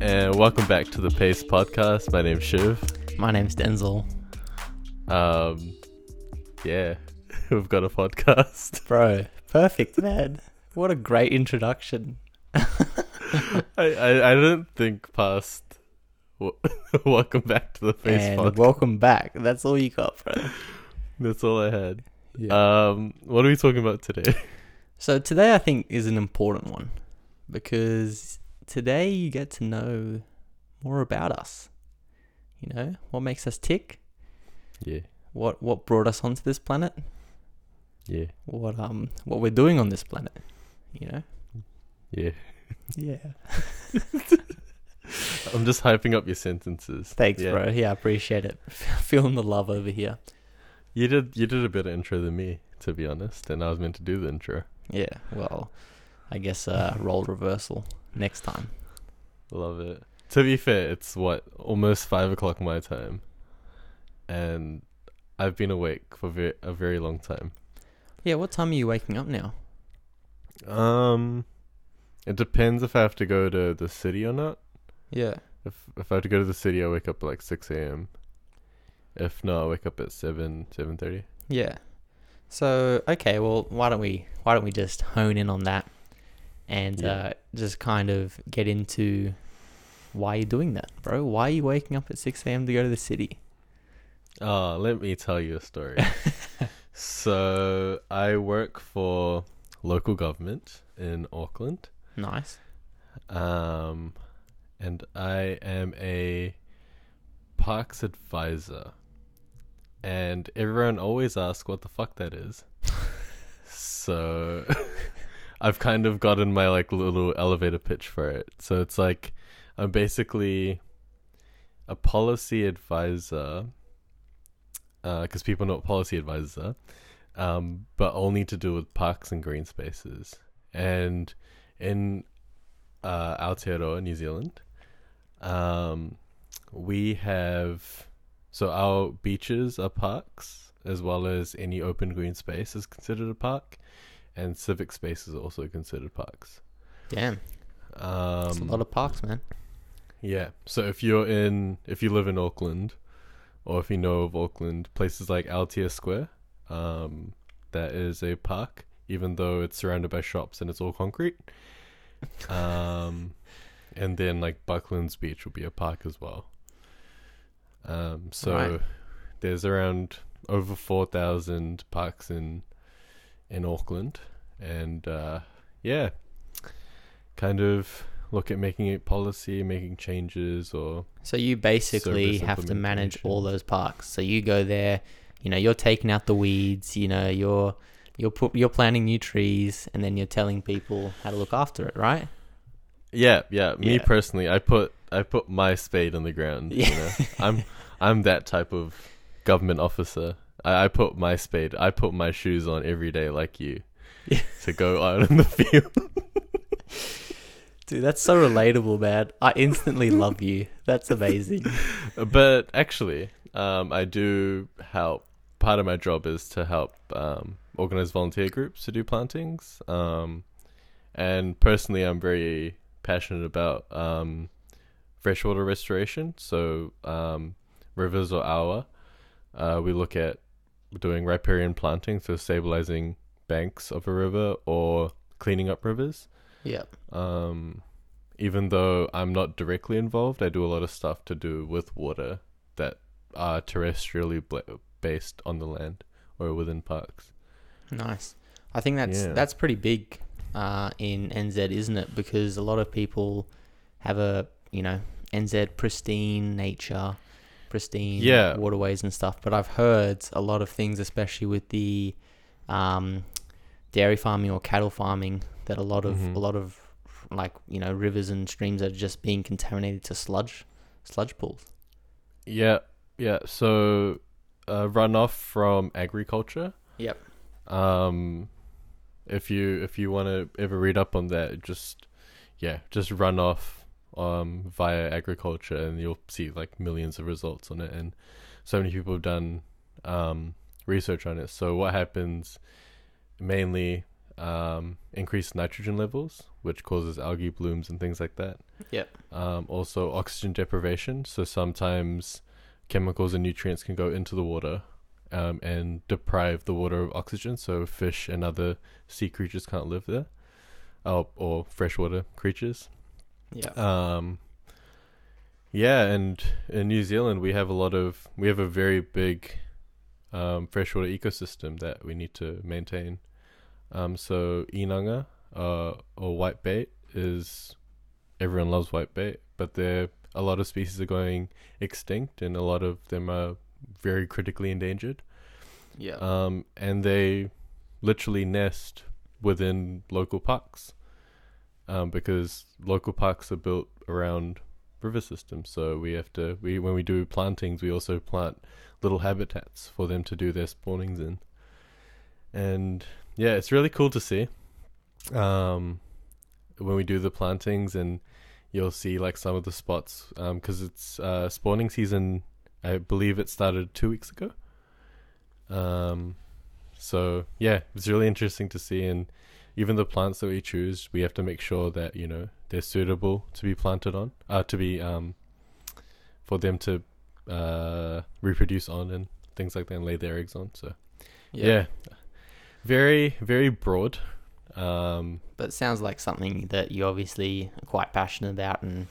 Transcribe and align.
and 0.00 0.34
welcome 0.36 0.66
back 0.66 0.86
to 0.86 1.00
the 1.00 1.10
Pace 1.10 1.42
Podcast. 1.42 2.12
My 2.12 2.22
name's 2.22 2.44
Shiv. 2.44 2.80
My 3.18 3.30
name's 3.30 3.54
Denzel. 3.56 4.04
Um, 5.08 5.74
yeah, 6.64 6.94
we've 7.50 7.68
got 7.68 7.84
a 7.84 7.88
podcast. 7.88 8.84
Bro, 8.88 9.26
perfect, 9.48 9.98
man. 9.98 10.40
What 10.74 10.90
a 10.90 10.94
great 10.94 11.32
introduction. 11.32 12.18
I, 12.54 12.64
I, 13.76 14.32
I 14.32 14.34
didn't 14.34 14.68
think 14.76 15.12
past. 15.12 15.64
w- 16.38 16.56
welcome 17.04 17.42
back 17.42 17.74
to 17.74 17.86
the 17.86 17.94
Pace 17.94 18.22
and 18.22 18.40
Podcast. 18.40 18.56
welcome 18.56 18.98
back. 18.98 19.32
That's 19.34 19.64
all 19.64 19.76
you 19.78 19.90
got, 19.90 20.22
bro. 20.24 20.44
That's 21.18 21.42
all 21.42 21.60
I 21.60 21.70
had. 21.70 22.02
Yeah. 22.36 22.88
Um, 22.90 23.14
what 23.24 23.44
are 23.44 23.48
we 23.48 23.56
talking 23.56 23.80
about 23.80 24.02
today? 24.02 24.34
so 24.98 25.18
today 25.18 25.54
I 25.54 25.58
think 25.58 25.86
is 25.88 26.06
an 26.06 26.16
important 26.16 26.68
one 26.70 26.90
because 27.50 28.38
today 28.68 29.08
you 29.10 29.30
get 29.30 29.50
to 29.52 29.64
know 29.64 30.22
more 30.82 31.00
about 31.00 31.32
us. 31.32 31.68
You 32.60 32.74
know, 32.74 32.94
what 33.10 33.20
makes 33.20 33.46
us 33.46 33.58
tick? 33.58 34.00
Yeah, 34.84 35.00
What 35.32 35.62
what 35.62 35.86
brought 35.86 36.06
us 36.06 36.22
onto 36.24 36.42
this 36.42 36.58
planet? 36.58 36.92
yeah, 38.06 38.26
What 38.46 38.78
um 38.78 39.10
what 39.24 39.40
we're 39.40 39.50
doing 39.50 39.78
on 39.78 39.88
this 39.88 40.02
planet? 40.04 40.36
You 40.92 41.08
know? 41.08 41.22
yeah. 42.10 42.30
Yeah. 42.96 43.16
I'm 45.54 45.64
just 45.64 45.82
hyping 45.82 46.14
up 46.14 46.26
your 46.26 46.34
sentences. 46.34 47.12
Thanks, 47.16 47.40
Yeah. 47.42 47.52
bro. 47.52 47.68
Yeah, 47.70 47.88
I 47.90 47.92
appreciate 47.92 48.44
it. 48.44 48.58
Feeling 48.68 49.34
the 49.34 49.42
love 49.42 49.70
over 49.70 49.90
here. 49.90 50.18
You 50.94 51.08
did 51.08 51.36
you 51.36 51.46
did 51.46 51.64
a 51.64 51.68
better 51.68 51.90
intro 51.90 52.20
than 52.20 52.36
me, 52.36 52.60
to 52.80 52.92
be 52.92 53.06
honest, 53.06 53.48
and 53.50 53.62
I 53.64 53.70
was 53.70 53.78
meant 53.78 53.94
to 53.96 54.02
do 54.02 54.18
the 54.20 54.28
intro. 54.28 54.64
Yeah, 54.90 55.14
well, 55.32 55.70
I 56.30 56.38
guess 56.38 56.66
uh, 56.68 56.96
role 56.98 57.24
reversal 57.24 57.84
next 58.18 58.42
time. 58.42 58.70
Love 59.50 59.80
it. 59.80 60.02
To 60.30 60.42
be 60.42 60.56
fair, 60.56 60.90
it's 60.90 61.16
what 61.16 61.44
almost 61.58 62.06
five 62.06 62.30
o'clock 62.30 62.60
my 62.60 62.80
time, 62.80 63.22
and 64.28 64.82
I've 65.38 65.56
been 65.56 65.70
awake 65.70 66.16
for 66.16 66.28
ve- 66.28 66.52
a 66.62 66.72
very 66.72 66.98
long 66.98 67.18
time. 67.18 67.52
Yeah, 68.24 68.34
what 68.34 68.50
time 68.50 68.70
are 68.70 68.74
you 68.74 68.86
waking 68.86 69.16
up 69.16 69.26
now? 69.26 69.54
Um, 70.66 71.44
it 72.26 72.36
depends 72.36 72.82
if 72.82 72.94
I 72.94 73.00
have 73.00 73.14
to 73.16 73.26
go 73.26 73.48
to 73.48 73.72
the 73.72 73.88
city 73.88 74.26
or 74.26 74.32
not. 74.34 74.58
Yeah. 75.10 75.34
If 75.64 75.74
if 75.96 76.12
I 76.12 76.16
have 76.16 76.22
to 76.24 76.28
go 76.28 76.38
to 76.38 76.44
the 76.44 76.54
city, 76.54 76.84
I 76.84 76.88
wake 76.88 77.08
up 77.08 77.22
at 77.22 77.26
like 77.26 77.40
six 77.42 77.70
a.m. 77.70 78.08
If 79.16 79.42
not, 79.42 79.64
I 79.64 79.66
wake 79.66 79.86
up 79.86 79.98
at 80.00 80.12
seven 80.12 80.66
seven 80.76 80.96
thirty. 80.96 81.22
Yeah. 81.48 81.78
So 82.50 83.02
okay, 83.08 83.38
well, 83.38 83.66
why 83.70 83.88
don't 83.88 84.00
we 84.00 84.26
why 84.42 84.54
don't 84.54 84.64
we 84.64 84.72
just 84.72 85.02
hone 85.02 85.36
in 85.36 85.48
on 85.48 85.64
that 85.64 85.86
and 86.68 87.00
Yeah. 87.00 87.10
uh, 87.12 87.32
just 87.54 87.78
kind 87.78 88.10
of 88.10 88.38
get 88.50 88.68
into 88.68 89.34
why 90.12 90.36
you're 90.36 90.44
doing 90.44 90.74
that, 90.74 90.90
bro? 91.02 91.24
Why 91.24 91.48
are 91.48 91.50
you 91.50 91.62
waking 91.64 91.96
up 91.96 92.10
at 92.10 92.18
six 92.18 92.44
a.m. 92.46 92.66
to 92.66 92.72
go 92.72 92.82
to 92.82 92.88
the 92.88 92.96
city? 92.96 93.38
Oh, 94.40 94.76
let 94.78 95.00
me 95.00 95.16
tell 95.16 95.40
you 95.40 95.56
a 95.56 95.60
story. 95.60 95.98
so 96.92 98.00
I 98.10 98.36
work 98.36 98.78
for 98.80 99.44
local 99.82 100.14
government 100.14 100.82
in 100.96 101.26
Auckland. 101.32 101.88
Nice. 102.16 102.58
Um, 103.28 104.14
and 104.80 105.04
I 105.14 105.58
am 105.62 105.94
a 105.98 106.54
parks 107.56 108.02
advisor. 108.02 108.92
And 110.02 110.48
everyone 110.54 110.98
always 111.00 111.36
asks 111.36 111.66
what 111.66 111.82
the 111.82 111.88
fuck 111.88 112.14
that 112.16 112.32
is. 112.32 112.64
so 113.66 114.64
I've 115.60 115.78
kind 115.78 116.06
of 116.06 116.20
gotten 116.20 116.52
my 116.52 116.68
like 116.68 116.92
little 116.92 117.34
elevator 117.36 117.78
pitch 117.78 118.08
for 118.08 118.28
it. 118.28 118.48
So 118.58 118.80
it's 118.80 118.98
like 118.98 119.32
I'm 119.76 119.90
basically 119.90 120.80
a 121.86 121.96
policy 121.96 122.66
advisor. 122.66 123.66
Because 125.02 125.42
people 125.42 125.64
know 125.64 125.76
what 125.76 125.84
policy 125.84 126.18
advisors 126.18 126.58
are, 126.58 126.74
um, 127.36 127.86
but 127.96 128.12
only 128.14 128.44
to 128.44 128.58
do 128.58 128.74
with 128.74 128.92
parks 128.92 129.32
and 129.32 129.42
green 129.42 129.64
spaces. 129.64 130.34
And 130.74 131.32
in 131.80 132.24
uh, 133.02 133.36
Aotearoa, 133.38 134.02
New 134.02 134.14
Zealand, 134.14 134.60
um, 135.40 136.16
we 136.72 137.14
have 137.14 138.08
so 138.50 138.70
our 138.70 139.12
beaches 139.12 139.78
are 139.78 139.88
parks 139.88 140.72
as 140.84 141.00
well 141.00 141.26
as 141.26 141.54
any 141.58 141.80
open 141.80 142.12
green 142.12 142.34
space 142.34 142.74
is 142.74 142.86
considered 142.86 143.30
a 143.30 143.34
park, 143.34 143.78
and 144.38 144.56
civic 144.56 144.92
spaces 144.92 145.34
are 145.34 145.38
also 145.40 145.66
considered 145.68 146.14
parks. 146.14 146.60
Damn, 147.08 147.40
that's 147.92 148.58
a 148.58 148.62
Um, 148.62 148.68
lot 148.68 148.80
of 148.80 148.90
parks, 148.90 149.22
man. 149.22 149.40
yeah. 150.20 150.50
So 150.66 150.82
if 150.82 151.02
you're 151.02 151.26
in, 151.26 151.78
if 151.86 152.02
you 152.02 152.10
live 152.10 152.28
in 152.28 152.38
Auckland, 152.38 152.94
or 153.64 153.80
if 153.80 153.90
you 153.90 153.96
know 153.98 154.22
of 154.22 154.34
Auckland, 154.36 154.88
places 154.94 155.28
like 155.28 155.46
Aotea 155.46 155.90
Square, 155.90 156.28
um, 156.70 157.32
that 157.72 157.92
is 157.92 158.22
a 158.22 158.36
park, 158.36 158.86
even 159.08 159.36
though 159.36 159.60
it's 159.62 159.76
surrounded 159.76 160.10
by 160.10 160.20
shops 160.20 160.60
and 160.60 160.70
it's 160.70 160.80
all 160.80 160.92
concrete. 160.92 161.36
Um, 162.48 163.34
and 163.94 164.16
then 164.16 164.40
like 164.40 164.66
Bucklands 164.66 165.18
Beach 165.18 165.44
will 165.44 165.52
be 165.52 165.62
a 165.64 165.70
park 165.70 166.00
as 166.04 166.20
well. 166.20 166.46
Um, 167.84 168.30
so 168.32 168.52
Right. 168.54 168.80
there's 169.40 169.64
around 169.64 170.18
over 170.48 170.74
four 170.74 171.06
thousand 171.06 171.84
parks 171.92 172.28
in 172.30 172.62
in 173.50 173.64
Auckland, 173.64 174.20
and 174.60 175.06
uh, 175.08 175.40
yeah, 175.82 176.10
kind 177.36 177.60
of 177.60 178.04
look 178.30 178.50
at 178.50 178.58
making 178.58 178.86
it 178.86 179.04
policy, 179.04 179.62
making 179.62 179.96
changes, 179.96 180.74
or 180.74 181.06
So 181.22 181.36
you 181.36 181.56
basically 181.56 182.38
have 182.38 182.64
to 182.66 182.74
manage 182.74 183.18
all 183.22 183.42
those 183.42 183.62
parks. 183.62 184.08
So 184.08 184.20
you 184.20 184.42
go 184.42 184.64
there, 184.64 185.00
you 185.40 185.50
know, 185.50 185.56
you're 185.56 185.74
taking 185.74 186.10
out 186.10 186.26
the 186.26 186.34
weeds, 186.34 186.96
you 186.96 187.08
know, 187.08 187.28
you're 187.28 187.74
you're 188.16 188.30
put, 188.32 188.54
you're 188.54 188.68
planting 188.68 189.04
new 189.04 189.18
trees, 189.18 189.88
and 189.94 190.02
then 190.02 190.16
you're 190.16 190.26
telling 190.26 190.60
people 190.60 191.14
how 191.22 191.30
to 191.30 191.36
look 191.36 191.52
after 191.52 191.86
it, 191.86 191.96
right? 191.96 192.28
Yeah, 193.12 193.42
yeah. 193.50 193.74
Me 193.78 193.94
Yeah. 193.94 194.04
personally, 194.04 194.48
I 194.48 194.58
put 194.58 194.92
I 195.10 195.22
put 195.22 195.48
my 195.48 195.74
spade 195.74 196.14
on 196.14 196.24
the 196.24 196.32
ground. 196.32 196.72
You 196.72 196.78
Yeah. 196.82 196.96
know? 196.96 197.10
I'm 197.40 197.64
I'm 198.00 198.22
that 198.22 198.44
type 198.44 198.72
of 198.72 198.94
government 199.44 199.80
officer. 199.80 200.36
I, 200.64 200.84
I 200.84 200.88
put 200.88 201.16
my 201.16 201.36
spade. 201.36 201.74
I 201.78 201.90
put 201.90 202.14
my 202.14 202.30
shoes 202.30 202.66
on 202.68 202.84
every 202.84 203.12
day, 203.12 203.30
like 203.30 203.60
you, 203.60 203.82
Yeah. 204.26 204.40
to 204.62 204.72
go 204.72 205.02
out 205.02 205.30
in 205.30 205.36
the 205.38 205.44
field. 205.44 205.92
Dude, 207.86 208.02
that's 208.04 208.20
so 208.20 208.36
relatable, 208.36 209.00
man. 209.00 209.30
I 209.40 209.52
instantly 209.56 210.10
love 210.10 210.42
you. 210.42 210.66
That's 210.84 211.10
amazing. 211.10 211.64
but 212.16 212.68
actually, 212.74 213.30
um, 213.54 213.92
I 213.92 214.04
do 214.04 214.68
help. 214.80 215.26
Part 215.58 215.78
of 215.78 215.86
my 215.86 215.96
job 215.96 216.26
is 216.26 216.48
to 216.50 216.64
help 216.66 216.94
um, 217.14 217.56
organize 217.76 218.10
volunteer 218.10 218.48
groups 218.48 218.84
to 218.84 218.92
do 218.92 219.02
plantings. 219.04 219.80
Um, 219.88 220.44
and 221.14 221.58
personally, 221.58 222.02
I'm 222.02 222.20
very 222.20 222.76
passionate 223.02 223.44
about 223.44 223.90
um, 223.90 224.50
freshwater 225.20 225.64
restoration. 225.64 226.34
So 226.36 226.92
um, 227.04 227.54
rivers 227.96 228.32
or 228.32 228.44
awa, 228.44 228.86
uh, 229.54 229.80
we 229.82 229.92
look 229.92 230.14
at 230.14 230.38
doing 230.98 231.24
riparian 231.24 231.74
planting, 231.74 232.20
so 232.20 232.36
stabilizing 232.36 233.16
banks 233.46 233.90
of 233.90 234.06
a 234.06 234.12
river 234.12 234.54
or 234.66 235.12
cleaning 235.38 235.68
up 235.68 235.84
rivers. 235.84 236.28
Yep. 236.64 236.96
Um, 237.12 237.82
even 238.38 238.68
though 238.68 239.08
I'm 239.12 239.32
not 239.32 239.56
directly 239.56 239.96
involved, 239.96 240.42
I 240.42 240.48
do 240.48 240.64
a 240.64 240.68
lot 240.68 240.82
of 240.82 240.90
stuff 240.90 241.24
to 241.26 241.34
do 241.34 241.64
with 241.66 241.94
water 241.96 242.40
that 242.76 242.98
are 243.34 243.60
terrestrially 243.60 244.46
bla- 244.46 244.62
based 245.00 245.42
on 245.44 245.58
the 245.58 245.66
land 245.66 246.04
or 246.38 246.54
within 246.54 246.82
parks. 246.82 247.32
Nice. 247.90 248.34
I 248.74 248.80
think 248.80 248.96
that's 248.96 249.22
Yeah. 249.24 249.32
that's 249.32 249.54
pretty 249.54 249.74
big 249.74 250.18
uh, 250.54 250.90
in 250.98 251.30
NZ, 251.30 251.70
isn't 251.70 251.96
it? 251.96 252.14
Because 252.14 252.56
a 252.56 252.62
lot 252.62 252.78
of 252.78 252.90
people 252.92 253.46
have 254.00 254.18
a 254.18 254.46
you 254.70 254.82
know 254.82 255.00
NZ 255.32 255.76
pristine 255.76 256.56
nature, 256.56 257.16
pristine 257.68 258.22
Yeah. 258.22 258.56
waterways 258.56 259.02
and 259.02 259.12
stuff. 259.12 259.40
But 259.42 259.52
I've 259.54 259.66
heard 259.68 260.24
a 260.32 260.40
lot 260.40 260.62
of 260.62 260.68
things, 260.68 260.98
especially 260.98 261.46
with 261.46 261.68
the 261.70 262.14
um, 262.68 263.24
dairy 263.92 264.16
farming 264.16 264.50
or 264.50 264.60
cattle 264.60 264.90
farming, 264.90 265.42
that 265.66 265.78
a 265.78 265.82
lot 265.82 266.04
of 266.04 266.16
Mhm. 266.16 266.34
a 266.36 266.38
lot 266.38 266.54
of 266.56 266.80
like 267.30 267.52
you 267.68 267.78
know 267.80 267.92
rivers 267.92 268.30
and 268.30 268.48
streams 268.48 268.80
are 268.82 268.90
just 268.90 269.22
being 269.22 269.42
contaminated 269.42 270.02
to 270.04 270.14
sludge, 270.14 270.64
sludge 271.04 271.36
pools. 271.38 271.64
Yeah, 272.46 272.78
yeah. 273.18 273.38
So 273.46 274.20
uh, 274.66 274.86
runoff 274.88 275.30
from 275.30 275.90
agriculture. 275.94 276.72
Yep. 276.98 277.18
Um, 277.68 278.48
if 279.26 279.50
you 279.50 279.82
if 279.82 279.98
you 279.98 280.10
want 280.10 280.28
to 280.28 280.48
ever 280.62 280.78
read 280.78 280.96
up 280.98 281.14
on 281.16 281.28
that, 281.28 281.62
just 281.62 282.06
yeah, 282.58 282.80
just 282.90 283.10
runoff 283.10 283.77
um 284.18 284.64
via 284.76 285.10
agriculture, 285.10 285.76
and 285.76 286.00
you'll 286.00 286.18
see 286.28 286.50
like 286.50 286.78
millions 286.80 287.18
of 287.18 287.26
results 287.26 287.70
on 287.70 287.80
it, 287.80 287.92
and 287.92 288.14
so 288.64 288.78
many 288.78 288.90
people 288.90 289.12
have 289.12 289.22
done 289.22 289.62
um 290.04 290.54
research 290.86 291.26
on 291.26 291.38
it. 291.38 291.50
So 291.50 291.74
what 291.76 291.94
happens 291.94 292.58
mainly 293.40 294.04
um, 294.38 294.98
increased 295.12 295.54
nitrogen 295.54 295.96
levels, 295.96 296.44
which 296.62 296.82
causes 296.82 297.18
algae 297.18 297.50
blooms 297.50 297.88
and 297.88 297.98
things 298.00 298.20
like 298.20 298.36
that. 298.36 298.58
Yep. 298.90 299.18
Um, 299.32 299.66
also, 299.68 300.12
oxygen 300.12 300.52
deprivation. 300.52 301.24
So 301.24 301.44
sometimes 301.44 302.42
chemicals 302.88 303.34
and 303.34 303.42
nutrients 303.42 303.82
can 303.82 303.94
go 303.94 304.10
into 304.10 304.34
the 304.34 304.44
water 304.44 304.82
um, 305.32 305.60
and 305.62 306.06
deprive 306.08 306.64
the 306.64 306.74
water 306.74 307.02
of 307.02 307.12
oxygen, 307.14 307.56
so 307.56 307.84
fish 307.84 308.28
and 308.28 308.42
other 308.42 308.76
sea 309.06 309.28
creatures 309.28 309.66
can't 309.66 309.86
live 309.86 310.04
there, 310.06 310.26
oh, 311.04 311.28
or 311.36 311.66
freshwater 311.68 312.24
creatures. 312.34 312.88
Yeah. 313.52 313.70
Um, 313.76 314.38
yeah, 315.72 316.02
and 316.04 316.42
in 316.68 316.88
New 316.88 317.02
Zealand 317.02 317.40
we 317.40 317.52
have 317.52 317.68
a 317.68 317.74
lot 317.74 317.94
of 317.94 318.28
we 318.36 318.48
have 318.48 318.58
a 318.58 318.66
very 318.66 319.00
big 319.00 319.58
um, 320.32 320.66
freshwater 320.66 321.08
ecosystem 321.08 321.78
that 321.80 322.04
we 322.04 322.14
need 322.14 322.34
to 322.34 322.60
maintain. 322.64 323.18
Um, 323.92 324.16
so 324.16 324.66
inanga 324.72 325.26
uh, 325.54 325.92
or 326.16 326.36
white 326.36 326.62
bait 326.62 326.90
is 327.14 327.74
everyone 328.40 328.70
loves 328.70 328.92
white 328.92 329.14
bait, 329.14 329.40
but 329.56 329.74
there 329.74 330.08
a 330.34 330.42
lot 330.42 330.60
of 330.60 330.66
species 330.66 331.00
are 331.00 331.06
going 331.06 331.48
extinct, 331.80 332.42
and 332.42 332.56
a 332.56 332.62
lot 332.62 332.82
of 332.82 332.98
them 333.08 333.28
are 333.30 333.56
very 334.00 334.26
critically 334.26 334.70
endangered. 334.70 335.22
Yeah. 335.96 336.16
Um, 336.16 336.64
and 336.76 337.02
they 337.02 337.50
literally 338.00 338.44
nest 338.44 339.04
within 339.42 340.02
local 340.10 340.40
parks 340.40 340.92
um, 341.88 342.10
because 342.10 342.66
local 342.84 343.12
parks 343.12 343.50
are 343.50 343.56
built 343.56 343.88
around 344.08 344.60
river 345.00 345.20
systems. 345.20 345.70
So 345.70 345.98
we 345.98 346.12
have 346.12 346.32
to 346.34 346.58
we 346.60 346.78
when 346.78 346.94
we 346.94 347.02
do 347.02 347.24
plantings, 347.24 347.82
we 347.82 347.90
also 347.90 348.20
plant 348.20 348.62
little 349.02 349.20
habitats 349.20 349.90
for 349.96 350.06
them 350.06 350.24
to 350.24 350.36
do 350.36 350.52
their 350.52 350.66
spawnings 350.66 351.20
in. 351.20 351.38
And 352.52 353.04
yeah, 353.36 353.54
it's 353.54 353.72
really 353.72 353.88
cool 353.88 354.10
to 354.10 354.20
see. 354.20 354.48
Um, 355.32 356.00
when 356.78 356.96
we 356.96 357.04
do 357.04 357.18
the 357.18 357.30
plantings, 357.30 357.94
and 357.94 358.20
you'll 358.72 358.90
see 358.90 359.18
like 359.18 359.36
some 359.36 359.56
of 359.56 359.64
the 359.64 359.72
spots 359.72 360.32
because 360.36 360.82
it's 360.82 361.18
uh, 361.20 361.48
spawning 361.48 361.90
season. 361.90 362.42
I 362.84 362.98
believe 362.98 363.38
it 363.38 363.48
started 363.48 363.92
two 363.92 364.10
weeks 364.10 364.30
ago. 364.30 364.52
Um, 365.68 366.36
so 366.96 367.44
yeah, 367.58 367.80
it's 367.94 368.08
really 368.08 368.26
interesting 368.26 368.68
to 368.70 368.78
see, 368.78 369.04
and 369.04 369.26
even 369.78 369.94
the 369.96 370.04
plants 370.04 370.40
that 370.40 370.48
we 370.48 370.60
choose, 370.60 371.08
we 371.12 371.20
have 371.22 371.32
to 371.34 371.42
make 371.42 371.60
sure 371.60 371.90
that 371.90 372.16
you 372.16 372.26
know 372.26 372.48
they're 372.68 372.82
suitable 372.82 373.46
to 373.54 373.62
be 373.62 373.74
planted 373.74 374.14
on, 374.14 374.32
uh, 374.48 374.62
to 374.64 374.76
be 374.76 375.00
um, 375.00 375.34
for 376.44 376.58
them 376.58 376.78
to 376.78 377.02
uh 377.48 378.20
reproduce 378.42 378.88
on 378.90 379.10
and 379.10 379.28
things 379.56 379.74
like 379.74 379.86
that, 379.86 379.94
and 379.94 380.04
lay 380.04 380.16
their 380.16 380.36
eggs 380.38 380.54
on. 380.56 380.70
So 380.74 380.94
yeah, 381.52 381.86
very 382.84 383.36
very 383.40 383.68
broad. 383.68 384.18
Um, 384.76 385.40
But 385.56 385.68
it 385.68 385.72
sounds 385.72 386.00
like 386.00 386.20
something 386.20 386.66
that 386.70 386.92
you 386.92 387.04
obviously 387.04 387.70
are 387.82 387.86
quite 387.86 388.12
passionate 388.12 388.50
about 388.50 388.82
and 388.82 389.06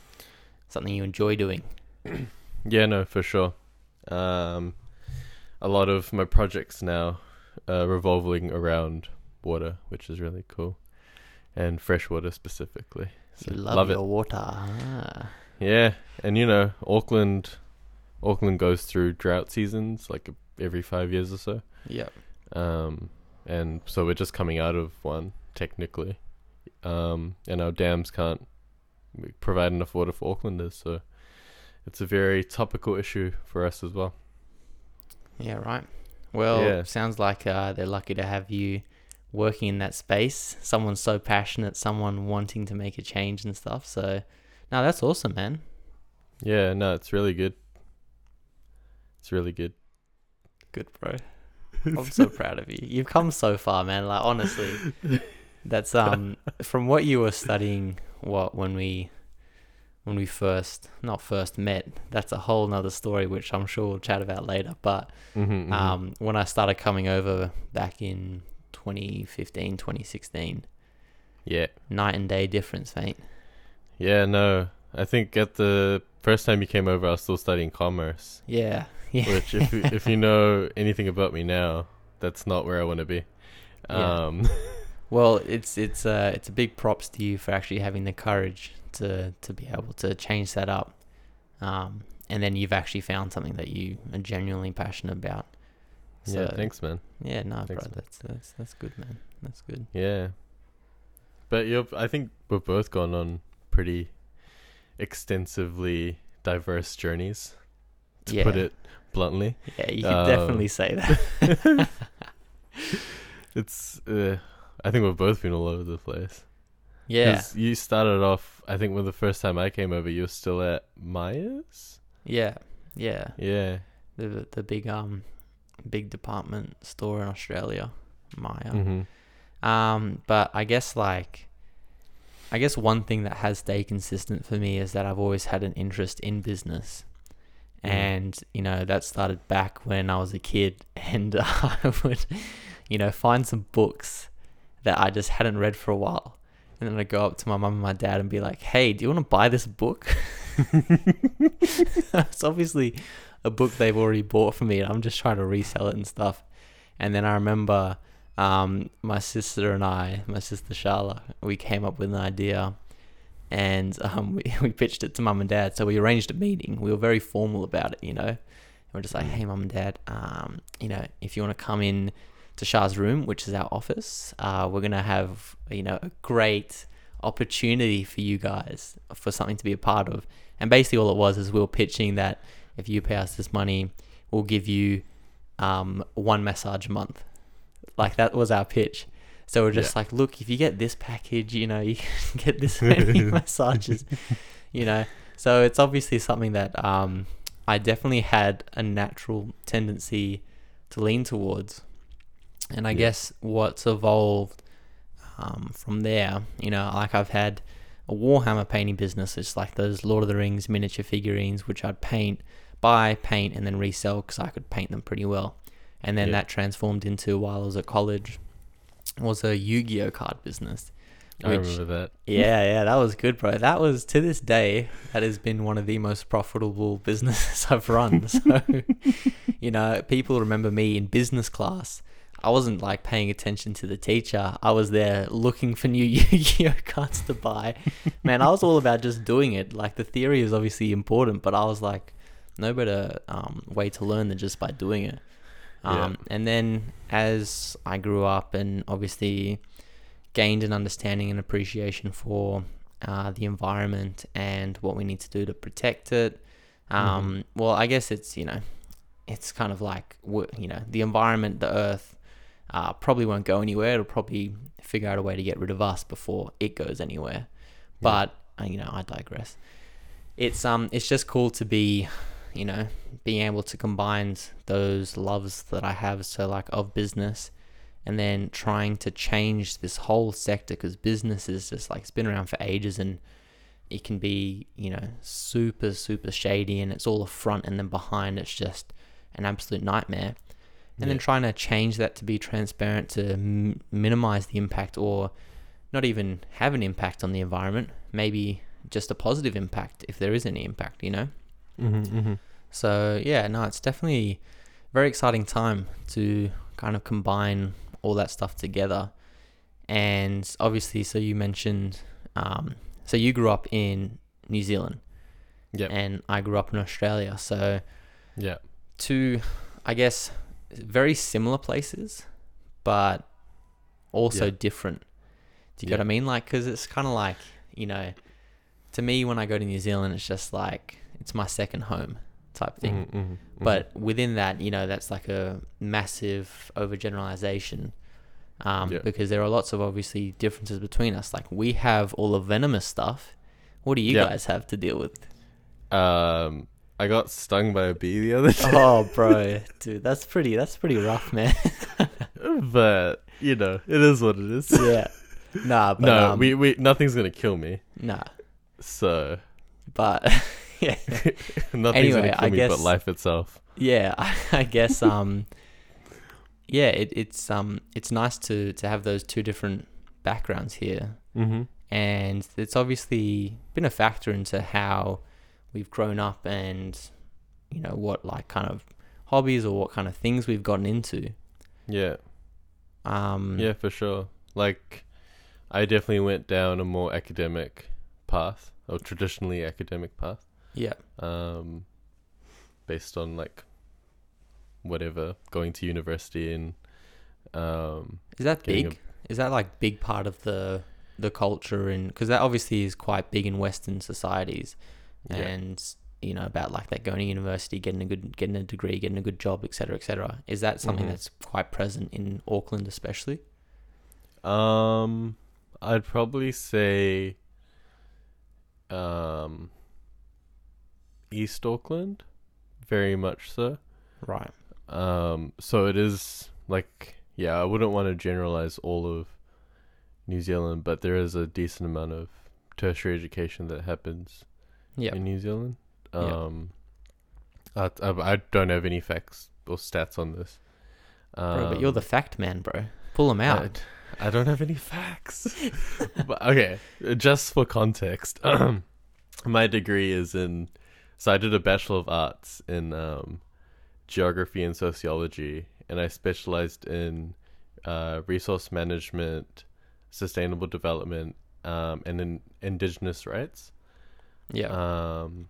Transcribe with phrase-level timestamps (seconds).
[0.69, 1.63] something you enjoy doing.
[2.69, 3.53] Yeah, no, for sure.
[4.09, 4.73] Um,
[5.61, 7.19] a lot of my projects now
[7.69, 9.07] uh, revolving around
[9.43, 10.77] water, which is really cool,
[11.55, 13.09] and fresh water specifically.
[13.35, 13.93] So you love, love it.
[13.93, 14.37] your water.
[14.41, 15.29] Ah.
[15.59, 15.93] Yeah,
[16.23, 17.55] and you know, Auckland,
[18.21, 20.29] Auckland goes through drought seasons like
[20.59, 21.61] every five years or so.
[21.87, 22.11] Yep.
[22.53, 23.09] Um,
[23.45, 26.19] and so we're just coming out of one technically,
[26.83, 28.47] um, and our dams can't
[29.39, 31.01] provide enough water for Aucklanders, so
[31.87, 34.13] it's a very topical issue for us as well.
[35.39, 35.83] Yeah, right.
[36.33, 36.83] Well, Yeah.
[36.83, 38.81] sounds like uh, they're lucky to have you
[39.31, 40.57] working in that space.
[40.61, 43.85] Someone so passionate, someone wanting to make a change and stuff.
[43.85, 44.21] So,
[44.71, 45.61] no, that's awesome, man.
[46.43, 47.53] Yeah, no, it's really good.
[49.19, 49.73] It's really good.
[50.71, 51.15] Good, bro.
[51.85, 52.77] I'm so proud of you.
[52.81, 54.07] You've come so far, man.
[54.07, 54.79] Like honestly,
[55.65, 57.99] that's um from what you were studying.
[58.21, 59.09] What when we
[60.03, 61.87] when we first not first met.
[62.11, 64.75] That's a whole nother story, which I'm sure we'll chat about later.
[64.81, 68.41] But Mm-hmm, um, when I started coming over back in
[68.83, 70.65] 2015, 2016,
[71.45, 73.17] yeah, night and day difference, mate.
[73.97, 74.69] yeah, no.
[74.95, 78.41] I think at the first time you came over, I was still studying commerce.
[78.47, 81.87] Yeah, yeah, Which, if you, if you know anything about me now,
[82.19, 83.23] that's not where I want to be.
[83.89, 84.25] Yeah.
[84.25, 84.47] Um,
[85.09, 88.73] Well, it's it's uh it's a big props to you for actually having the courage
[88.93, 90.93] to to be able to change that up,
[91.61, 95.45] um, and then you've actually found something that you are genuinely passionate about.
[96.27, 96.99] So, yeah, thanks, man.
[97.23, 97.91] Yeah, no, Thanks, bro, man.
[97.95, 99.17] that's that's that's good, man.
[99.41, 99.85] That's good.
[99.93, 100.29] Yeah,
[101.49, 101.87] but you're.
[101.95, 103.39] I think we've both gone on
[103.71, 104.09] pretty
[104.99, 107.55] extensively diverse journeys,
[108.25, 108.73] to yeah, put it
[109.13, 109.55] bluntly.
[109.77, 111.89] yeah, you can uh, definitely say that.
[113.55, 113.99] It's.
[114.07, 114.37] Uh,
[114.85, 116.43] I think we've both been all over the place.
[117.07, 118.61] yeah, You started off.
[118.67, 121.99] I think when the first time I came over, you were still at Myers.
[122.25, 122.55] yeah,
[122.95, 123.29] yeah.
[123.37, 123.79] Yeah.
[124.17, 125.23] The the big um
[125.89, 127.91] big department store in Australia,
[128.35, 128.71] Myer.
[128.73, 129.67] Mm-hmm.
[129.67, 131.47] Um, but I guess like,
[132.51, 135.63] I guess one thing that has stayed consistent for me is that I've always had
[135.63, 137.03] an interest in business,
[137.83, 137.89] Mm.
[137.91, 142.25] and you know that started back when I was a kid, and I would,
[142.89, 144.29] you know, find some books
[144.83, 146.37] that I just hadn't read for a while,
[146.81, 148.93] and then I'd go up to my mum and my dad and be like, "Hey,
[148.93, 150.07] do you want to buy this book?"
[151.61, 152.95] it's obviously
[153.43, 156.05] a book they've already bought for me, and I'm just trying to resell it and
[156.05, 156.43] stuff.
[156.99, 157.97] And then I remember
[158.37, 162.75] um, my sister and I, my sister Sharla, we came up with an idea
[163.49, 165.75] and um, we, we pitched it to mum and dad.
[165.75, 166.79] So we arranged a meeting.
[166.79, 168.27] We were very formal about it, you know.
[168.27, 168.37] And
[168.93, 171.81] we're just like, hey, mum and dad, um, you know, if you want to come
[171.81, 172.11] in
[172.57, 176.11] to Shah's room, which is our office, uh, we're going to have, you know, a
[176.21, 176.85] great
[177.23, 180.25] opportunity for you guys for something to be a part of.
[180.59, 182.41] And basically, all it was is we were pitching that
[182.77, 183.91] if you pay us this money,
[184.31, 185.01] we'll give you
[185.59, 187.23] um, one massage a month.
[187.97, 189.07] Like that was our pitch.
[189.47, 189.99] So we're just Yeah.
[190.01, 192.07] like, look, if you get this package, you know, you can
[192.37, 194.05] get this many massages,
[194.71, 195.05] you know.
[195.37, 197.27] So it's obviously something that um,
[197.67, 200.43] I definitely had a natural tendency
[200.91, 201.81] to lean towards.
[202.69, 202.97] And I Yeah.
[202.97, 204.61] guess what's evolved
[205.37, 207.61] um, from there, you know, like I've had
[208.09, 209.37] a Warhammer painting business.
[209.37, 212.41] It's like those Lord of the Rings miniature figurines, which I'd paint,
[212.81, 215.55] buy, paint, and then resell because I could paint them pretty well.
[216.01, 216.33] And then Yeah.
[216.33, 218.39] that transformed into while I was at college
[219.19, 220.91] was a Yu-Gi-Oh card business.
[221.43, 222.11] I Which- remember that.
[222.25, 223.57] Yeah, yeah, that was good, bro.
[223.57, 227.87] That was to this day that has been one of the most profitable businesses I've
[227.89, 228.27] run.
[228.27, 228.61] So,
[229.59, 232.01] you know, people remember me in business class.
[232.43, 234.57] I wasn't like paying attention to the teacher.
[234.61, 237.75] I was there looking for new Yu-Gi-Oh cards to buy.
[238.23, 239.73] Man, I was all about just doing it.
[239.73, 242.13] Like the theory is obviously important, but I was like,
[242.59, 245.19] no better um, way to learn than just by doing it.
[245.83, 246.05] Yeah.
[246.05, 249.59] Um, And then as I grew up and obviously
[250.33, 252.63] gained an understanding and appreciation for
[253.01, 256.39] uh, the environment and what we need to do to protect it.
[256.89, 258.59] Um, Well, I guess it's you know,
[259.27, 262.15] it's kind of like you know the environment, the Earth,
[262.71, 263.93] uh, probably won't go anywhere.
[263.93, 267.47] It'll probably figure out a way to get rid of us before it goes anywhere.
[268.01, 269.57] But uh, you know, I digress.
[270.37, 272.07] It's um, it's just cool to be,
[272.57, 272.87] you know,
[273.23, 274.35] being able to combine
[274.65, 277.51] those loves that I have, so like of business,
[278.05, 282.27] and then trying to change this whole sector because business is just like it's been
[282.27, 283.19] around for ages and
[283.89, 287.87] it can be you know super super shady and it's all a front and then
[287.87, 288.39] behind.
[288.39, 288.93] It's just
[289.35, 290.35] an absolute nightmare.
[290.99, 295.29] And then trying to change that to be transparent to m- minimize the impact or
[295.93, 300.33] not even have an impact on the environment maybe just a positive impact if there
[300.33, 301.27] is any impact you know
[301.79, 302.33] Mm-hmm, mm-hmm.
[302.71, 304.39] so yeah, no, it's definitely
[304.91, 309.11] a very exciting time to kind of combine all that stuff together.
[309.89, 312.01] And obviously, so you mentioned,
[312.35, 314.17] um, so you grew up in
[314.49, 314.99] New Zealand,
[315.73, 315.89] Yep.
[315.91, 317.37] and I grew up in Australia.
[317.37, 317.81] So
[318.35, 318.57] Yeah.
[318.97, 319.41] two,
[319.85, 320.31] I guess,
[320.71, 322.23] very similar places,
[322.83, 323.29] but
[324.11, 324.51] also Yeah.
[324.59, 325.01] different.
[325.77, 325.89] Do you Yeah.
[325.91, 326.25] get what I mean?
[326.25, 327.37] Like, because it's kind of like,
[327.75, 328.13] you know,
[328.93, 332.19] to me, when I go to New Zealand, it's just like, it's my second home
[332.53, 333.05] type thing.
[333.05, 333.37] Mhm, mhm, mhm.
[333.59, 337.91] But within that, you know, that's like a massive overgeneralization.
[338.61, 338.99] Um, Yeah.
[339.03, 341.33] because there are lots of obviously differences between us.
[341.33, 343.35] Like we have all the venomous stuff.
[343.83, 344.25] What do you Yeah.
[344.29, 345.15] guys have to deal with?
[345.91, 346.67] um,
[346.99, 350.55] I got stung by a bee the other day, oh, bro, dude, that's pretty.
[350.55, 351.53] That's pretty rough, man.
[352.71, 354.71] but you know, it is what it is.
[354.71, 355.07] yeah.
[355.65, 358.23] Nah, but no, um, we we nothing's gonna kill me, nah,
[358.79, 359.37] so
[359.93, 360.23] but
[360.79, 360.95] yeah,
[361.73, 363.61] nothing's Anyway, gonna kill I me guess- but life itself.
[363.75, 364.13] yeah.
[364.17, 365.45] I, I guess um,
[366.67, 369.87] yeah, it, it's um, it's nice to to have those two different
[370.23, 371.17] backgrounds here.
[371.35, 371.63] Mm-hmm.
[371.91, 375.19] and it's obviously been a factor into how
[375.71, 376.99] we've grown up and
[377.71, 378.83] you know what like kind of
[379.25, 381.29] hobbies or what kind of things we've gotten into
[381.87, 382.15] Yeah,
[383.05, 384.27] um yeah, for sure.
[384.55, 385.05] Like,
[385.69, 387.91] I definitely went down a more academic
[388.25, 390.43] path, or traditionally academic path.
[390.73, 391.85] Yeah um,
[392.85, 393.63] based on like
[394.83, 396.73] whatever going to university and
[397.53, 400.83] um, is that big is that like big part of the
[401.19, 404.75] the culture and because that obviously is quite big in western societies
[405.29, 405.37] Yeah.
[405.37, 405.83] and
[406.21, 409.17] you know about like that going to university getting a good getting a degree getting
[409.17, 411.09] a good job etc etc is that something Mhm.
[411.09, 413.39] that's quite present in auckland especially
[414.43, 415.35] um,
[415.81, 417.35] I'd probably say
[418.89, 419.69] um,
[421.31, 422.23] East Auckland,
[422.87, 423.77] very much so.
[424.25, 424.51] right
[424.89, 429.27] Um, so it is like yeah, I wouldn't want to generalize all of
[430.25, 432.29] New Zealand, but there is a decent amount of
[432.75, 434.45] tertiary education that happens
[434.95, 435.75] yeah in New Zealand.
[436.13, 436.71] Um,
[437.75, 440.59] I, I, I don't have any facts or stats on this.
[441.33, 443.83] Um, bro, but you're the fact man bro pull them out
[444.19, 445.53] I, I don't have any facts.
[446.27, 446.79] but okay,
[447.17, 448.39] just for context,
[449.45, 450.69] my degree is in.
[451.17, 453.41] So I did a bachelor of arts in um,
[454.07, 457.33] geography and sociology, and I specialized in
[457.85, 459.65] uh, resource management,
[460.11, 463.71] sustainable development, um, and in indigenous rights.
[464.53, 465.49] yeah Um,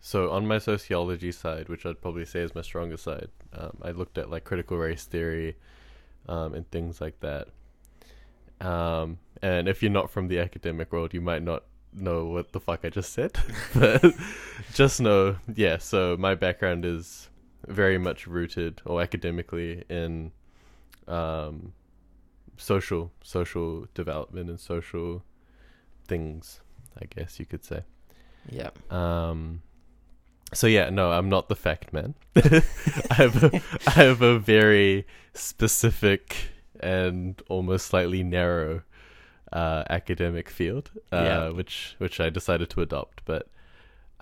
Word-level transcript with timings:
so 0.00 0.30
on 0.30 0.46
my 0.46 0.58
sociology 0.58 1.32
side, 1.32 1.68
which 1.68 1.84
I'd 1.84 2.00
probably 2.00 2.24
say 2.24 2.40
is 2.40 2.54
my 2.54 2.62
strongest 2.62 3.04
side, 3.04 3.28
um, 3.52 3.78
I 3.82 3.90
looked 3.90 4.18
at 4.18 4.30
like 4.30 4.44
critical 4.44 4.76
race 4.76 5.04
theory, 5.04 5.56
um, 6.28 6.54
and 6.54 6.70
things 6.70 7.00
like 7.00 7.18
that. 7.20 7.48
Um, 8.60 9.18
and 9.42 9.68
if 9.68 9.82
you're 9.82 9.90
not 9.90 10.10
from 10.10 10.28
the 10.28 10.38
academic 10.38 10.92
world, 10.92 11.14
you 11.14 11.20
might 11.20 11.42
not 11.42 11.64
know 11.92 12.26
what 12.26 12.52
the 12.52 12.60
fuck 12.60 12.80
I 12.84 12.90
just 12.90 13.12
said, 13.12 13.38
but 13.74 14.04
just 14.74 15.00
know, 15.00 15.36
yeah. 15.54 15.78
So 15.78 16.16
my 16.18 16.34
background 16.34 16.84
is 16.84 17.28
very 17.66 17.98
much 17.98 18.26
rooted, 18.26 18.80
or 18.84 19.02
academically, 19.02 19.84
in 19.88 20.32
um, 21.08 21.72
social 22.56 23.10
social 23.22 23.86
development 23.94 24.50
and 24.50 24.60
social 24.60 25.22
things. 26.06 26.60
I 27.00 27.06
guess 27.06 27.38
you 27.38 27.46
could 27.46 27.64
say. 27.64 27.84
yeah 28.50 28.70
Um, 28.90 29.62
so 30.52 30.66
yeah, 30.66 30.90
no, 30.90 31.12
I'm 31.12 31.28
not 31.28 31.48
the 31.48 31.56
fact 31.56 31.92
man. 31.92 32.14
I 32.36 33.14
have 33.14 33.42
a, 33.44 33.62
I 33.86 33.90
have 33.90 34.22
a 34.22 34.38
very 34.38 35.06
specific 35.34 36.36
and 36.80 37.40
almost 37.48 37.86
slightly 37.86 38.22
narrow 38.22 38.82
uh, 39.52 39.84
academic 39.90 40.48
field, 40.48 40.90
uh, 41.12 41.16
Yeah. 41.16 41.48
which 41.50 41.94
which 41.98 42.20
I 42.20 42.30
decided 42.30 42.70
to 42.70 42.80
adopt. 42.82 43.22
But 43.24 43.48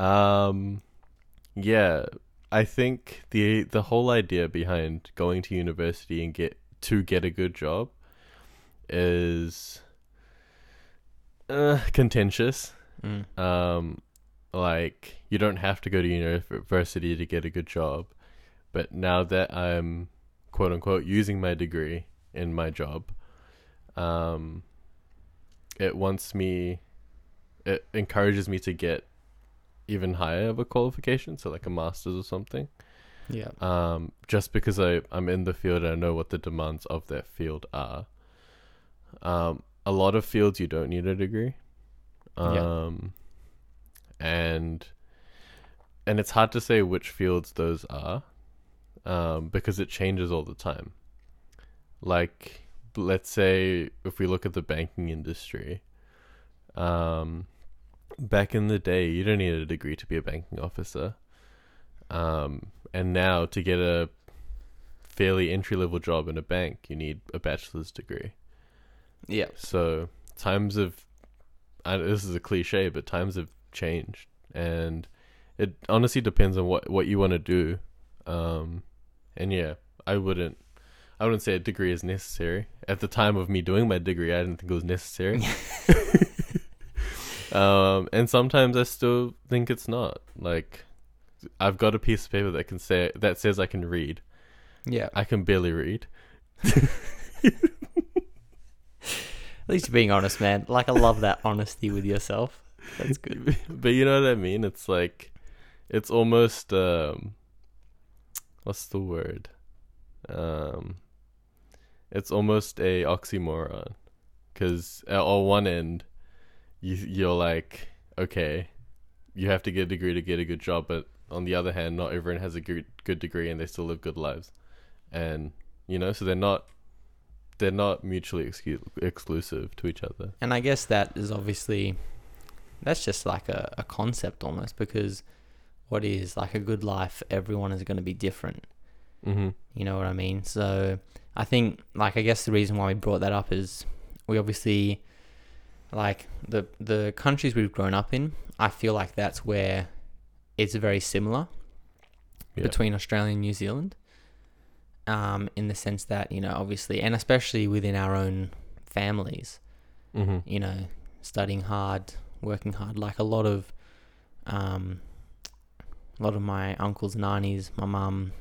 um, 0.03 0.83
yeah, 1.55 2.07
I 2.51 2.65
think 2.65 3.23
the 3.31 3.65
the 3.65 3.83
whole 3.83 4.11
idea 4.11 4.49
behind 4.49 5.11
going 5.15 5.43
to 5.43 5.55
university 5.55 6.25
and 6.25 6.33
get 6.33 6.57
to 6.83 7.03
get 7.03 7.25
a 7.25 7.31
good 7.31 7.55
job 7.55 7.91
is 8.89 9.81
uh, 11.49 11.79
contentious. 11.93 12.73
Mm. 13.03 13.39
Um, 13.39 14.01
like 14.53 15.17
you 15.29 15.39
don't 15.39 15.57
have 15.59 15.81
to 15.83 15.91
go 15.91 16.01
to 16.03 16.09
university 16.09 17.15
to 17.17 17.27
get 17.27 17.45
a 17.45 17.51
good 17.51 17.67
job, 17.67 18.07
but 18.73 18.93
now 18.93 19.23
that 19.25 19.55
I'm 19.55 20.09
quote 20.53 20.73
unquote 20.73 21.05
using 21.05 21.41
my 21.41 21.55
degree 21.55 22.07
in 22.33 22.55
my 22.55 22.71
job, 22.71 23.11
um, 23.97 24.63
it 25.79 25.97
wants 25.97 26.35
me, 26.35 26.81
it 27.65 27.87
encourages 27.95 28.49
me 28.49 28.59
to 28.61 28.73
get 28.73 29.07
even 29.87 30.15
higher 30.15 30.49
of 30.49 30.59
a 30.59 30.65
qualification, 30.65 31.39
so 31.39 31.51
like 31.51 31.67
a 31.67 31.71
master's 31.71 32.15
or 32.15 32.25
something. 32.25 32.69
Yeah. 33.31 33.51
Um, 33.61 34.13
just 34.27 34.53
because 34.53 34.81
I 34.81 35.03
I'm 35.13 35.29
in 35.29 35.45
the 35.45 35.55
field 35.55 35.83
and 35.83 35.93
I 35.93 35.95
know 35.95 36.15
what 36.15 36.31
the 36.31 36.39
demands 36.39 36.87
of 36.87 37.07
that 37.09 37.27
field 37.27 37.67
are. 37.73 38.07
Um, 39.23 39.63
a 39.85 39.93
lot 39.93 40.15
of 40.15 40.25
fields 40.25 40.61
you 40.61 40.67
don't 40.67 40.89
need 40.89 41.07
a 41.07 41.15
degree. 41.15 41.55
Yeah. 42.37 42.85
Um, 42.85 43.13
and 44.21 44.87
and 46.07 46.19
it's 46.19 46.31
hard 46.31 46.53
to 46.53 46.61
say 46.61 46.83
which 46.83 47.11
fields 47.11 47.53
those 47.53 47.85
are, 47.91 48.23
um, 49.05 49.49
because 49.49 49.79
it 49.79 49.89
changes 49.89 50.33
all 50.33 50.43
the 50.43 50.55
time. 50.55 50.93
Like, 52.01 52.68
let's 52.97 53.31
say 53.31 53.91
if 54.05 54.19
we 54.19 54.27
look 54.27 54.47
at 54.47 54.53
the 54.53 54.63
banking 54.63 55.09
industry, 55.09 55.83
um, 56.75 57.47
back 58.19 58.55
in 58.55 58.69
the 58.69 58.79
day, 58.79 59.09
you 59.09 59.25
don't 59.25 59.39
need 59.39 59.55
a 59.55 59.67
degree 59.67 59.97
to 59.97 60.07
be 60.07 60.17
a 60.17 60.23
banking 60.23 60.61
officer. 60.61 61.15
Um, 62.11 62.69
and 62.93 63.13
now 63.13 63.47
to 63.47 63.63
get 63.63 63.79
a 63.79 64.09
fairly 65.03 65.51
entry 65.51 65.77
level 65.77 65.99
job 65.99 66.29
in 66.29 66.39
a 66.39 66.43
bank, 66.43 66.87
you 66.89 66.97
need 66.97 67.21
a 67.35 67.39
bachelor's 67.39 67.91
degree. 67.91 68.33
Yeah. 69.27 69.49
So 69.57 70.09
times 70.37 70.77
have, 70.77 71.05
I, 71.85 71.97
this 71.97 72.25
is 72.25 72.35
a 72.35 72.41
cliche, 72.41 72.89
but 72.89 73.07
times 73.07 73.37
have 73.37 73.51
changed, 73.73 74.29
and 74.55 75.07
it 75.59 75.75
honestly 75.89 76.21
depends 76.21 76.57
on 76.57 76.67
what 76.67 76.89
what 76.89 77.07
you 77.07 77.19
want 77.19 77.33
to 77.33 77.39
do. 77.39 77.79
Um, 78.27 78.83
and 79.37 79.53
yeah, 79.53 79.75
I 80.07 80.17
wouldn't, 80.17 80.59
I 81.21 81.25
wouldn't 81.25 81.43
say 81.43 81.55
a 81.55 81.59
degree 81.59 81.93
is 81.93 82.05
necessary. 82.05 82.69
At 82.87 83.01
the 83.01 83.09
time 83.09 83.37
of 83.37 83.49
me 83.49 83.61
doing 83.61 83.89
my 83.89 83.99
degree, 83.99 84.33
I 84.33 84.39
didn't 84.39 84.61
think 84.61 84.71
it 84.71 84.75
was 84.75 84.85
necessary. 84.85 85.43
um, 87.53 88.09
and 88.13 88.31
sometimes 88.31 88.77
I 88.77 88.85
still 88.85 89.35
think 89.49 89.69
it's 89.69 89.89
not. 89.89 90.19
Like, 90.37 90.85
I've 91.59 91.77
got 91.77 91.95
a 91.95 91.99
piece 91.99 92.27
of 92.27 92.33
paper 92.33 92.51
that 92.53 92.65
can 92.65 92.79
say 92.79 93.11
that 93.17 93.39
says 93.39 93.59
I 93.59 93.67
can 93.67 93.85
read. 93.85 94.21
Yeah. 94.85 95.09
I 95.15 95.25
can 95.25 95.45
barely 95.45 95.73
read. 95.73 96.07
At 96.65 96.75
least 99.69 99.89
you're 99.89 99.93
being 99.93 100.11
honest, 100.11 100.41
man. 100.41 100.65
Like 100.69 100.89
I 100.89 100.93
love 100.93 101.21
that 101.21 101.41
honesty 101.45 101.91
with 101.91 102.05
yourself. 102.05 102.63
That's 102.97 103.19
good. 103.19 103.57
but 103.69 103.91
you 103.91 104.05
know 104.05 104.23
what 104.23 104.31
I 104.31 104.35
mean? 104.35 104.65
It's 104.65 104.89
like 104.89 105.33
it's 105.89 106.11
almost 106.11 106.73
um 106.73 107.35
what's 108.63 108.87
the 108.87 108.99
word? 108.99 109.51
Um 110.29 110.97
it's 112.11 112.31
almost 112.31 112.81
a 112.81 113.03
oxymoron 113.05 113.95
cuz 114.55 115.05
on 115.09 115.45
one 115.45 115.67
end 115.67 116.05
you 116.81 116.95
you're 116.95 117.35
like 117.35 117.89
okay, 118.17 118.69
you 119.35 119.49
have 119.49 119.63
to 119.63 119.71
get 119.71 119.83
a 119.83 119.87
degree 119.87 120.15
to 120.15 120.23
get 120.23 120.41
a 120.41 120.45
good 120.45 120.61
job, 120.61 120.87
but 120.89 121.07
on 121.31 121.45
the 121.45 121.55
other 121.55 121.73
hand, 121.73 121.97
not 121.97 122.13
everyone 122.13 122.41
has 122.43 122.55
a 122.55 122.61
good 122.61 122.85
good 123.05 123.19
degree 123.19 123.49
and 123.51 123.61
they 123.61 123.67
still 123.67 123.85
live 123.87 124.01
good 124.01 124.17
lives. 124.17 124.51
And 125.13 125.53
you 125.87 125.99
know, 125.99 126.13
so 126.13 126.25
they're 126.25 126.35
not 126.35 126.65
they're 127.59 127.71
not 127.71 128.05
mutually 128.05 128.51
exclusive 129.03 129.75
to 129.77 129.87
each 129.87 130.03
other. 130.05 130.33
And 130.41 130.55
I 130.55 130.61
guess 130.61 130.85
that 130.87 131.17
is 131.17 131.31
obviously 131.31 131.97
that's 132.83 133.05
just 133.05 133.27
like 133.27 133.49
a, 133.49 133.75
a 133.77 133.83
concept 133.85 134.45
almost 134.45 134.77
because 134.77 135.23
what 135.89 136.05
is 136.05 136.37
like 136.37 136.55
a 136.55 136.61
good 136.61 136.85
life, 136.85 137.23
everyone 137.31 137.73
is 137.73 137.83
going 137.83 137.97
to 137.97 138.03
be 138.03 138.15
different. 138.15 138.65
Mhm. 139.27 139.55
You 139.75 139.85
know 139.85 139.97
what 139.97 140.07
I 140.07 140.13
mean? 140.13 140.45
So 140.45 140.99
I 141.39 141.45
think 141.45 141.81
like 141.95 142.17
I 142.17 142.23
guess 142.23 142.45
the 142.45 142.53
reason 142.53 142.77
why 142.77 142.89
we 142.89 142.95
brought 142.95 143.21
that 143.21 143.33
up 143.33 143.53
is 143.53 143.87
we 144.27 144.37
obviously 144.39 145.01
like 145.93 146.27
the 146.47 146.67
the 146.81 147.13
countries 147.17 147.55
we've 147.55 147.73
grown 147.73 147.95
up 147.95 148.13
in, 148.13 148.33
I 148.59 148.69
feel 148.69 148.93
like 148.93 149.15
that's 149.15 149.45
where 149.45 149.89
it's 150.59 150.75
very 150.75 151.01
similar 151.01 151.47
Yeah. 152.57 152.65
between 152.65 152.93
Australia 152.93 153.33
and 153.33 153.41
New 153.41 153.55
Zealand. 153.55 153.95
Um, 155.07 155.49
in 155.57 155.69
the 155.69 155.75
sense 155.75 156.05
that, 156.05 156.31
you 156.31 156.41
know, 156.41 156.53
obviously 156.55 157.01
and 157.01 157.15
especially 157.15 157.67
within 157.67 157.95
our 157.95 158.15
own 158.15 158.51
families, 158.85 159.59
Mhm. 160.15 160.43
you 160.45 160.61
know, 160.61 160.87
studying 161.23 161.63
hard, 161.63 162.13
working 162.43 162.75
hard. 162.75 162.99
Like 162.99 163.19
a 163.19 163.23
lot 163.23 163.47
of, 163.47 163.73
um, 164.45 165.01
a 166.19 166.23
lot 166.23 166.35
of 166.35 166.43
my 166.43 166.75
uncles 166.77 167.15
and 167.15 167.25
aunties, 167.25 167.71
my 167.77 167.87
mum, 167.87 168.33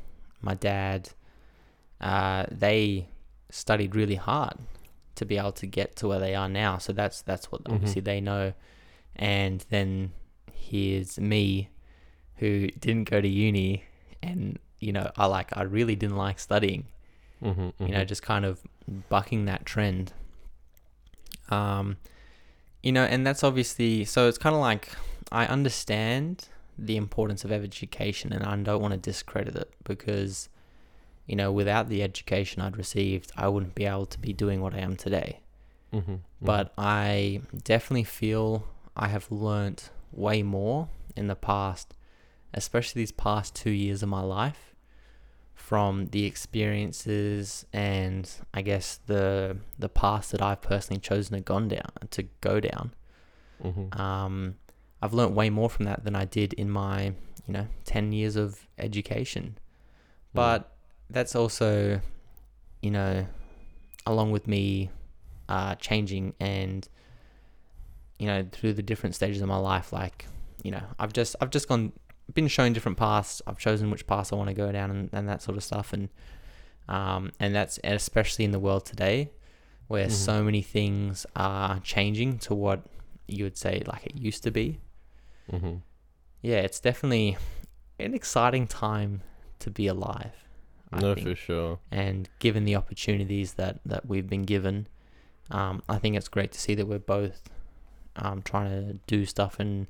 my 0.41 0.55
dad, 0.55 1.11
uh, 2.01 2.45
they 2.51 3.07
studied 3.49 3.95
really 3.95 4.15
hard 4.15 4.55
to 5.15 5.25
be 5.25 5.37
able 5.37 5.51
to 5.53 5.65
get 5.65 5.95
to 5.95 6.07
where 6.07 6.19
they 6.19 6.35
are 6.35 6.49
now. 6.49 6.77
So 6.77 6.93
that's 6.93 7.21
that's 7.21 7.51
what 7.51 7.63
Mhm. 7.63 7.73
obviously 7.73 8.01
they 8.01 8.21
know. 8.21 8.53
And 9.15 9.65
then 9.69 10.11
here's 10.53 11.19
me, 11.19 11.69
who 12.35 12.67
didn't 12.79 13.05
go 13.05 13.19
to 13.21 13.27
uni, 13.27 13.83
and 14.21 14.59
you 14.79 14.91
know, 14.91 15.09
I 15.17 15.25
like 15.25 15.55
I 15.57 15.63
really 15.63 15.95
didn't 15.95 16.17
like 16.17 16.39
studying 16.39 16.85
Mhm. 17.41 17.73
you 17.79 17.87
know, 17.89 18.01
mhm. 18.03 18.07
just 18.07 18.21
kind 18.21 18.45
of 18.45 18.61
bucking 19.09 19.45
that 19.45 19.65
trend. 19.65 20.13
Um, 21.49 21.97
you 22.83 22.91
know, 22.91 23.03
and 23.05 23.25
that's 23.25 23.43
obviously 23.43 24.05
so 24.05 24.27
it's 24.27 24.37
kind 24.37 24.55
of 24.55 24.61
like 24.61 24.89
I 25.31 25.45
understand 25.45 26.47
the 26.77 26.95
importance 26.95 27.43
of 27.43 27.51
education, 27.51 28.31
and 28.31 28.43
I 28.43 28.55
don't 28.57 28.81
want 28.81 28.93
to 28.93 28.97
discredit 28.99 29.55
it 29.55 29.73
because, 29.83 30.47
you 31.27 31.35
know, 31.35 31.51
without 31.51 31.89
the 31.89 32.01
education 32.01 32.61
I'd 32.61 32.77
received, 32.77 33.31
I 33.35 33.47
wouldn't 33.49 33.75
be 33.75 33.85
able 33.85 34.05
to 34.07 34.19
be 34.19 34.33
doing 34.33 34.61
what 34.61 34.73
I 34.73 34.79
am 34.79 34.95
today. 34.95 35.41
Mhm, 35.93 36.03
mhm. 36.05 36.19
But 36.41 36.73
I 36.77 37.41
definitely 37.63 38.05
feel 38.05 38.65
I 38.95 39.07
have 39.09 39.31
learnt 39.31 39.89
way 40.11 40.41
more 40.41 40.89
in 41.15 41.27
the 41.27 41.35
past, 41.35 41.93
especially 42.53 43.01
these 43.01 43.11
past 43.11 43.55
two 43.55 43.69
years 43.71 44.01
of 44.03 44.09
my 44.09 44.21
life, 44.21 44.73
from 45.53 46.07
the 46.07 46.25
experiences 46.25 47.65
and 47.73 48.29
I 48.53 48.61
guess 48.61 48.99
the 49.05 49.57
the 49.77 49.89
path 49.89 50.29
that 50.31 50.41
I've 50.41 50.61
personally 50.61 50.99
chosen 51.01 51.35
to 51.35 51.41
gone 51.41 51.67
down 51.67 51.91
to 52.11 52.23
go 52.41 52.59
down. 52.59 52.93
Mhm. 53.63 53.99
Um, 53.99 54.55
I've 55.01 55.13
learnt 55.13 55.33
way 55.33 55.49
more 55.49 55.69
from 55.69 55.85
that 55.85 56.03
than 56.03 56.15
I 56.15 56.25
did 56.25 56.53
in 56.53 56.69
my 56.69 57.13
you 57.45 57.53
know 57.53 57.67
ten 57.85 58.11
years 58.11 58.35
of 58.35 58.67
education. 58.77 59.57
But 60.33 60.76
that's 61.09 61.35
also, 61.35 62.01
you 62.81 62.91
know, 62.91 63.25
along 64.05 64.31
with 64.31 64.47
me 64.47 64.89
uh, 65.49 65.75
changing 65.75 66.33
and, 66.39 66.87
you 68.19 68.27
know, 68.27 68.45
through 68.51 68.73
the 68.73 68.83
different 68.83 69.15
stages 69.15 69.41
of 69.41 69.47
my 69.47 69.57
life, 69.57 69.93
like, 69.93 70.25
you 70.63 70.71
know, 70.71 70.83
I've 70.99 71.13
just 71.13 71.35
I've 71.39 71.49
just 71.51 71.67
gone 71.67 71.93
been 72.33 72.47
shown 72.47 72.73
different 72.73 72.97
paths. 72.97 73.41
I've 73.47 73.57
chosen 73.57 73.89
which 73.91 74.05
paths 74.07 74.33
I 74.33 74.35
want 74.35 74.49
to 74.49 74.53
go 74.53 74.71
down 74.71 74.91
and, 74.91 75.09
and 75.13 75.29
that 75.29 75.41
sort 75.41 75.55
of 75.57 75.63
stuff. 75.63 75.93
And 75.93 76.09
um, 76.89 77.31
and 77.39 77.53
that's 77.55 77.77
and 77.79 77.93
especially 77.93 78.45
in 78.45 78.51
the 78.51 78.59
world 78.59 78.85
today, 78.85 79.31
where 79.87 80.07
Mhm. 80.07 80.11
so 80.11 80.43
many 80.43 80.61
things 80.61 81.25
are 81.35 81.79
changing 81.79 82.39
to 82.39 82.55
what 82.55 82.81
you 83.27 83.43
would 83.43 83.57
say 83.57 83.83
like 83.85 84.05
it 84.05 84.17
used 84.17 84.43
to 84.43 84.51
be. 84.51 84.79
Mhm. 85.51 85.81
Yeah, 86.41 86.57
it's 86.57 86.79
definitely 86.79 87.37
an 87.99 88.13
exciting 88.13 88.67
time 88.67 89.21
to 89.59 89.69
be 89.69 89.87
alive. 89.87 90.46
I 90.91 90.99
No, 90.99 91.15
think 91.15 91.27
for 91.27 91.35
sure. 91.35 91.79
and 91.91 92.29
given 92.39 92.63
the 92.65 92.75
opportunities 92.75 93.53
that 93.53 93.79
that 93.85 94.05
we've 94.05 94.29
been 94.29 94.43
given, 94.43 94.87
um, 95.51 95.81
I 95.89 95.97
think 95.97 96.15
it's 96.15 96.27
great 96.29 96.51
to 96.53 96.59
see 96.59 96.75
that 96.75 96.87
we're 96.87 96.99
both 96.99 97.49
um, 98.15 98.41
trying 98.41 98.69
to 98.69 98.99
do 99.07 99.25
stuff 99.25 99.59
and 99.59 99.87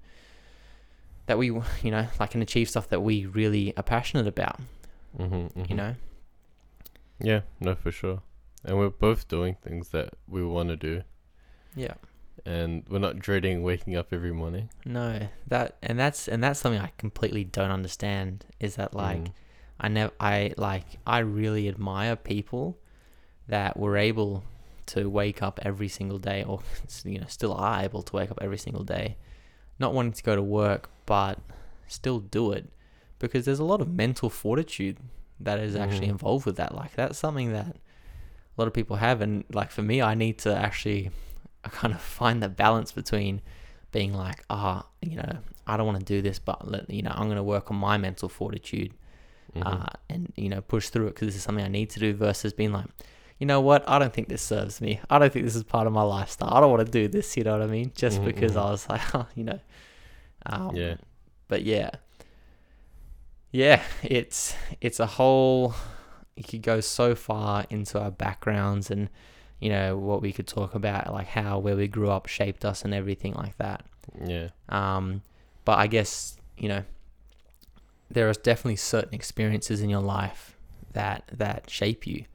that 1.28 1.38
we 1.38 1.48
you 1.48 1.92
know 1.92 2.08
like 2.20 2.32
can 2.32 2.42
achieve 2.42 2.70
stuff 2.70 2.90
that 2.90 3.02
we 3.02 3.26
really 3.26 3.76
are 3.78 3.84
passionate 3.84 4.28
about. 4.28 4.60
Mhm, 5.18 5.52
mhm. 5.54 5.70
You 5.70 5.76
know, 5.76 5.96
Yeah, 7.20 7.42
no, 7.60 7.76
for 7.76 7.92
sure. 7.92 8.22
And 8.64 8.78
we're 8.78 8.90
both 8.90 9.28
doing 9.28 9.56
things 9.62 9.90
that 9.90 10.14
we 10.28 10.44
want 10.44 10.70
to 10.70 10.76
do, 10.76 11.04
yeah. 11.76 11.94
and 12.46 12.84
we're 12.90 13.00
not 13.00 13.20
dreading 13.20 13.64
waking 13.64 13.96
up 13.96 14.12
every 14.12 14.32
morning. 14.34 14.70
No, 14.86 15.28
that 15.48 15.78
and 15.82 15.98
that's 16.00 16.28
and 16.28 16.44
that's 16.44 16.60
something 16.60 16.82
I 16.82 16.92
completely 16.98 17.44
don't 17.44 17.72
understand. 17.72 18.46
Is 18.60 18.76
that 18.76 18.94
like 18.94 19.20
Mm. 19.20 19.32
I 19.80 19.88
never 19.90 20.12
I 20.20 20.54
like 20.58 20.86
I 21.06 21.20
really 21.20 21.68
admire 21.68 22.16
people 22.16 22.78
that 23.48 23.78
were 23.78 23.96
able 23.98 24.44
to 24.88 25.10
wake 25.10 25.44
up 25.44 25.60
every 25.64 25.88
single 25.88 26.18
day, 26.18 26.44
or 26.44 26.62
you 27.06 27.20
know, 27.20 27.28
still 27.28 27.54
are 27.54 27.82
able 27.84 28.02
to 28.04 28.16
wake 28.16 28.32
up 28.32 28.40
every 28.42 28.58
single 28.58 28.84
day, 28.84 29.18
not 29.80 29.94
wanting 29.94 30.14
to 30.14 30.24
go 30.24 30.36
to 30.36 30.42
work, 30.42 30.90
but 31.06 31.40
still 31.88 32.20
do 32.20 32.52
it, 32.52 32.70
because 33.20 33.46
there's 33.46 33.60
a 33.60 33.64
lot 33.64 33.82
of 33.82 33.88
mental 33.94 34.30
fortitude 34.30 34.98
that 35.40 35.60
is 35.60 35.76
actually 35.76 36.08
Mhm. 36.08 36.12
involved 36.12 36.46
with 36.46 36.56
that. 36.58 36.74
Like 36.74 36.96
that's 36.96 37.18
something 37.20 37.52
that 37.54 37.68
a 37.68 38.56
lot 38.58 38.68
of 38.68 38.74
people 38.74 38.96
have, 38.98 39.22
and 39.22 39.44
like 39.54 39.72
for 39.72 39.82
me, 39.84 40.02
I 40.02 40.16
need 40.16 40.38
to 40.40 40.56
actually 40.56 41.12
kind 41.64 41.94
of 41.94 42.02
find 42.02 42.42
the 42.42 42.50
balance 42.50 42.92
between 42.92 43.42
being 43.92 44.14
like, 44.14 44.44
ah, 44.50 44.86
you 45.02 45.16
know, 45.18 45.38
I 45.66 45.78
don't 45.78 45.86
want 45.86 46.00
to 46.00 46.06
do 46.06 46.22
this, 46.22 46.40
but 46.40 46.68
let, 46.68 46.90
you 46.90 47.02
know, 47.04 47.12
I'm 47.14 47.26
going 47.28 47.36
to 47.38 47.44
work 47.44 47.70
on 47.72 47.78
my 47.78 47.98
mental 47.98 48.30
fortitude 48.30 48.94
Mhm. 49.56 49.64
uh, 49.66 49.86
and 50.10 50.32
you 50.36 50.50
know 50.50 50.62
push 50.62 50.90
through 50.90 51.08
it 51.08 51.16
because 51.16 51.28
this 51.30 51.36
is 51.36 51.44
something 51.44 51.64
I 51.66 51.70
need 51.70 51.90
to 51.92 52.00
do 52.00 52.14
versus 52.14 52.54
being 52.54 52.72
like, 52.74 52.86
you 53.40 53.46
know 53.46 53.62
what, 53.62 53.88
I 53.88 54.00
don't 54.00 54.14
think 54.14 54.28
this 54.30 54.42
serves 54.42 54.82
me. 54.82 55.00
I 55.10 55.20
don't 55.20 55.32
think 55.32 55.46
this 55.46 55.56
is 55.56 55.64
part 55.64 55.88
of 55.88 55.94
my 55.94 56.02
lifestyle. 56.04 56.54
I 56.54 56.60
don't 56.60 56.72
want 56.72 56.86
to 56.86 56.92
do 56.92 57.08
this. 57.08 57.38
You 57.38 57.44
know 57.44 57.52
what 57.58 57.62
I 57.62 57.68
mean? 57.68 57.92
Just 57.96 58.22
Mhm, 58.22 58.26
because 58.26 58.54
mhm. 58.54 58.62
I 58.62 58.72
was 58.72 58.90
like, 58.90 59.02
oh, 59.16 59.28
you 59.36 59.44
know, 59.46 59.60
um, 60.46 60.76
yeah. 60.76 60.96
But 61.48 61.64
yeah, 61.64 61.92
yeah, 63.52 63.82
it's 64.04 64.56
it's 64.82 65.00
a 65.00 65.06
whole. 65.06 65.74
You 66.36 66.44
could 66.44 66.62
go 66.62 66.82
so 66.82 67.16
far 67.16 67.66
into 67.70 68.00
our 68.00 68.12
backgrounds 68.12 68.92
and 68.92 69.10
you 69.60 69.70
know 69.70 69.98
what 69.98 70.22
we 70.22 70.32
could 70.32 70.48
talk 70.48 70.76
about, 70.76 71.12
like 71.12 71.28
how 71.28 71.58
where 71.60 71.76
we 71.76 71.88
grew 71.88 72.10
up 72.12 72.28
shaped 72.28 72.64
us 72.66 72.84
and 72.84 72.94
everything 72.94 73.34
like 73.34 73.58
that. 73.58 73.84
Yeah. 74.24 74.50
Um, 74.70 75.22
but 75.66 75.80
I 75.80 75.88
guess 75.88 76.38
you 76.58 76.70
know 76.70 76.84
there 78.10 78.30
are 78.30 78.34
definitely 78.34 78.76
certain 78.78 79.14
experiences 79.14 79.82
in 79.82 79.90
your 79.90 80.02
life 80.02 80.58
that 80.94 81.24
that 81.32 81.70
shape 81.70 82.08
you 82.08 82.26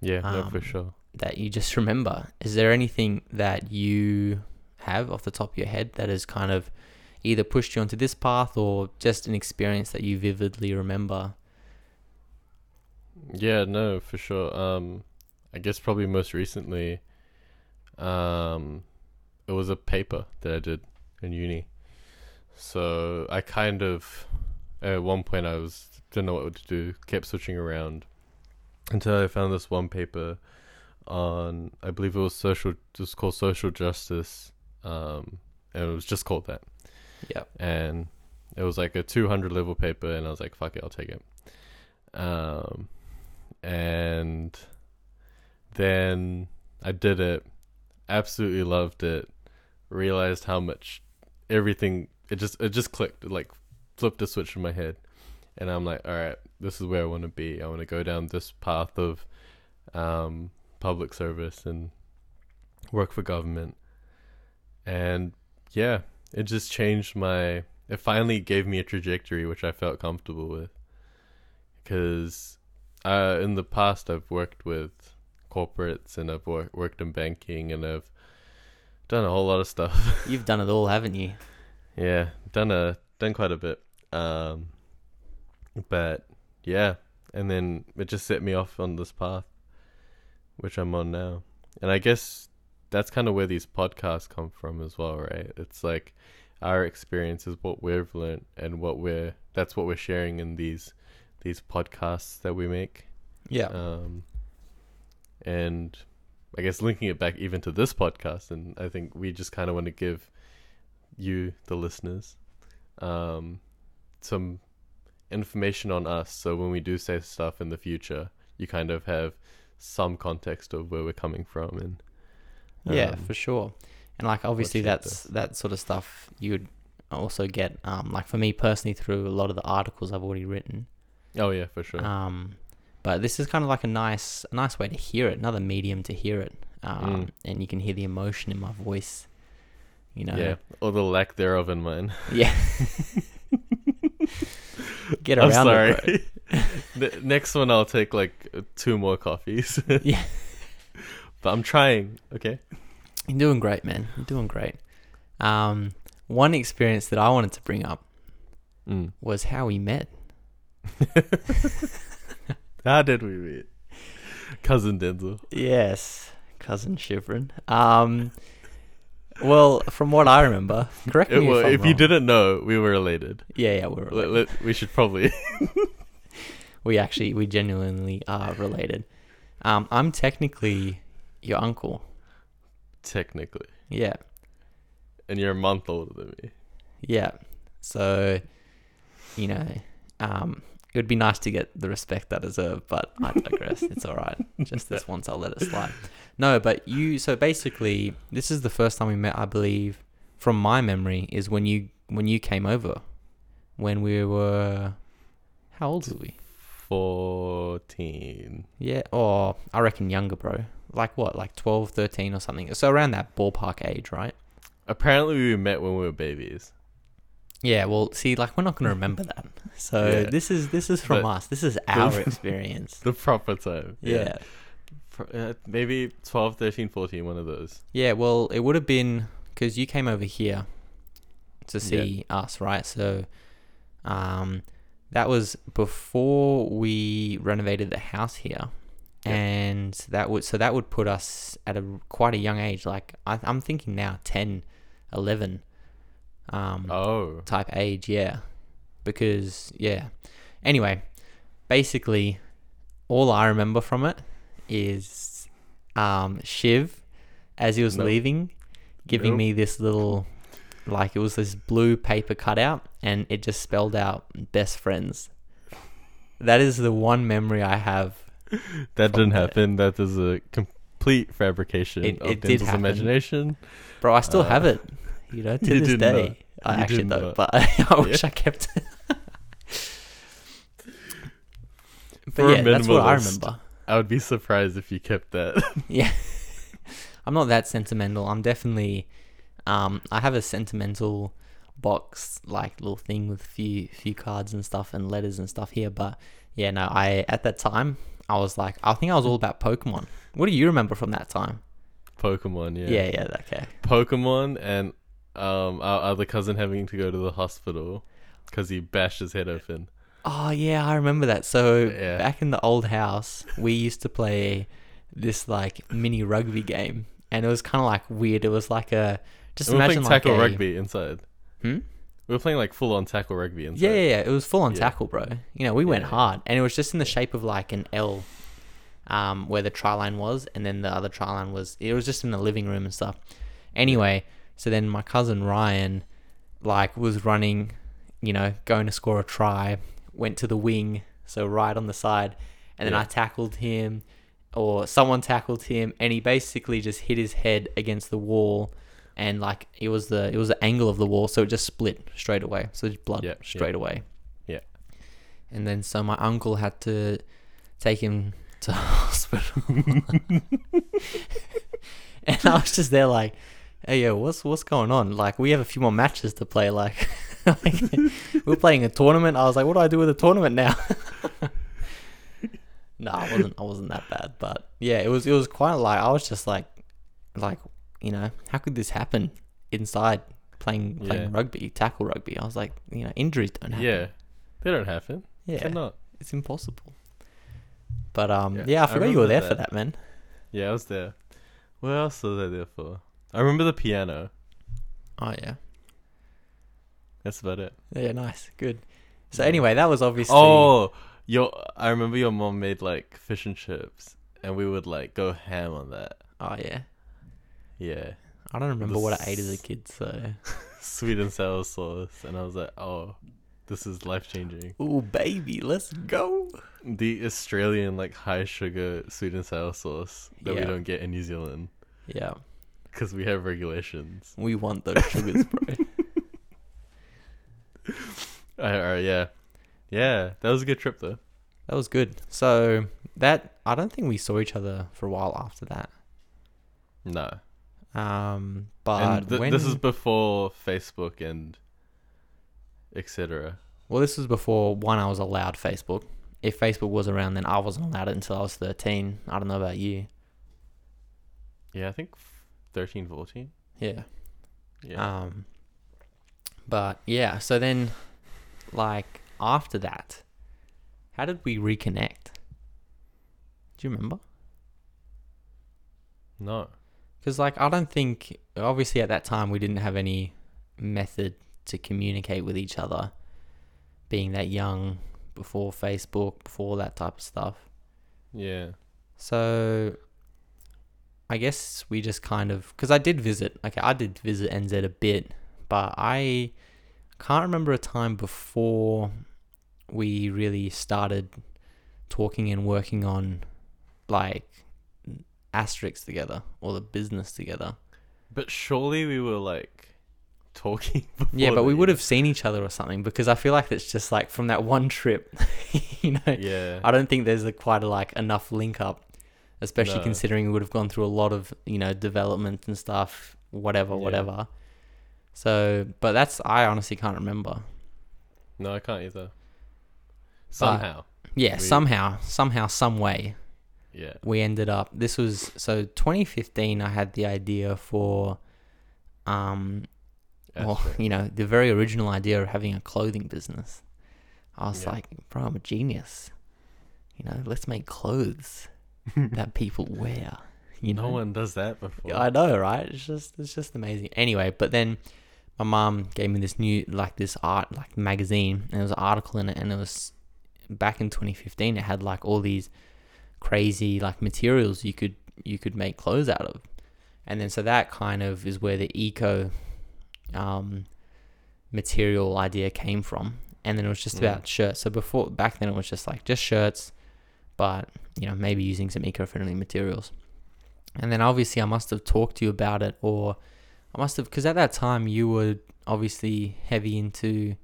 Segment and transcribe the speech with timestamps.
[0.00, 0.20] Yeah.
[0.22, 0.94] no, for Um, sure.
[1.14, 2.28] that you just remember.
[2.40, 4.42] Is there anything that you
[4.78, 6.70] have off the top of your head that has kind of
[7.24, 11.34] either pushed you onto this path or just an experience that you vividly remember?
[13.32, 14.54] Yeah, no, for sure.
[14.56, 15.02] Um,
[15.52, 17.00] I guess probably most recently,
[17.98, 18.84] um,
[19.46, 20.80] it was a paper that I did
[21.22, 21.66] in uni.
[22.54, 24.26] So I kind of,
[24.82, 28.04] at one point, I was didn't know what to do, kept switching around,
[28.92, 30.38] until I found this one paper
[31.06, 34.52] on, I believe it was social, it was called social justice,
[34.84, 35.38] um,
[35.74, 36.62] and it was just called that
[37.34, 37.48] Yep.
[37.58, 38.06] and
[38.56, 41.08] it was like a 200 level paper and i was like fuck it i'll take
[41.08, 41.22] it
[42.14, 42.88] um
[43.62, 44.58] and
[45.74, 46.48] then
[46.82, 47.44] i did it
[48.08, 49.28] absolutely loved it
[49.90, 51.02] realized how much
[51.50, 53.50] everything it just it just clicked like
[53.96, 54.96] flipped a switch in my head
[55.58, 57.62] and i'm like all right this is where i want to be.
[57.62, 59.26] I want to go down this path of
[59.94, 61.90] um public service and
[62.92, 63.76] work for government.
[64.84, 65.32] And
[65.72, 66.00] yeah
[66.32, 70.70] it just changed my it finally gave me a trajectory which i felt comfortable with.
[71.82, 72.58] Because
[73.04, 75.14] uh, in the past i've worked with
[75.50, 78.10] corporates and i've wor- worked in banking and i've
[79.08, 80.24] done a whole lot of stuff.
[80.28, 81.32] You've done it all, haven't you?
[81.96, 83.80] yeah done a done quite a bit
[84.12, 84.68] um
[85.88, 86.26] but
[86.64, 86.94] yeah.
[87.34, 89.44] And then it just set me off on this path
[90.56, 91.42] which i'm on now.
[91.82, 92.48] And i guess
[92.90, 95.52] that's kind of where these podcasts come from as well right?
[95.56, 96.14] It's like
[96.62, 100.94] our experience is what we've learned and what we're that's what we're sharing in these
[101.42, 103.06] these podcasts that we make.
[103.48, 103.66] Yeah.
[103.66, 104.22] um
[105.42, 105.96] and
[106.58, 109.68] i guess linking it back even to this podcast and i think we just kind
[109.68, 110.30] of want to give
[111.16, 112.36] you the listeners
[113.00, 113.60] um
[114.26, 114.60] some
[115.30, 119.04] information on us so when we do say stuff in the future you kind of
[119.06, 119.32] have
[119.78, 122.02] some context of where we're coming from and
[122.88, 123.74] yeah, um, for sure.
[124.18, 126.68] And like obviously that's that sort of stuff you would
[127.10, 130.44] also get um like for me personally through a lot of the articles I've already
[130.44, 130.86] written.
[131.38, 132.54] oh yeah for sure Um
[133.02, 135.60] but this is kind of like a nice a nice way to hear it, another
[135.60, 136.52] medium to hear it.
[136.82, 137.28] Um Mm.
[137.44, 139.26] and you can hear the emotion in my voice.
[140.14, 140.36] You know.
[140.36, 142.54] yeah or the lack thereof in mine Yeah.
[145.22, 146.04] Get i'm around it,
[146.50, 147.00] bro.
[147.00, 150.22] sorry next one i'll take like two more coffees Yeah.
[151.42, 152.58] but i'm trying okay
[153.28, 154.06] You're doing great, man.
[154.16, 154.76] You're doing great.
[155.40, 155.90] Um,
[156.28, 158.04] one experience that I wanted to bring up
[158.88, 159.12] mm.
[159.20, 160.08] was how we met.
[162.84, 163.66] How did we meet?
[164.62, 165.40] Cousin Denzel.
[165.50, 167.50] Yes, cousin Shivran.
[167.66, 168.30] Um,
[169.42, 172.78] well, from what I remember, correct me well, if, I'm if you didn't know, we
[172.78, 173.44] were related.
[173.54, 174.30] Yeah, yeah, we're related.
[174.50, 175.32] let- we should probably.
[176.84, 179.04] we actually, we genuinely are related.
[179.62, 181.00] Um, I'm technically
[181.42, 182.02] your uncle.
[183.02, 183.66] Technically.
[183.88, 184.14] Yeah,
[185.28, 186.50] And you're a month older than me.
[187.02, 187.32] yeah.
[187.80, 188.40] So,
[189.36, 189.66] you know,
[190.18, 193.82] um, it would be nice to get the respect I deserve, but I digress.
[193.84, 194.36] it's all right.
[194.64, 195.92] Just this once, I'll let it slide.
[196.38, 197.18] No, but you.
[197.18, 199.38] So basically, this is the first time we met.
[199.38, 200.02] I believe,
[200.38, 203.00] from my memory, is when you when you came over,
[203.76, 204.94] when we were.
[205.78, 206.34] How old were we?
[206.88, 208.66] 14.
[208.78, 210.64] Yeah, or I reckon younger, bro.
[210.92, 212.72] Like what, like 12, 13 or something.
[212.74, 214.34] So around that ballpark age, right?
[214.88, 216.72] Apparently, we met when we were babies.
[217.62, 219.46] Yeah, well, see, like we're not gonna remember that.
[219.76, 220.30] So Yeah.
[220.30, 221.46] this is this is from But- us.
[221.48, 222.98] This is our experience.
[223.04, 223.96] The proper time.
[224.00, 224.32] Yeah.
[224.36, 224.46] Pro-
[225.32, 227.80] uh, maybe 12, 13, 14, one of those.
[227.92, 230.66] Yeah, well, it would have been because you came over here
[231.68, 232.84] to see us, right?
[232.86, 233.24] So,
[234.04, 234.62] um,
[235.10, 238.68] that was before we renovated the house here,
[239.24, 239.32] Yeah.
[239.32, 242.84] and that would so that would put us at a quite a young age.
[242.86, 244.62] Like I, I'm thinking now, 10,
[245.12, 245.62] 11,
[246.50, 247.40] um, Oh.
[247.44, 248.08] type age.
[248.08, 248.38] Yeah,
[249.04, 250.08] because yeah.
[250.64, 251.02] Anyway,
[251.68, 252.38] basically,
[253.08, 254.18] all I remember from it
[254.68, 255.48] is
[255.94, 257.00] um, Shiv,
[257.58, 258.06] as he was Nope.
[258.06, 258.50] leaving,
[259.06, 259.38] giving Nope.
[259.38, 260.26] me this little,
[260.86, 265.30] like it was this blue paper cutout, and it just spelled out "best friends."
[266.40, 268.16] That is the one memory I have.
[268.96, 269.76] That didn't happen.
[269.76, 272.80] That is a complete fabrication It- of it did happen.
[272.80, 273.56] imagination.
[274.00, 274.80] Bro, I still Uh, have it.
[275.32, 276.28] You know, to you this day.
[276.28, 276.36] not.
[276.64, 278.84] I You actually don't, but I wish I kept it.
[279.08, 279.18] but
[282.34, 283.60] For yeah, that's what I remember.
[283.88, 285.62] I would be surprised if you kept that.
[285.88, 286.12] Yeah.
[287.24, 288.28] I'm not that sentimental.
[288.28, 289.08] I'm definitely
[289.66, 291.34] um I have a sentimental
[291.76, 295.90] box like little thing with few few cards and stuff and letters and stuff here,
[295.90, 296.18] but
[296.54, 297.96] yeah, no, I at that time
[298.28, 300.06] I was like I think I was all about Pokemon.
[300.34, 301.60] What do you remember from that time?
[302.22, 302.88] Pokemon, yeah.
[302.88, 303.66] Yeah, yeah, okay.
[303.82, 304.92] Pokemon and
[305.34, 308.04] um our other cousin having to go to the hospital
[308.46, 309.88] because he bashed his head open.
[310.28, 311.44] Oh yeah, I remember that.
[311.44, 312.18] So Yeah.
[312.18, 314.66] back in the old house, we used to play
[315.14, 318.44] this like mini rugby game, and it was kind of like weird.
[318.44, 319.20] It was like a
[319.54, 321.20] just we were imagine like tackle a, rugby inside.
[321.62, 321.78] Hmm?
[322.26, 323.82] We were playing like full on tackle rugby inside.
[323.86, 324.80] Yeah, yeah, yeah, it was full on Yeah.
[324.80, 325.26] tackle, bro.
[325.54, 327.86] You know, we went hard, and it was just in the shape of like an
[327.92, 328.24] L,
[329.06, 331.76] um, where the try line was, and then the other try line was.
[331.78, 333.16] It was just in the living room and stuff.
[333.76, 334.24] Anyway,
[334.56, 336.02] so then my cousin Ryan,
[336.62, 337.72] like, was running,
[338.20, 339.76] you know, going to score a try,
[340.16, 342.36] went to the wing, so right on the side,
[342.78, 343.00] and then Yeah.
[343.00, 344.02] I tackled him,
[344.54, 348.72] or someone tackled him, and he basically just hit his head against the wall.
[349.18, 351.64] And like it was the it was the angle of the wall, so it just
[351.64, 352.68] split straight away.
[352.72, 353.36] So just blood Yeah, yeah.
[353.42, 354.02] straight away.
[354.46, 354.60] Yeah.
[355.50, 357.18] And then so my uncle had to
[357.80, 359.62] take him to hospital.
[362.24, 363.34] and I was just there like,
[363.86, 365.16] hey yo, what's what's going on?
[365.16, 366.68] Like we have a few more matches to play.
[366.70, 367.08] Like,
[367.46, 367.82] like
[368.44, 369.36] we're playing a tournament.
[369.36, 370.74] I was like, what do I do with a tournament now?
[372.98, 374.34] no, I wasn't I wasn't that bad.
[374.38, 376.66] But yeah, it was it was quite like I was just like
[377.36, 377.58] like,
[378.00, 379.30] you know, how could this happen
[379.70, 380.22] inside
[380.58, 381.28] playing playing Yeah.
[381.30, 382.38] rugby, tackle rugby?
[382.38, 383.84] I was like, you know, injuries don't happen.
[383.86, 384.06] Yeah.
[384.62, 385.24] They don't happen.
[385.44, 385.58] Yeah.
[385.58, 385.96] Cannot.
[386.18, 386.94] It's impossible.
[388.14, 389.58] But um, Yeah, yeah, I I forgot you were there for that.
[389.70, 389.94] that, man.
[390.50, 391.14] Yeah, I was there.
[391.80, 393.00] What else was I there for?
[393.34, 394.30] I remember the piano.
[395.18, 395.54] Oh yeah,
[397.26, 397.72] That's about it.
[397.92, 398.78] yeah, nice, good.
[399.32, 400.36] So anyway, that was obviously.
[400.36, 400.92] Oh,
[401.26, 405.32] your I remember your mom made like fish and chips, and we would like go
[405.32, 406.18] ham on that.
[406.40, 406.82] Oh yeah.
[407.78, 408.12] Yeah,
[408.52, 409.88] I don't remember what I ate as a kid.
[409.88, 410.22] So.
[410.80, 413.16] sweet and sour sauce, and I was like, oh,
[413.66, 414.76] this is life changing.
[414.80, 416.48] Ooh baby, let's go.
[416.84, 421.24] The Australian like high sugar sweet and sour sauce that we don't get in New
[421.24, 421.68] Zealand
[422.06, 422.34] Yeah,
[422.92, 424.32] because we have regulations.
[424.38, 425.74] we want those sugars, bro.
[428.58, 429.26] Alright, yeah,
[429.90, 431.18] yeah, that was a good trip though.
[431.66, 432.16] that was good.
[432.28, 435.90] So that I don't think we saw each other for a while after that.
[437.04, 437.30] No,
[437.94, 441.56] Um, but th- when this is before Facebook and
[442.94, 443.58] etc.
[443.88, 446.02] well, this was before one I was allowed Facebook.
[446.42, 449.18] If Facebook was around, then I wasn't allowed it until I was thirteen.
[449.28, 450.06] I don't know about you.
[451.72, 453.50] Yeah, I think f- 13, 14.
[453.80, 454.02] Yeah.
[454.82, 455.20] Yeah.
[455.24, 455.44] Um,
[456.68, 457.90] but yeah, so then,
[458.72, 460.22] like after that,
[461.12, 462.32] how did we reconnect?
[463.76, 464.18] Do you remember?
[466.38, 466.68] no.
[467.18, 470.32] Because like I don't think obviously at that time we didn't have any
[470.78, 473.10] method to communicate with each other,
[474.08, 474.98] being that young
[475.34, 477.68] before Facebook, before that type of stuff.
[478.32, 478.70] Yeah.
[479.16, 479.96] So
[481.28, 483.58] I guess we just kind of because I did visit.
[483.64, 485.32] Okay, I did visit NZ a bit,
[485.68, 486.52] but I
[487.18, 489.10] can't remember a time before
[489.90, 491.28] we really started
[492.08, 493.40] talking and working on
[494.08, 494.48] like
[495.54, 497.76] asterisks together or the business together.
[498.32, 499.88] But surely we were like
[500.54, 501.06] talking.
[501.32, 503.90] Yeah, but we would have seen each other or something because I feel like it's
[503.90, 505.34] just like from that one trip,
[506.02, 506.36] you know.
[506.38, 506.80] Yeah.
[506.82, 509.04] I don't think there's a, quite a, like enough link up,
[509.60, 510.04] especially No.
[510.04, 513.94] considering we would have gone through a lot of you know development and stuff, whatever,
[513.94, 514.00] Yeah.
[514.00, 514.48] whatever.
[515.36, 517.60] So, but that's I honestly can't remember.
[518.58, 519.32] No, I can't either.
[520.48, 521.04] Somehow.
[521.34, 523.36] Yeah, We- somehow, somehow, some way,
[523.92, 524.14] Yeah.
[524.24, 524.88] we ended up.
[524.94, 526.80] This was so 2015.
[526.80, 528.38] I had the idea for,
[529.26, 529.84] um,
[530.54, 533.82] well, you know, the very original idea of having a clothing business.
[534.56, 534.92] I was Yeah.
[534.92, 536.30] like, bro, I'm a genius.
[537.16, 538.68] You know, let's make clothes.
[539.16, 540.38] that people wear.
[540.80, 542.14] You know, no one does that before.
[542.14, 542.86] I know, right?
[542.88, 544.08] It's just it's just amazing.
[544.14, 544.96] Anyway, but then
[545.58, 548.98] my mom gave me this new like this art like magazine and there was an
[548.98, 550.12] article in it and it was
[550.68, 552.68] back in 2015 it had like all these
[553.40, 555.14] crazy like materials you could
[555.44, 556.60] you could make clothes out of.
[557.26, 559.50] And then so that kind of is where the eco
[560.34, 560.86] um
[561.72, 563.38] material idea came from.
[563.64, 564.20] And then it was just Mm.
[564.20, 564.80] about shirts.
[564.80, 566.92] So before back then it was just like just shirts
[567.56, 567.88] but
[568.20, 570.12] you know maybe using some eco-friendly materials.
[570.94, 573.36] And then obviously I must have talked to you about it or
[573.96, 575.56] I must have because at that time you were
[575.86, 577.56] obviously heavy into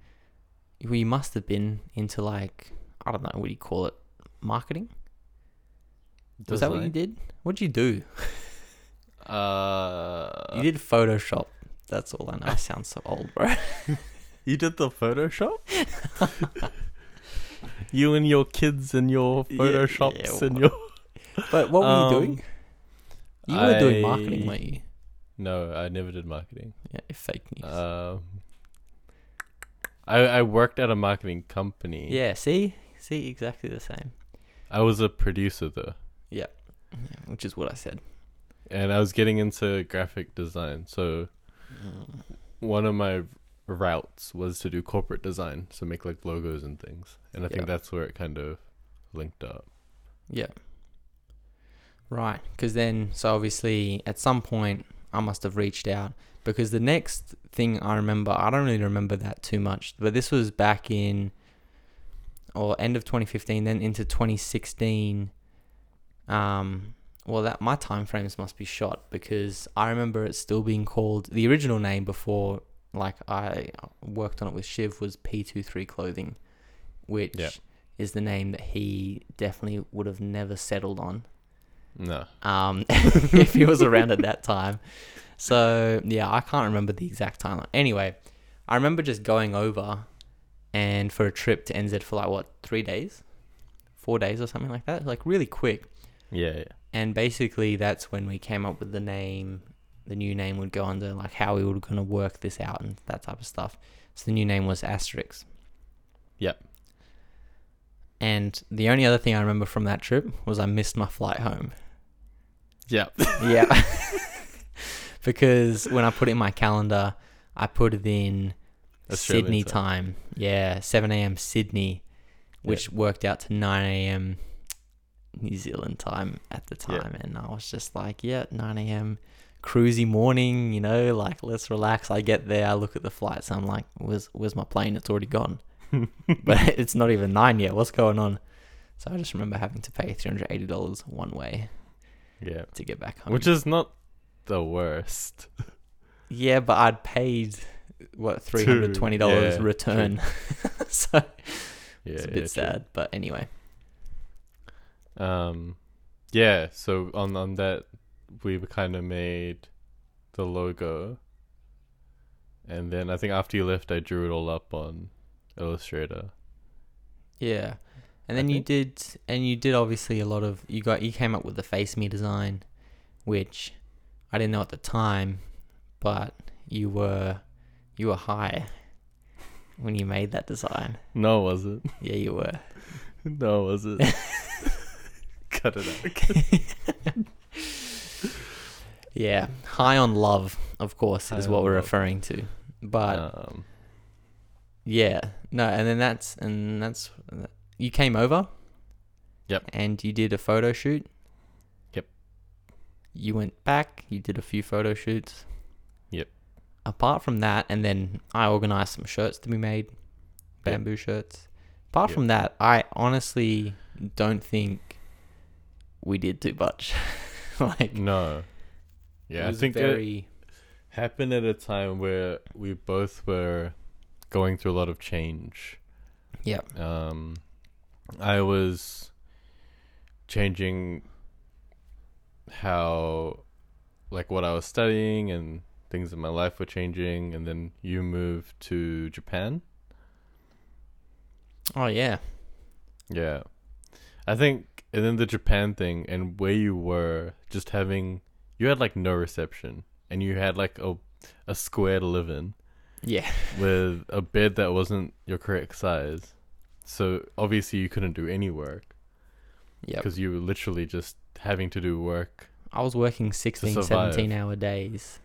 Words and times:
well, 0.84 0.94
you 0.94 1.04
must 1.06 1.34
have 1.34 1.46
been 1.46 1.80
into 1.94 2.22
like 2.22 2.72
I 3.04 3.12
don't 3.12 3.22
know 3.22 3.30
what 3.34 3.44
do 3.46 3.50
you 3.50 3.56
call 3.58 3.86
it 3.86 3.94
marketing? 4.40 4.88
Was 6.48 6.60
that 6.60 6.70
what 6.70 6.82
you 6.82 6.88
did? 6.88 7.18
What 7.42 7.56
did 7.56 7.62
you 7.62 7.68
do? 7.68 8.02
Uh, 9.26 10.30
you 10.56 10.62
did 10.62 10.76
Photoshop. 10.76 11.46
That's 11.88 12.14
all 12.14 12.30
I 12.32 12.38
know. 12.38 12.46
I 12.52 12.56
sound 12.56 12.86
so 12.86 13.00
old 13.04 13.30
bro. 13.34 13.52
You 14.44 14.56
did 14.56 14.76
the 14.76 14.90
Photoshop? 14.90 15.58
you 17.92 18.14
and 18.14 18.26
your 18.26 18.44
kids 18.44 18.92
and 18.92 19.08
your 19.08 19.46
Yeah, 19.48 19.58
Photoshops 19.58 20.40
yeah, 20.40 20.46
and 20.46 20.58
your. 20.58 20.72
but 21.52 21.70
what 21.70 21.82
were 21.82 21.88
you 21.88 21.94
Um, 21.94 22.10
doing 22.12 22.42
you 23.46 23.56
were 23.56 23.78
doing 23.78 24.00
marketing 24.02 24.46
weren't 24.46 24.62
you 24.62 24.80
No, 25.42 25.72
I 25.74 25.88
never 25.88 26.10
did 26.12 26.26
marketing. 26.26 26.72
yeah 26.92 27.00
fake 27.12 27.44
news 27.54 27.72
Um, 27.72 28.22
I 30.06 30.18
I 30.38 30.42
worked 30.42 30.78
at 30.78 30.90
a 30.90 30.96
marketing 30.96 31.44
company. 31.48 32.08
yeah 32.10 32.34
see 32.34 32.74
see 32.98 33.28
exactly 33.28 33.68
the 33.68 33.80
same 33.80 34.12
I 34.70 34.80
was 34.80 35.00
a 35.00 35.08
producer 35.08 35.68
though, 35.68 35.94
yeah, 36.30 36.46
which 37.26 37.44
is 37.44 37.56
what 37.56 37.70
I 37.70 37.74
said 37.74 38.00
and 38.70 38.92
I 38.92 38.98
was 39.00 39.12
getting 39.12 39.36
into 39.38 39.84
graphic 39.84 40.34
design. 40.34 40.86
So 40.86 41.28
Mm. 41.72 42.22
one 42.60 42.84
of 42.86 42.94
my 42.94 43.22
routes 43.66 44.34
was 44.34 44.58
to 44.60 44.68
do 44.70 44.82
corporate 44.82 45.22
design, 45.22 45.66
so 45.70 45.86
make 45.86 46.04
like 46.04 46.22
logos 46.24 46.62
and 46.62 46.78
things. 46.78 47.16
And 47.34 47.44
I 47.46 47.48
think 47.48 47.66
that's 47.66 47.90
where 47.92 48.04
it 48.04 48.14
kind 48.14 48.36
of 48.38 48.58
linked 49.14 49.42
up. 49.42 49.64
Yeah. 50.28 50.48
Right. 52.10 52.40
Because 52.54 52.74
then, 52.74 53.08
so 53.12 53.34
obviously, 53.34 54.02
at 54.06 54.18
some 54.18 54.42
point, 54.42 54.84
I 55.12 55.20
must 55.20 55.42
have 55.42 55.56
reached 55.56 55.86
out 55.88 56.12
because 56.44 56.70
the 56.70 56.80
next 56.80 57.34
thing 57.50 57.80
I 57.80 57.96
remember, 57.96 58.32
I 58.36 58.50
don't 58.50 58.64
really 58.64 58.82
remember 58.82 59.16
that 59.16 59.42
too 59.42 59.60
much, 59.60 59.94
but 59.98 60.14
this 60.14 60.30
was 60.30 60.50
back 60.50 60.90
in, 60.90 61.30
or 62.54 62.74
end 62.78 62.96
of 62.96 63.04
2015, 63.04 63.64
then 63.64 63.80
into 63.80 64.04
2016. 64.04 65.30
Um, 66.28 66.94
well, 67.26 67.42
that 67.42 67.60
my 67.60 67.76
time 67.76 68.06
frames 68.06 68.38
must 68.38 68.56
be 68.56 68.64
shot 68.64 69.10
because 69.10 69.68
I 69.76 69.90
remember 69.90 70.24
it 70.24 70.34
still 70.34 70.62
being 70.62 70.84
called 70.84 71.26
the 71.26 71.46
original 71.46 71.78
name 71.78 72.04
before, 72.04 72.62
like 72.92 73.16
I 73.28 73.68
worked 74.04 74.42
on 74.42 74.48
it 74.48 74.54
with 74.54 74.64
Shiv 74.64 75.00
was 75.00 75.16
P23 75.16 75.86
Clothing, 75.86 76.36
which 77.06 77.34
Yeah. 77.38 77.50
is 77.98 78.12
the 78.12 78.20
name 78.20 78.52
that 78.52 78.60
he 78.60 79.22
definitely 79.36 79.84
would 79.92 80.06
have 80.06 80.20
never 80.20 80.56
settled 80.56 80.98
on 80.98 81.24
No. 81.98 82.24
um, 82.42 82.84
if 82.88 83.52
he 83.52 83.64
was 83.64 83.82
around 83.82 84.10
at 84.10 84.22
that 84.22 84.42
time. 84.42 84.80
So 85.36 86.00
yeah, 86.04 86.30
I 86.32 86.40
can't 86.40 86.66
remember 86.66 86.92
the 86.92 87.06
exact 87.06 87.40
timeline. 87.42 87.66
Anyway, 87.74 88.16
I 88.68 88.76
remember 88.76 89.02
just 89.02 89.22
going 89.22 89.54
over 89.54 90.04
and 90.72 91.12
for 91.12 91.26
a 91.26 91.32
trip 91.32 91.66
to 91.66 91.74
NZ 91.74 92.02
for 92.02 92.16
like 92.16 92.28
what 92.28 92.46
three 92.62 92.82
days, 92.82 93.22
four 93.96 94.18
days 94.18 94.40
or 94.40 94.46
something 94.46 94.70
like 94.70 94.86
that, 94.86 95.04
like 95.04 95.26
really 95.26 95.46
quick. 95.46 95.84
Yeah, 96.30 96.58
yeah. 96.58 96.64
And 96.92 97.14
basically, 97.14 97.76
that's 97.76 98.12
when 98.12 98.26
we 98.26 98.38
came 98.38 98.64
up 98.66 98.78
with 98.80 98.92
the 98.92 99.00
name. 99.00 99.62
The 100.06 100.16
new 100.16 100.34
name 100.34 100.58
would 100.58 100.72
go 100.72 100.84
under 100.84 101.12
like 101.12 101.32
how 101.32 101.56
we 101.56 101.64
were 101.64 101.78
gonna 101.78 102.02
work 102.02 102.40
this 102.40 102.60
out 102.60 102.80
and 102.80 103.00
that 103.06 103.22
type 103.22 103.40
of 103.40 103.46
stuff. 103.46 103.76
So 104.14 104.24
the 104.26 104.32
new 104.32 104.44
name 104.44 104.66
was 104.66 104.82
Asterix. 104.82 105.44
Yep. 106.38 106.62
And 108.22 108.58
the 108.70 108.88
only 108.88 109.04
other 109.04 109.18
thing 109.18 109.34
I 109.34 109.40
remember 109.40 109.66
from 109.66 109.82
that 109.84 110.00
trip 110.00 110.30
was 110.46 110.58
I 110.60 110.66
missed 110.66 110.96
my 110.96 111.06
flight 111.06 111.40
home. 111.40 111.72
Yeah. 112.88 113.06
Yeah. 113.42 113.66
because 115.24 115.86
when 115.88 116.04
I 116.04 116.10
put 116.10 116.28
it 116.28 116.32
in 116.32 116.38
my 116.38 116.50
calendar, 116.52 117.14
I 117.56 117.66
put 117.66 117.94
it 117.94 118.06
in 118.06 118.54
Australian 119.10 119.46
Sydney 119.46 119.64
time. 119.64 120.04
time. 120.04 120.16
Yeah, 120.36 120.80
7 120.80 121.10
a.m. 121.10 121.36
Sydney, 121.36 122.02
which 122.62 122.90
worked 122.90 123.24
out 123.24 123.40
to 123.40 123.52
9 123.52 123.84
a.m. 123.84 124.38
New 125.40 125.56
Zealand 125.56 125.98
time 125.98 126.38
at 126.50 126.66
the 126.68 126.76
Yeah. 126.88 126.98
time. 127.00 127.16
And 127.20 127.36
I 127.36 127.46
was 127.48 127.68
just 127.70 127.94
like, 127.94 128.22
yeah, 128.22 128.44
9 128.50 128.78
a.m. 128.78 129.18
cruisy 129.62 130.06
morning, 130.06 130.72
you 130.72 130.80
know, 130.80 131.14
like 131.16 131.42
let's 131.42 131.70
relax. 131.70 132.10
I 132.10 132.20
get 132.20 132.46
there, 132.48 132.66
I 132.68 132.74
look 132.74 132.94
at 132.96 133.02
the 133.02 133.10
flights, 133.10 133.50
I'm 133.50 133.66
like, 133.66 133.86
where's, 133.98 134.28
where's 134.32 134.54
my 134.56 134.64
plane? 134.64 134.96
It's 134.96 135.10
already 135.10 135.26
gone. 135.26 135.60
but 136.44 136.58
it's 136.78 136.94
not 136.94 137.10
even 137.10 137.32
nine 137.32 137.60
yet. 137.60 137.74
What's 137.74 137.90
going 137.90 138.18
on? 138.18 138.38
So 138.98 139.10
I 139.12 139.16
just 139.18 139.34
remember 139.34 139.58
having 139.58 139.82
to 139.82 139.92
pay 139.92 140.14
$380 140.14 141.00
one 141.08 141.30
way 141.30 141.68
Yeah. 142.40 142.64
to 142.74 142.84
get 142.84 142.98
back 143.00 143.18
home. 143.20 143.32
Which 143.32 143.46
is 143.46 143.66
not 143.66 143.90
the 144.46 144.62
worst. 144.62 145.48
Yeah, 146.28 146.60
but 146.60 146.78
I'd 146.78 147.02
paid 147.04 147.56
what 148.16 148.42
three 148.48 148.64
hundred 148.64 148.94
twenty 148.94 149.18
dollars 149.18 149.56
yeah, 149.56 149.62
return, 149.62 150.20
so 150.88 151.08
Yeah. 151.14 151.22
it's 152.14 152.24
a 152.24 152.28
yeah, 152.28 152.34
bit 152.34 152.40
true. 152.40 152.46
sad. 152.48 152.84
But 152.92 153.10
anyway, 153.12 153.46
Um, 155.16 155.76
yeah. 156.32 156.68
So 156.72 157.10
on 157.14 157.36
on 157.36 157.56
that, 157.56 157.84
we 158.42 158.58
kind 158.60 158.96
of 158.96 159.04
made 159.04 159.68
the 160.32 160.44
logo, 160.46 161.18
and 162.68 162.92
then 162.92 163.10
I 163.10 163.16
think 163.16 163.32
after 163.32 163.56
you 163.56 163.64
left, 163.64 163.92
I 163.92 164.00
drew 164.00 164.26
it 164.26 164.30
all 164.30 164.48
up 164.48 164.72
on 164.72 165.10
Illustrator. 165.62 166.30
yeah, 167.40 167.74
and 168.28 168.36
then 168.38 168.48
you 168.48 168.60
did, 168.60 169.02
and 169.28 169.46
you 169.46 169.56
did 169.56 169.74
obviously 169.74 170.20
a 170.20 170.26
lot 170.26 170.42
of 170.42 170.64
you 170.68 170.82
got 170.82 171.02
you 171.02 171.12
came 171.12 171.34
up 171.34 171.44
with 171.44 171.56
the 171.56 171.62
face 171.62 171.96
me 171.96 172.08
design, 172.08 172.62
which 173.24 173.72
I 174.32 174.38
didn't 174.38 174.52
know 174.52 174.60
at 174.60 174.68
the 174.70 174.76
time, 174.76 175.38
but 176.00 176.34
you 176.68 176.88
were 176.88 177.40
you 177.96 178.08
were 178.08 178.16
high 178.16 178.66
when 179.78 179.94
you 179.94 180.06
made 180.06 180.32
that 180.32 180.46
design. 180.46 180.98
No, 181.14 181.40
was 181.40 181.64
it? 181.66 181.80
Yeah, 182.00 182.16
you 182.16 182.34
were. 182.34 182.52
No, 183.24 183.62
was 183.64 183.84
it? 183.86 184.00
Cut 185.50 185.76
it 185.76 185.86
out. 187.06 187.16
Yeah, 189.14 189.48
high 189.66 189.98
on 189.98 190.14
love, 190.14 190.58
of 190.80 190.96
course, 190.96 191.30
is 191.32 191.46
what 191.46 191.62
we're 191.62 191.74
love. 191.74 191.84
referring 191.84 192.20
to. 192.22 192.44
But 192.82 193.18
um, 193.18 193.64
Yeah, 194.84 195.20
no, 195.50 195.64
and 195.68 195.86
then 195.86 195.98
that's 195.98 196.34
and 196.36 196.82
that's 196.82 197.10
you 197.78 197.90
came 197.90 198.16
over. 198.16 198.48
Yep. 199.48 199.64
And 199.72 200.02
you 200.02 200.12
did 200.12 200.32
a 200.32 200.38
photo 200.38 200.72
shoot. 200.72 201.06
Yep. 201.94 202.06
You 203.12 203.34
went 203.34 203.62
back. 203.64 204.04
You 204.08 204.18
did 204.20 204.38
a 204.38 204.42
few 204.42 204.62
photo 204.62 204.94
shoots. 204.94 205.44
Yep. 206.10 206.28
Apart 206.86 207.22
from 207.22 207.40
that, 207.40 207.66
and 207.68 207.84
then 207.84 208.20
I 208.34 208.46
organized 208.48 208.94
some 208.94 209.04
shirts 209.04 209.38
to 209.40 209.48
be 209.48 209.56
made, 209.58 209.88
bamboo 210.64 210.96
shirts. 210.96 211.48
Apart 211.90 212.10
Yep. 212.10 212.14
from 212.14 212.26
that, 212.28 212.54
I 212.58 212.84
honestly 212.94 213.74
don't 214.16 214.42
think 214.42 214.98
we 216.04 216.18
did 216.18 216.40
too 216.40 216.56
much. 216.58 216.94
like, 217.60 217.94
no. 217.94 218.42
Yeah, 219.28 219.42
it 219.42 219.44
I 219.44 219.48
was 219.48 219.60
think 219.60 219.76
it 219.76 219.80
very. 219.80 220.26
happened 220.90 221.32
at 221.34 221.44
a 221.44 221.54
time 221.54 221.98
where 221.98 222.38
we 222.54 222.72
both 222.72 223.26
were 223.26 223.74
going 224.32 224.56
through 224.56 224.72
a 224.72 224.78
lot 224.80 224.88
of 224.88 224.98
change. 224.98 225.78
Yeah. 226.42 226.62
Um, 226.76 227.36
I 228.18 228.40
was 228.40 229.12
changing 230.26 231.02
how, 232.50 233.40
like, 234.10 234.30
what 234.30 234.44
I 234.44 234.52
was 234.54 234.64
studying 234.64 235.30
and 235.30 235.60
things 235.90 236.12
in 236.12 236.18
my 236.18 236.28
life 236.28 236.58
were 236.58 236.66
changing, 236.66 237.34
and 237.34 237.46
then 237.46 237.72
you 237.82 238.02
moved 238.02 238.58
to 238.60 239.10
Japan. 239.10 239.60
Oh 241.76 241.86
yeah. 241.86 242.18
Yeah. 243.08 243.42
I 244.26 244.34
think, 244.34 244.84
and 244.92 245.04
then 245.04 245.16
the 245.16 245.26
Japan 245.26 245.74
thing, 245.74 246.06
and 246.08 246.40
where 246.40 246.52
you 246.52 246.74
were, 246.74 247.34
just 247.50 247.70
having, 247.70 248.22
you 248.58 248.68
had 248.68 248.80
like 248.80 248.96
no 248.96 249.12
reception, 249.12 249.84
and 250.08 250.22
you 250.22 250.36
had 250.38 250.56
like 250.56 250.78
a, 250.78 250.96
a 251.46 251.54
square 251.54 252.00
to 252.00 252.06
live 252.06 252.30
in 252.30 252.54
Yeah. 253.04 253.30
with 253.58 254.04
a 254.08 254.22
bed 254.22 254.56
that 254.56 254.72
wasn't 254.72 255.12
your 255.26 255.38
correct 255.38 255.76
size. 255.76 256.34
So 256.84 257.24
obviously 257.38 257.78
you 257.80 257.88
couldn't 257.88 258.12
do 258.12 258.28
any 258.28 258.50
work 258.50 258.94
Yeah. 259.86 259.96
because 259.98 260.18
you 260.18 260.30
were 260.30 260.38
literally 260.38 260.86
just 260.86 261.16
having 261.40 261.70
to 261.70 261.80
do 261.80 262.00
work. 262.00 262.48
I 262.72 262.82
was 262.82 262.94
working 262.94 263.32
16, 263.32 263.74
survive. 263.74 264.14
17 264.14 264.32
hour 264.32 264.56
days, 264.56 265.18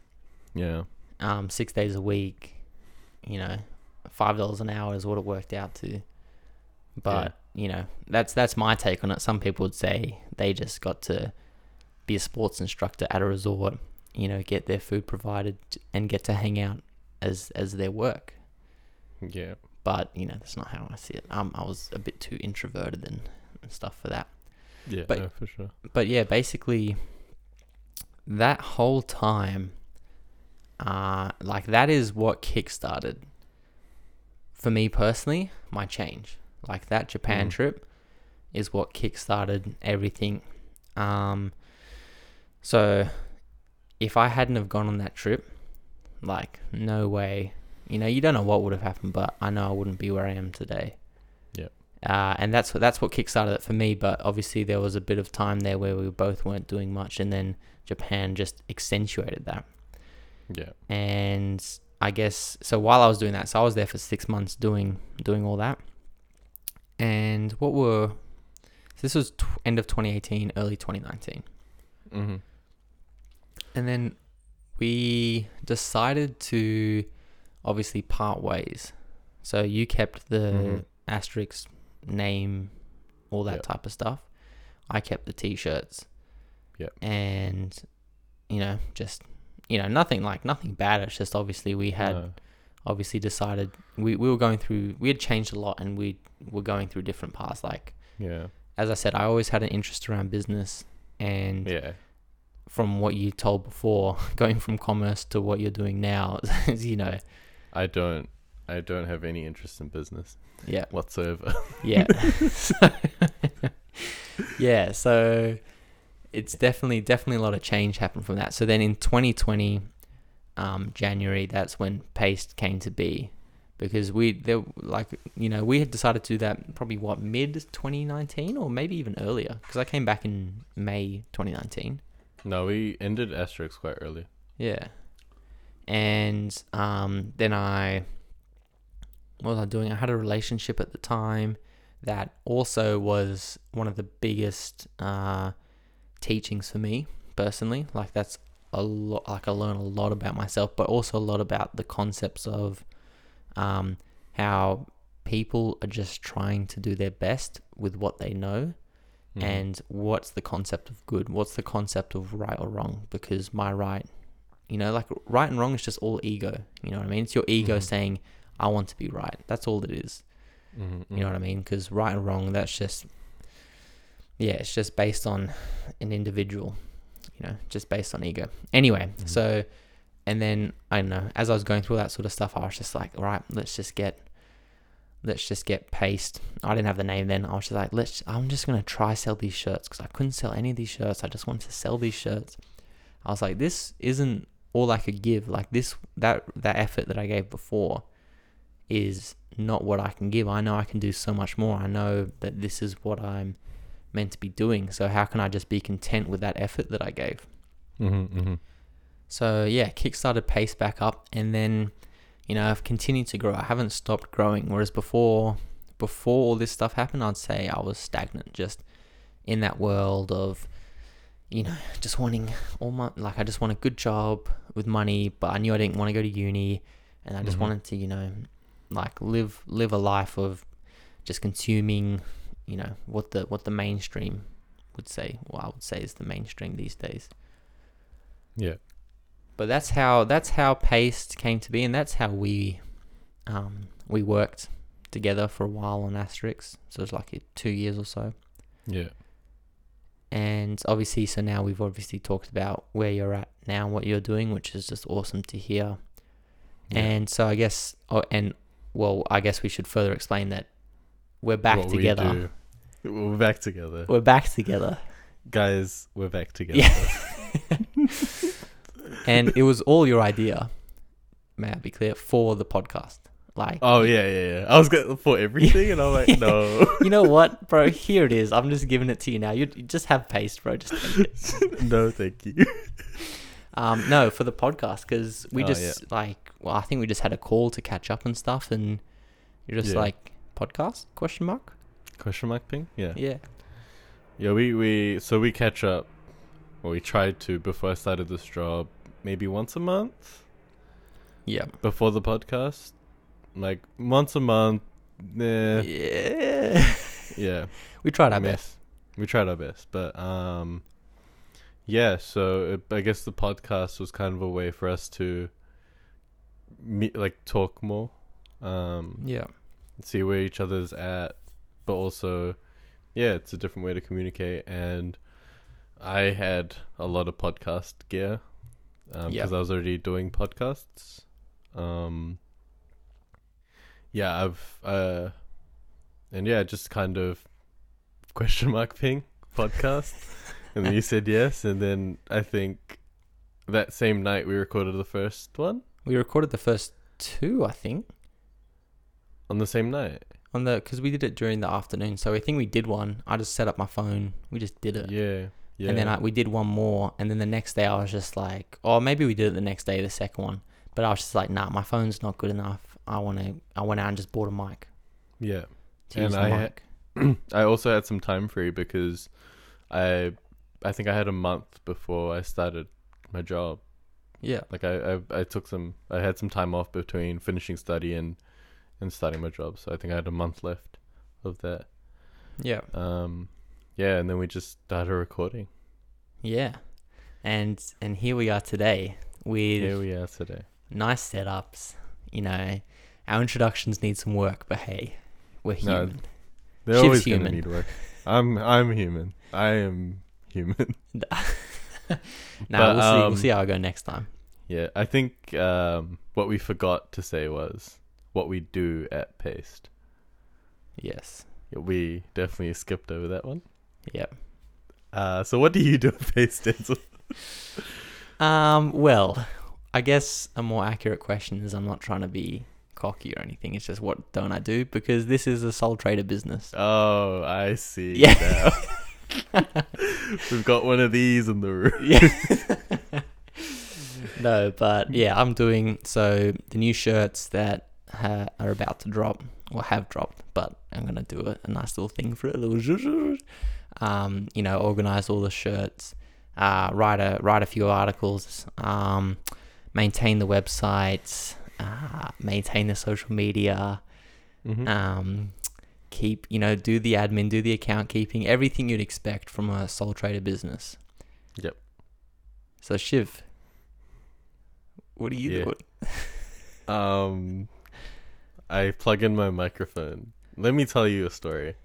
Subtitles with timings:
[0.53, 0.83] Yeah.
[1.19, 2.55] um, six days a week.
[3.25, 3.57] You know,
[4.09, 6.01] five dollars an hour is what it worked out to.
[7.01, 9.21] But you know, that's that's my take on it.
[9.21, 11.33] Some people would say they just got to
[12.05, 13.77] be a sports instructor at a resort.
[14.13, 15.57] You know, get their food provided
[15.93, 16.79] and get to hang out
[17.21, 18.33] as as their work.
[19.21, 19.55] Yeah.
[19.83, 21.25] But you know, that's not how I see it.
[21.29, 23.21] Um, I was a bit too introverted and,
[23.61, 24.27] and stuff for that.
[24.87, 25.03] Yeah.
[25.07, 25.69] But- no, for sure.
[25.93, 26.95] but yeah, basically,
[28.25, 29.71] that whole time,
[30.79, 33.17] uh, like that is what kickstarted
[34.53, 36.37] for me personally my change.
[36.67, 37.51] Like that Japan Mm.
[37.51, 37.85] trip
[38.53, 40.41] is what kickstarted everything.
[40.95, 41.53] Um,
[42.61, 43.07] so
[43.99, 45.49] if I hadn't have gone on that trip,
[46.21, 47.53] like no way,
[47.87, 50.11] you know, you don't know what would have happened, but I know I wouldn't be
[50.11, 50.95] where I am today.
[51.57, 51.71] Yep.
[52.05, 53.95] Uh, and that's what that's what kickstarted it for me.
[53.95, 57.19] But obviously, there was a bit of time there where we both weren't doing much,
[57.19, 57.55] and then
[57.85, 59.65] Japan just accentuated that.
[60.53, 60.71] Yeah.
[60.89, 61.63] And
[62.01, 62.79] I guess so.
[62.79, 65.57] While I was doing that, so I was there for six months doing doing all
[65.57, 65.79] that.
[66.99, 68.11] And what were
[69.01, 71.43] this was t- end of 2018, early 2019,
[72.11, 72.35] Mm-hmm.
[73.75, 74.15] and then
[74.79, 77.03] we decided to
[77.65, 78.93] obviously part ways.
[79.41, 80.85] So you kept the Mhm.
[81.07, 81.67] asterisk
[82.05, 82.69] name,
[83.29, 83.61] all that Yep.
[83.63, 84.19] type of stuff.
[84.89, 86.05] I kept the t-shirts.
[86.77, 86.93] Yep.
[87.01, 87.77] And
[88.49, 89.23] you know, just
[89.69, 91.01] you know, nothing like nothing bad.
[91.01, 92.33] It's just obviously we had No.
[92.85, 96.19] obviously decided we, we were going through we had changed a lot and we
[96.49, 97.63] were going through different paths.
[97.65, 98.47] Like Yeah.
[98.77, 100.85] as I said, I always had an interest around business
[101.19, 101.93] and Yeah.
[102.77, 107.17] From what you told before, going from commerce to what you're doing now, you know,
[107.73, 108.29] I don't.
[108.69, 111.53] I don't have any interest in business yeah, whatsoever.
[111.83, 112.05] yeah,
[114.59, 114.91] yeah.
[114.91, 115.57] So
[116.33, 118.53] it's definitely definitely a lot of change happened from that.
[118.53, 119.81] So then in 2020,
[120.57, 123.31] um, January, that's when Paste came to be,
[123.77, 127.53] because we there like you know we had decided to do that probably what mid
[127.53, 132.01] 2019 or maybe even earlier because I came back in May 2019.
[132.43, 134.27] No, we ended Asterix quite early.
[134.57, 134.87] Yeah.
[135.87, 138.03] And um, then I,
[139.41, 139.91] what was I doing?
[139.91, 141.57] I had a relationship at the time
[142.03, 145.51] that also was one of the biggest uh,
[146.19, 147.87] teachings for me personally.
[147.93, 148.37] Like that's
[148.73, 149.27] a lot.
[149.27, 152.83] Like I learn a lot about myself, but also a lot about the concepts of
[153.55, 153.97] um,
[154.33, 154.87] how
[155.23, 158.73] people are just trying to do their best with what they know
[159.37, 159.43] Mhm.
[159.43, 161.29] and what's the concept of good?
[161.29, 163.07] What's the concept of right or wrong?
[163.09, 164.05] Because my right
[164.69, 167.23] you know like right and wrong is just all ego you know what i mean?
[167.23, 167.83] It's your ego Mhm.
[167.83, 168.19] saying
[168.59, 169.35] i want to be right.
[169.47, 170.23] That's all it is.
[170.77, 171.59] Mhm, you know what i mean?
[171.59, 173.05] Because right and wrong that's just
[174.37, 175.51] yeah it's just based on
[176.01, 176.75] an individual
[177.39, 178.49] you know just based on ego.
[178.73, 179.29] Anyway Mhm.
[179.29, 179.63] so
[180.25, 182.55] and then i don't know as i was going through all that sort of stuff
[182.57, 184.19] i was just like all right let's just get
[185.23, 186.39] let's just get paste.
[186.63, 187.45] I didn't have the name then.
[187.45, 190.07] I was just like let's i'm just going to try sell these shirts because i
[190.07, 191.23] couldn't sell any of these shirts.
[191.23, 192.57] I just wanted to sell these shirts.
[193.25, 195.47] I was like this isn't all i could give.
[195.49, 198.03] Like this that that effort that i gave before
[198.89, 200.47] is not what i can give.
[200.47, 201.77] I know i can do so much more.
[201.77, 203.55] I know that this is what i'm
[204.13, 204.89] meant to be doing.
[204.91, 207.45] So how can i just be content with that effort that i gave?
[207.99, 208.59] Mhm, mhm.
[209.27, 211.91] so yeah, kickstarted pace back up, and then
[212.47, 213.53] you know I've continued to grow.
[213.53, 214.69] I haven't stopped growing.
[214.69, 215.57] Whereas before,
[215.97, 218.83] before all this stuff happened, I'd say I was stagnant, just
[219.45, 220.67] in that world of
[221.49, 225.29] you know just wanting all my like I just want a good job with money,
[225.29, 226.81] but I knew I didn't want to go to uni,
[227.25, 227.61] and I just Mhm.
[227.61, 228.31] wanted to you know
[228.89, 230.65] like live live a life of
[231.25, 232.21] just consuming
[232.65, 234.43] you know what the what the mainstream
[234.95, 235.39] would say.
[235.49, 237.29] Well, I would say is the mainstream these days
[238.55, 238.75] Yeah.
[239.57, 242.79] But that's how that's how paste came to be and that's how we
[243.47, 244.69] um, we worked
[245.11, 248.33] together for a while on asterix so it was like two years or so
[248.85, 249.09] Yeah.
[250.31, 254.51] and obviously so now we've obviously talked about where you're at now what you're doing
[254.51, 255.97] which is just awesome to hear
[256.91, 256.99] Yeah.
[256.99, 258.53] and so i guess oh, and
[258.93, 260.67] well i guess we should further explain that
[261.41, 262.49] we're back What we together
[263.03, 263.09] do.
[263.09, 264.05] We're back together.
[264.09, 264.97] we're back together
[265.49, 266.79] Guys, we're back together.
[266.79, 267.23] Yeah.
[269.27, 270.69] and it was all your idea
[271.57, 273.19] may i be clear for the podcast
[273.55, 274.65] like Oh yeah, yeah, yeah.
[274.69, 277.89] I was going for everything, and I'm like, no, you know what, bro?
[277.89, 278.51] Here it is.
[278.51, 279.49] I'm just giving it to you now.
[279.49, 280.77] You, you just have paste, bro.
[280.77, 281.25] Just take
[281.63, 281.81] it.
[281.81, 282.53] no, thank you.
[283.73, 287.21] Um, no, for the podcast because we Oh, just like, well, I think we just
[287.21, 288.99] had a call to catch up and stuff, and
[289.65, 290.01] you're just Yeah.
[290.01, 291.07] like, podcast?
[291.15, 291.73] Question mark?
[292.19, 292.85] Question mark ping?
[292.95, 293.13] Yeah.
[293.15, 293.37] Yeah.
[294.37, 296.05] Yeah, we, we so we catch up.
[296.83, 298.85] Well, we tried to before I started this job,
[299.27, 300.43] maybe once a month
[301.43, 301.65] Yeah.
[301.81, 302.93] before the podcast,
[303.57, 304.83] like once a month.
[305.33, 306.95] Nah, Yeah.
[307.35, 307.65] yeah,
[308.03, 308.77] we tried our best.
[309.17, 310.81] We tried our best, but um,
[311.85, 312.15] yeah.
[312.17, 312.41] So
[312.73, 315.49] it, I guess the podcast was kind of a way for us to
[316.81, 318.11] meet, like talk more,
[318.61, 319.47] um, Yeah.
[320.03, 321.35] see where each other's at,
[321.85, 322.55] but also,
[323.13, 324.63] yeah, it's a different way to communicate.
[324.67, 325.17] And
[325.99, 328.39] I had a lot of podcast gear
[329.11, 329.43] because Yeah.
[329.45, 331.21] I was already doing podcasts.
[331.75, 332.39] Um,
[334.11, 335.29] yeah, I've uh,
[336.31, 337.43] and yeah, just kind of
[338.33, 339.23] question mark ping
[339.57, 340.13] podcast,
[340.75, 342.99] and then you said yes, and then I think
[343.67, 348.05] that same night we recorded the first one We recorded the first two, I think,
[349.49, 350.23] on the same night.
[350.53, 352.17] on the because we did it during the afternoon.
[352.17, 353.21] So I think we did one.
[353.27, 354.33] I just set up my phone.
[354.49, 355.11] We just did it.
[355.11, 355.47] Yeah,
[355.77, 355.89] yeah.
[355.89, 358.35] And then I, we did one more, and then the next day I was just
[358.37, 360.61] like, oh, maybe we did it the next day, the second one.
[360.95, 362.97] But I was just like, nah, my phone's not good enough.
[363.07, 363.55] I want to.
[363.75, 364.87] I went out and just bought a mic.
[365.39, 365.65] yeah.
[366.09, 366.71] To And I
[367.15, 367.37] mic.
[367.53, 369.29] I also had some time free because
[369.91, 370.33] I
[370.83, 372.87] I think I had a month before I started
[373.31, 373.79] my job.
[374.41, 378.13] yeah, Like I, I I took some I had some time off between finishing study
[378.13, 378.35] and
[379.01, 379.77] and starting my job.
[379.79, 380.97] So I think I had a month left
[381.43, 381.85] of that.
[382.61, 383.49] yeah, Um
[383.97, 385.67] yeah, and then we just started recording.
[386.41, 386.75] yeah.
[387.43, 390.63] And and here we are today with Here we are today.
[390.89, 391.93] nice setups.
[392.31, 392.81] You know,
[393.27, 395.15] our introductions need some work, but hey,
[395.63, 396.21] we're No, human.
[396.85, 397.51] They're Shiv's always gonna human.
[397.53, 397.85] need work.
[398.25, 399.33] I'm I'm human.
[399.53, 400.21] I am
[400.51, 400.95] human.
[401.13, 401.21] no,
[402.09, 402.19] But,
[402.69, 403.07] we'll see.
[403.07, 404.27] um, We'll see how I go next time.
[404.67, 407.99] Yeah, I think um what we forgot to say was
[408.33, 409.89] what we do at Paste.
[411.01, 411.45] Yes.
[411.71, 413.61] We definitely skipped over that one.
[414.13, 414.35] Yep.
[415.13, 416.97] Uh, so what do you do with Paste, stencil?
[418.39, 418.91] Um.
[418.91, 419.45] Well,
[419.93, 423.73] I guess a more accurate question is I'm not trying to be cocky or anything.
[423.75, 426.71] It's just what don't I do because this is a sole trader business.
[426.75, 428.13] Oh, I see.
[428.25, 428.69] Yeah.
[430.51, 431.93] We've got one of these in the room.
[432.01, 433.21] Yeah.
[434.39, 439.43] no, but yeah, I'm doing so the new shirts that ha- are about to drop
[439.71, 442.55] or have dropped, but I'm gonna do a, a nice little thing for it.
[442.55, 443.37] A little, zhuzh,
[444.01, 446.15] um, you know, organize all the shirts,
[446.57, 449.37] uh, write a write a few articles, um,
[449.93, 454.01] maintain the website, uh, maintain the social media,
[454.65, 454.87] Mhm.
[454.87, 455.53] um,
[456.09, 459.87] keep you know do the admin, do the account keeping, everything you'd expect from a
[459.87, 460.97] sole trader business.
[461.61, 461.75] Yep.
[462.81, 463.43] So Shiv,
[465.15, 465.63] what are you Yeah.
[465.65, 465.75] doing?
[466.89, 467.67] Um,
[468.69, 470.31] I plug in my microphone.
[470.57, 471.75] Let me tell you a story.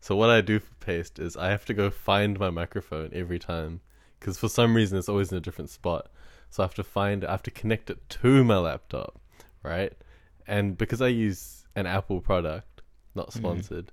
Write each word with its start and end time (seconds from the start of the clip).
So 0.00 0.16
what 0.16 0.30
I 0.30 0.40
do 0.40 0.58
for 0.58 0.74
Paste 0.80 1.18
is 1.18 1.36
I 1.36 1.50
have 1.50 1.64
to 1.66 1.74
go 1.74 1.90
find 1.90 2.38
my 2.38 2.50
microphone 2.50 3.10
every 3.12 3.38
time 3.38 3.80
because 4.18 4.38
for 4.38 4.48
some 4.48 4.74
reason 4.74 4.98
it's 4.98 5.08
always 5.08 5.30
in 5.30 5.38
a 5.38 5.40
different 5.40 5.70
spot. 5.70 6.10
So 6.50 6.62
I 6.62 6.66
have 6.66 6.74
to 6.74 6.82
find, 6.84 7.24
I 7.24 7.30
have 7.30 7.42
to 7.44 7.50
connect 7.50 7.90
it 7.90 7.98
to 8.08 8.42
my 8.42 8.56
laptop, 8.58 9.20
right? 9.62 9.92
And 10.46 10.76
because 10.78 11.02
I 11.02 11.08
use 11.08 11.64
an 11.76 11.86
Apple 11.86 12.20
product, 12.20 12.82
not 13.14 13.28
Mhm. 13.30 13.34
sponsored, 13.34 13.92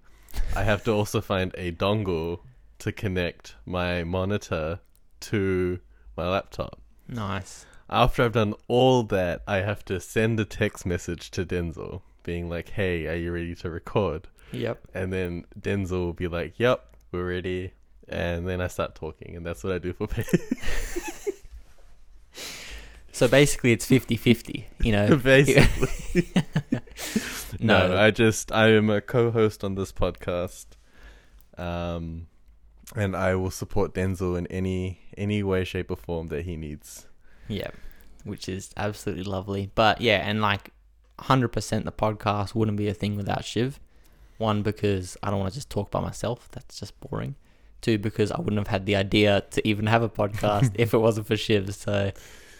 I 0.56 0.64
have 0.64 0.84
to 0.86 0.92
also 0.92 1.22
find 1.22 1.54
a 1.58 1.72
dongle 1.72 2.40
to 2.80 2.92
connect 2.92 3.56
my 3.66 4.04
monitor 4.04 4.80
to 5.22 5.80
my 6.16 6.28
laptop. 6.30 6.82
Nice. 7.08 7.66
After 7.90 8.24
I've 8.24 8.34
done 8.34 8.54
all 8.68 9.04
that, 9.04 9.42
I 9.48 9.58
have 9.58 9.84
to 9.86 10.00
send 10.00 10.40
a 10.40 10.46
text 10.46 10.86
message 10.86 11.30
to 11.32 11.46
Denzel 11.46 12.02
being 12.30 12.48
like, 12.48 12.70
"Hey, 12.70 13.08
are 13.08 13.16
you 13.16 13.32
ready 13.32 13.56
to 13.56 13.70
record?" 13.70 14.28
Yep. 14.52 14.78
And 14.94 15.12
then 15.12 15.46
Denzel 15.60 16.06
will 16.06 16.14
be 16.14 16.28
like, 16.28 16.60
"Yep, 16.60 16.80
we're 17.12 17.28
ready." 17.28 17.74
And 18.08 18.48
then 18.48 18.62
I 18.62 18.68
start 18.68 18.94
talking, 18.94 19.36
and 19.36 19.44
that's 19.46 19.64
what 19.64 19.74
I 19.74 19.80
do 19.80 19.94
for 19.94 20.08
pay. 20.08 20.24
So 23.20 23.28
basically, 23.28 23.74
it's 23.74 23.86
50-50, 23.86 24.64
You 24.80 24.94
know. 24.94 25.18
Basically, 25.34 26.32
no. 27.60 27.90
no, 27.90 27.98
I 27.98 28.12
just 28.12 28.50
I 28.54 28.70
am 28.70 28.90
a 28.90 29.02
co-host 29.02 29.62
on 29.66 29.76
this 29.76 29.92
podcast, 29.92 30.68
um, 31.58 32.28
and 32.96 33.18
I 33.18 33.36
will 33.36 33.52
support 33.52 33.94
Denzel 33.94 34.38
in 34.38 34.48
any 34.48 35.02
any 35.18 35.44
way, 35.44 35.66
shape, 35.66 35.92
or 35.92 35.98
form 35.98 36.30
that 36.30 36.46
he 36.46 36.56
needs. 36.56 37.08
Yeah, 37.50 37.72
which 38.24 38.48
is 38.48 38.70
absolutely 38.78 39.26
lovely. 39.26 39.70
But 39.76 40.00
yeah, 40.00 40.20
and 40.24 40.42
like 40.42 40.72
100% 41.20 41.84
the 41.86 41.92
podcast 41.92 42.56
wouldn't 42.56 42.78
be 42.78 42.88
a 42.88 42.94
thing 42.94 43.16
without 43.16 43.46
Shiv. 43.46 43.80
One, 44.38 44.62
because 44.62 45.18
I 45.22 45.30
don't 45.30 45.40
want 45.40 45.52
to 45.52 45.58
just 45.58 45.70
talk 45.70 45.92
by 45.92 46.00
myself. 46.00 46.50
That's 46.52 46.80
just 46.80 47.00
boring. 47.02 47.36
Two, 47.82 47.98
because 47.98 48.32
I 48.32 48.40
wouldn't 48.40 48.58
have 48.58 48.68
had 48.68 48.86
the 48.86 48.96
idea 48.96 49.44
to 49.52 49.68
even 49.68 49.88
have 49.88 50.02
a 50.02 50.10
podcast 50.10 50.72
if 50.76 50.94
it 50.94 50.98
wasn't 50.98 51.28
for 51.28 51.36
Shiv. 51.38 51.74
So 51.76 52.12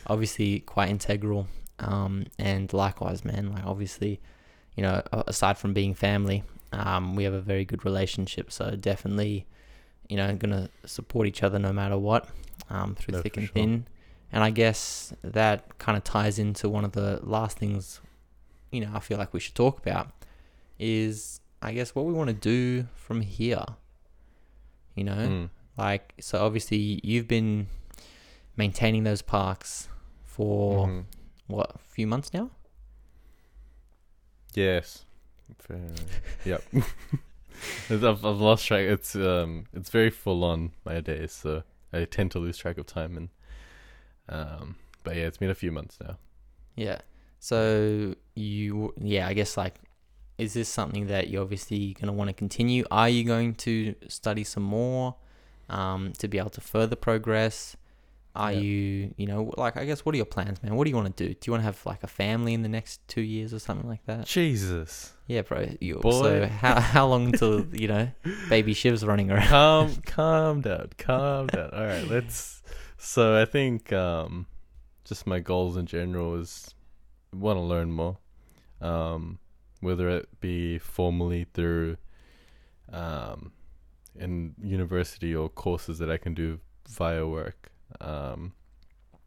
obviously 0.08 0.60
quite 0.62 0.90
integral. 0.90 1.48
Um, 1.80 2.26
and 2.38 2.72
likewise, 2.74 3.24
man, 3.24 3.54
like 3.54 3.66
obviously, 3.66 4.20
you 4.76 4.84
know, 4.84 5.02
aside 5.14 5.58
from 5.58 5.74
being 5.74 5.94
family, 5.94 6.44
um, 6.74 7.16
we 7.16 7.24
have 7.24 7.34
a 7.34 7.42
very 7.42 7.66
good 7.66 7.86
relationship. 7.86 8.52
So 8.52 8.72
definitely, 8.76 9.46
you 10.10 10.18
know, 10.18 10.36
gonna 10.36 10.70
support 10.86 11.28
each 11.28 11.44
other 11.44 11.60
no 11.60 11.72
matter 11.72 11.98
what, 11.98 12.28
um, 12.70 12.96
through 12.96 13.14
No, 13.16 13.22
thick 13.22 13.38
and 13.38 13.48
sure. 13.48 13.54
thin. 13.54 13.88
And 14.32 14.44
I 14.44 14.52
guess 14.52 15.14
that 15.24 15.78
kind 15.80 15.98
of 15.98 16.04
ties 16.04 16.38
into 16.38 16.70
one 16.70 16.86
of 16.86 16.92
the 16.92 17.20
last 17.24 17.58
things, 17.58 18.00
you 18.72 18.82
know, 18.82 18.92
I 18.94 19.00
feel 19.00 19.18
like 19.18 19.34
we 19.34 19.40
should 19.40 19.56
talk 19.56 19.80
about 19.80 20.12
is, 20.78 21.42
I 21.62 21.74
guess, 21.74 21.94
what 21.96 22.06
we 22.06 22.14
want 22.14 22.30
to 22.30 22.34
do 22.34 22.88
from 22.96 23.22
here. 23.22 23.66
You 24.96 25.04
know, 25.06 25.16
Mm. 25.16 25.50
like, 25.78 26.14
so 26.20 26.44
obviously 26.46 27.00
you've 27.04 27.28
been 27.28 27.68
maintaining 28.58 29.04
those 29.04 29.22
parks 29.22 29.88
for 30.24 30.88
Mhm. 30.88 31.06
what, 31.48 31.72
a 31.76 31.78
few 31.80 32.06
months 32.08 32.34
now? 32.34 32.52
Yes. 34.54 35.06
Yep. 36.46 36.64
I've, 37.90 38.04
I've 38.04 38.24
lost 38.40 38.66
track. 38.68 38.82
It's 38.82 39.16
um, 39.16 39.66
it's 39.74 39.90
very 39.90 40.10
full 40.10 40.44
on 40.44 40.72
my 40.86 41.02
days, 41.02 41.32
so 41.34 41.64
I 41.92 42.06
tend 42.06 42.32
to 42.32 42.40
lose 42.40 42.58
track 42.58 42.78
of 42.78 42.86
time. 42.86 43.18
And 43.18 43.30
um, 44.30 44.76
but 45.04 45.16
yeah, 45.16 45.24
it's 45.24 45.38
been 45.38 45.50
a 45.50 45.56
few 45.56 45.72
months 45.72 45.98
now. 46.02 46.18
Yeah. 46.76 47.00
So 47.40 48.16
you, 48.36 48.94
yeah, 49.00 49.28
I 49.28 49.34
guess 49.34 49.58
like, 49.58 49.76
is 50.38 50.54
this 50.54 50.70
something 50.70 51.08
that 51.08 51.30
you're 51.30 51.42
obviously 51.42 51.94
going 51.94 52.08
to 52.08 52.14
want 52.14 52.30
to 52.30 52.34
continue? 52.34 52.86
Are 52.92 53.10
you 53.10 53.24
going 53.24 53.56
to 53.56 53.96
study 54.08 54.44
some 54.44 54.64
more? 54.64 55.16
um, 55.72 56.14
to 56.18 56.28
be 56.28 56.40
able 56.40 56.50
to 56.50 56.62
further 56.62 56.96
progress? 56.96 57.78
Are 58.36 58.52
Yeah. 58.52 58.60
you, 58.60 59.14
you 59.18 59.28
know, 59.28 59.54
like 59.56 59.78
I 59.78 59.86
guess, 59.86 60.04
what 60.04 60.16
are 60.16 60.18
your 60.18 60.26
plans, 60.26 60.64
man? 60.64 60.74
What 60.76 60.86
do 60.86 60.90
you 60.90 60.96
want 60.96 61.16
to 61.16 61.28
do? 61.28 61.32
Do 61.32 61.40
you 61.46 61.52
want 61.52 61.62
to 61.62 61.66
have 61.66 61.86
like 61.86 62.02
a 62.04 62.08
family 62.08 62.56
in 62.56 62.64
the 62.64 62.70
next 62.70 63.08
two 63.08 63.22
years 63.22 63.54
or 63.54 63.60
something 63.60 63.88
like 63.88 64.04
that? 64.08 64.26
Jesus. 64.26 65.14
Yeah, 65.28 65.44
bro. 65.44 65.68
You, 65.80 65.98
Boy. 65.98 66.12
So 66.24 66.48
how 66.48 66.80
how 66.80 67.06
long 67.08 67.26
until 67.28 67.68
you 67.72 67.88
know, 67.88 68.10
baby 68.50 68.74
Shiv's 68.74 69.06
running 69.06 69.30
around? 69.30 69.48
calm 69.48 69.96
calm 70.08 70.62
down 70.62 70.90
calm 70.98 71.46
down 71.48 71.70
all 71.72 71.86
right 71.86 72.08
let's 72.08 72.64
so 72.98 73.40
i 73.40 73.46
think 73.46 73.94
um 73.94 74.48
just 75.06 75.28
my 75.28 75.40
goals 75.40 75.78
in 75.78 75.86
general 75.86 76.34
is 76.36 76.74
want 77.34 77.58
to 77.58 77.62
learn 77.62 77.92
more 77.92 78.18
um 78.82 79.40
whether 79.82 80.10
it 80.10 80.28
be 80.40 80.78
formally 80.78 81.46
through 81.54 81.98
um 82.92 83.52
in 84.16 84.54
university 84.62 85.34
or 85.34 85.48
courses 85.48 86.00
that 86.00 86.10
i 86.10 86.18
can 86.18 86.34
do 86.34 86.60
via 86.88 87.26
work 87.26 87.72
um 88.02 88.54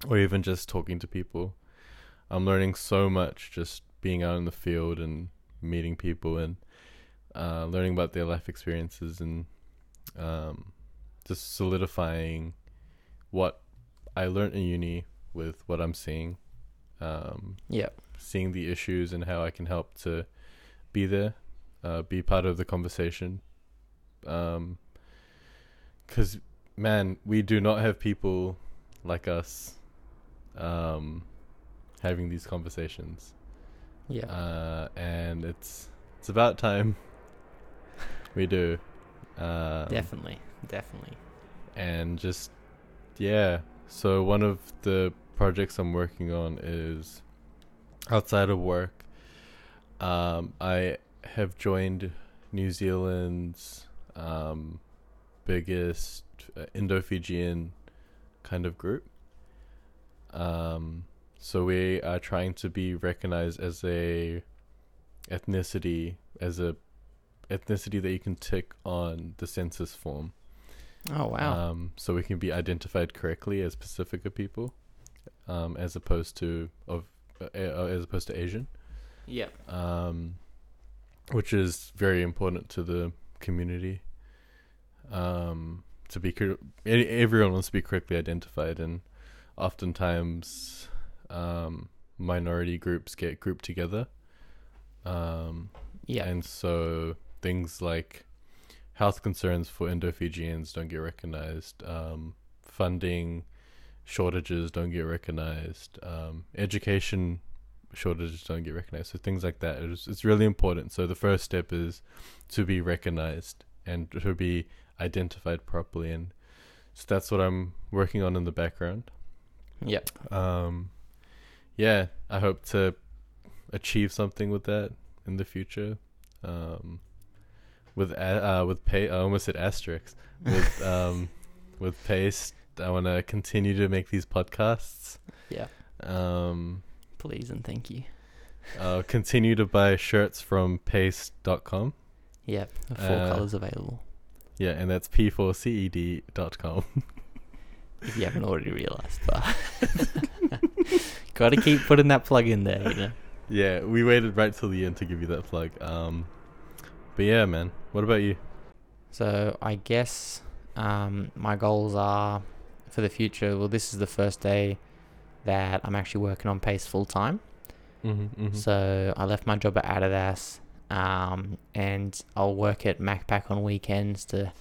or 0.08 0.18
even 0.18 0.42
just 0.42 0.68
talking 0.68 0.98
to 0.98 1.06
people. 1.06 1.54
I'm 2.30 2.44
learning 2.44 2.74
so 2.74 3.10
much 3.10 3.50
just 3.52 3.82
being 4.00 4.22
out 4.22 4.36
in 4.36 4.44
the 4.44 4.52
field 4.52 4.98
and 4.98 5.28
meeting 5.60 5.96
people 5.96 6.38
and 6.38 6.56
uh, 7.34 7.66
learning 7.66 7.92
about 7.92 8.12
their 8.12 8.24
life 8.24 8.48
experiences 8.48 9.20
and 9.20 9.46
um, 10.18 10.72
just 11.26 11.54
solidifying 11.54 12.54
what 13.30 13.60
I 14.16 14.26
learned 14.26 14.54
in 14.54 14.62
uni 14.62 15.04
with 15.32 15.62
what 15.66 15.80
I'm 15.80 15.94
seeing, 15.94 16.36
um, 17.02 17.56
Yeah. 17.68 17.88
seeing 18.18 18.52
the 18.52 18.70
issues 18.70 19.12
and 19.12 19.24
how 19.24 19.42
I 19.42 19.50
can 19.50 19.66
help 19.66 19.94
to 20.02 20.26
be 20.92 21.06
there, 21.06 21.34
uh, 21.82 22.02
be 22.02 22.22
part 22.22 22.44
of 22.46 22.56
the 22.56 22.64
conversation. 22.64 23.40
Because, 24.20 24.78
man, 26.76 27.16
we 27.24 27.42
do 27.42 27.60
not 27.60 27.80
have 27.80 27.98
people 27.98 28.56
like 29.04 29.26
us 29.26 29.74
um, 30.56 31.24
having 32.00 32.28
these 32.28 32.46
conversations, 32.46 33.32
Yeah. 34.08 34.26
uh, 34.26 34.88
and 34.96 35.44
it's 35.44 35.88
it's 36.18 36.28
about 36.28 36.58
time 36.58 36.94
we 38.34 38.46
do. 38.46 38.78
Um, 39.38 39.88
definitely. 39.88 40.38
Definitely. 40.68 41.16
and 41.74 42.18
just 42.18 42.50
yeah 43.18 43.60
so 43.88 44.22
one 44.22 44.42
of 44.42 44.58
the 44.82 45.12
projects 45.36 45.78
i'm 45.78 45.92
working 45.92 46.32
on 46.32 46.58
is 46.62 47.22
outside 48.10 48.50
of 48.50 48.58
work. 48.58 49.04
Um, 50.00 50.52
i 50.60 50.96
have 51.24 51.56
joined 51.56 52.10
new 52.50 52.70
zealand's 52.70 53.86
um, 54.16 54.80
biggest 55.44 56.24
uh, 56.56 56.66
indo-fijian 56.74 57.72
kind 58.42 58.66
of 58.66 58.76
group. 58.76 59.06
Um, 60.32 61.04
so 61.38 61.64
we 61.64 62.00
are 62.02 62.18
trying 62.18 62.54
to 62.54 62.68
be 62.68 62.94
recognized 62.94 63.60
as 63.60 63.82
a 63.84 64.42
ethnicity 65.30 66.16
as 66.40 66.58
a 66.58 66.76
ethnicity 67.50 68.02
that 68.02 68.10
you 68.10 68.18
can 68.18 68.34
tick 68.36 68.74
on 68.84 69.34
the 69.38 69.46
census 69.46 69.94
form. 69.94 70.32
Oh 71.12 71.28
wow. 71.28 71.70
um, 71.70 71.92
so 71.96 72.14
we 72.14 72.22
can 72.22 72.38
be 72.38 72.52
identified 72.52 73.12
correctly 73.12 73.60
as 73.60 73.74
Pasifika 73.74 74.32
people, 74.32 74.72
um, 75.48 75.76
as 75.76 75.96
opposed 75.96 76.36
to 76.38 76.68
of 76.86 77.04
uh, 77.40 77.48
uh, 77.54 77.86
as 77.86 78.04
opposed 78.04 78.26
to 78.28 78.38
Asian, 78.38 78.66
yeah. 79.26 79.48
um, 79.68 80.36
which 81.30 81.52
is 81.52 81.92
very 81.96 82.22
important 82.22 82.68
to 82.70 82.82
the 82.82 83.12
community. 83.40 84.02
Um, 85.10 85.84
to 86.08 86.20
be 86.20 86.34
everyone 86.86 87.52
wants 87.52 87.68
to 87.68 87.72
be 87.72 87.82
correctly 87.82 88.16
identified, 88.16 88.78
and 88.78 89.00
oftentimes 89.56 90.88
um, 91.30 91.88
minority 92.18 92.78
groups 92.78 93.14
get 93.14 93.40
grouped 93.40 93.64
together. 93.64 94.06
Um, 95.04 95.70
Yeah. 96.06 96.28
and 96.28 96.44
so 96.44 97.16
things 97.40 97.82
like 97.82 98.24
health 98.94 99.22
concerns 99.22 99.68
for 99.68 99.88
Indo-Fijians 99.88 100.72
don't 100.72 100.88
get 100.88 100.98
recognized. 100.98 101.82
Um, 101.84 102.34
funding 102.62 103.44
shortages 104.04 104.70
don't 104.70 104.90
get 104.90 105.02
recognized. 105.02 105.98
Um, 106.02 106.44
education 106.56 107.40
shortages 107.94 108.42
don't 108.42 108.62
get 108.62 108.74
recognized. 108.74 109.12
So 109.12 109.18
things 109.18 109.44
like 109.44 109.58
that. 109.60 109.82
It's, 109.82 110.06
it's 110.06 110.24
really 110.24 110.44
important. 110.44 110.92
So 110.92 111.06
the 111.06 111.14
first 111.14 111.44
step 111.44 111.72
is 111.72 112.02
to 112.48 112.64
be 112.64 112.80
recognized 112.80 113.64
and 113.86 114.10
to 114.12 114.34
be 114.34 114.66
identified 115.00 115.66
properly. 115.66 116.10
And 116.10 116.32
so 116.94 117.04
that's 117.06 117.30
what 117.30 117.40
I'm 117.40 117.74
working 117.90 118.22
on 118.22 118.36
in 118.36 118.44
the 118.44 118.52
background. 118.52 119.10
yeah. 119.84 120.00
Um, 120.30 120.90
yeah, 121.76 122.06
I 122.28 122.38
hope 122.38 122.64
to 122.66 122.94
achieve 123.72 124.12
something 124.12 124.50
with 124.50 124.64
that 124.64 124.92
in 125.26 125.36
the 125.38 125.44
future. 125.44 125.96
Um, 126.44 127.00
with 127.94 128.12
a- 128.12 128.46
uh, 128.60 128.64
with 128.64 128.84
pay, 128.84 129.08
I 129.08 129.18
almost 129.18 129.46
said 129.46 129.56
asterisks. 129.56 130.14
With 130.44 130.82
um, 130.86 131.28
with 131.78 132.02
paste, 132.04 132.54
I 132.78 132.90
want 132.90 133.06
to 133.06 133.22
continue 133.22 133.74
to 133.76 133.88
make 133.88 134.10
these 134.10 134.24
podcasts. 134.26 135.18
Yeah. 135.50 135.66
Um, 136.02 136.82
Please 137.18 137.50
and 137.50 137.64
thank 137.64 137.90
you. 137.90 138.04
Continue 139.06 139.54
to 139.56 139.66
buy 139.66 139.96
shirts 139.96 140.40
from 140.40 140.78
paste.com. 140.78 141.94
Yeah. 142.46 142.64
Four 142.96 143.16
Uh, 143.16 143.34
colors 143.34 143.54
available. 143.54 144.02
Yeah, 144.58 144.70
and 144.70 144.90
that's 144.90 145.08
p4ced.com. 145.08 146.84
If 148.04 148.16
you 148.16 148.24
haven't 148.24 148.42
already 148.42 148.72
realized, 148.72 149.20
but 149.28 149.54
got 151.34 151.50
to 151.50 151.56
keep 151.60 151.82
putting 151.82 152.08
that 152.08 152.24
plug 152.24 152.48
in 152.48 152.64
there. 152.64 152.82
You 152.88 152.94
know. 152.96 153.12
yeah, 153.48 153.80
we 153.84 154.02
waited 154.02 154.36
right 154.36 154.52
till 154.52 154.70
the 154.70 154.84
end 154.84 154.96
to 154.96 155.04
give 155.04 155.20
you 155.20 155.28
that 155.28 155.44
plug. 155.44 155.70
Um, 155.80 156.26
but 157.14 157.26
yeah, 157.26 157.44
man, 157.44 157.70
what 157.92 158.02
about 158.02 158.16
you? 158.22 158.34
So 159.12 159.56
I 159.62 159.76
guess 159.76 160.42
um, 160.74 161.30
my 161.36 161.54
goals 161.54 161.94
are 161.94 162.42
for 162.92 163.00
the 163.00 163.08
future. 163.08 163.56
Well, 163.58 163.68
this 163.68 163.92
is 163.92 163.98
the 163.98 164.06
first 164.06 164.40
day 164.40 164.78
that 165.44 165.80
I'm 165.82 165.94
actually 165.94 166.20
working 166.20 166.50
on 166.50 166.60
Pace 166.60 166.86
full 166.86 167.04
time. 167.04 167.40
Mm-hmm, 168.04 168.44
mm-hmm. 168.44 168.56
So 168.56 169.14
I 169.16 169.24
left 169.24 169.46
my 169.46 169.56
job 169.56 169.78
at 169.78 169.84
Adidas, 169.84 170.60
um, 170.90 171.58
and 171.74 172.20
I'll 172.36 172.54
work 172.54 172.84
at 172.84 173.00
Macpac 173.00 173.50
on 173.50 173.62
weekends 173.62 174.24
to 174.26 174.52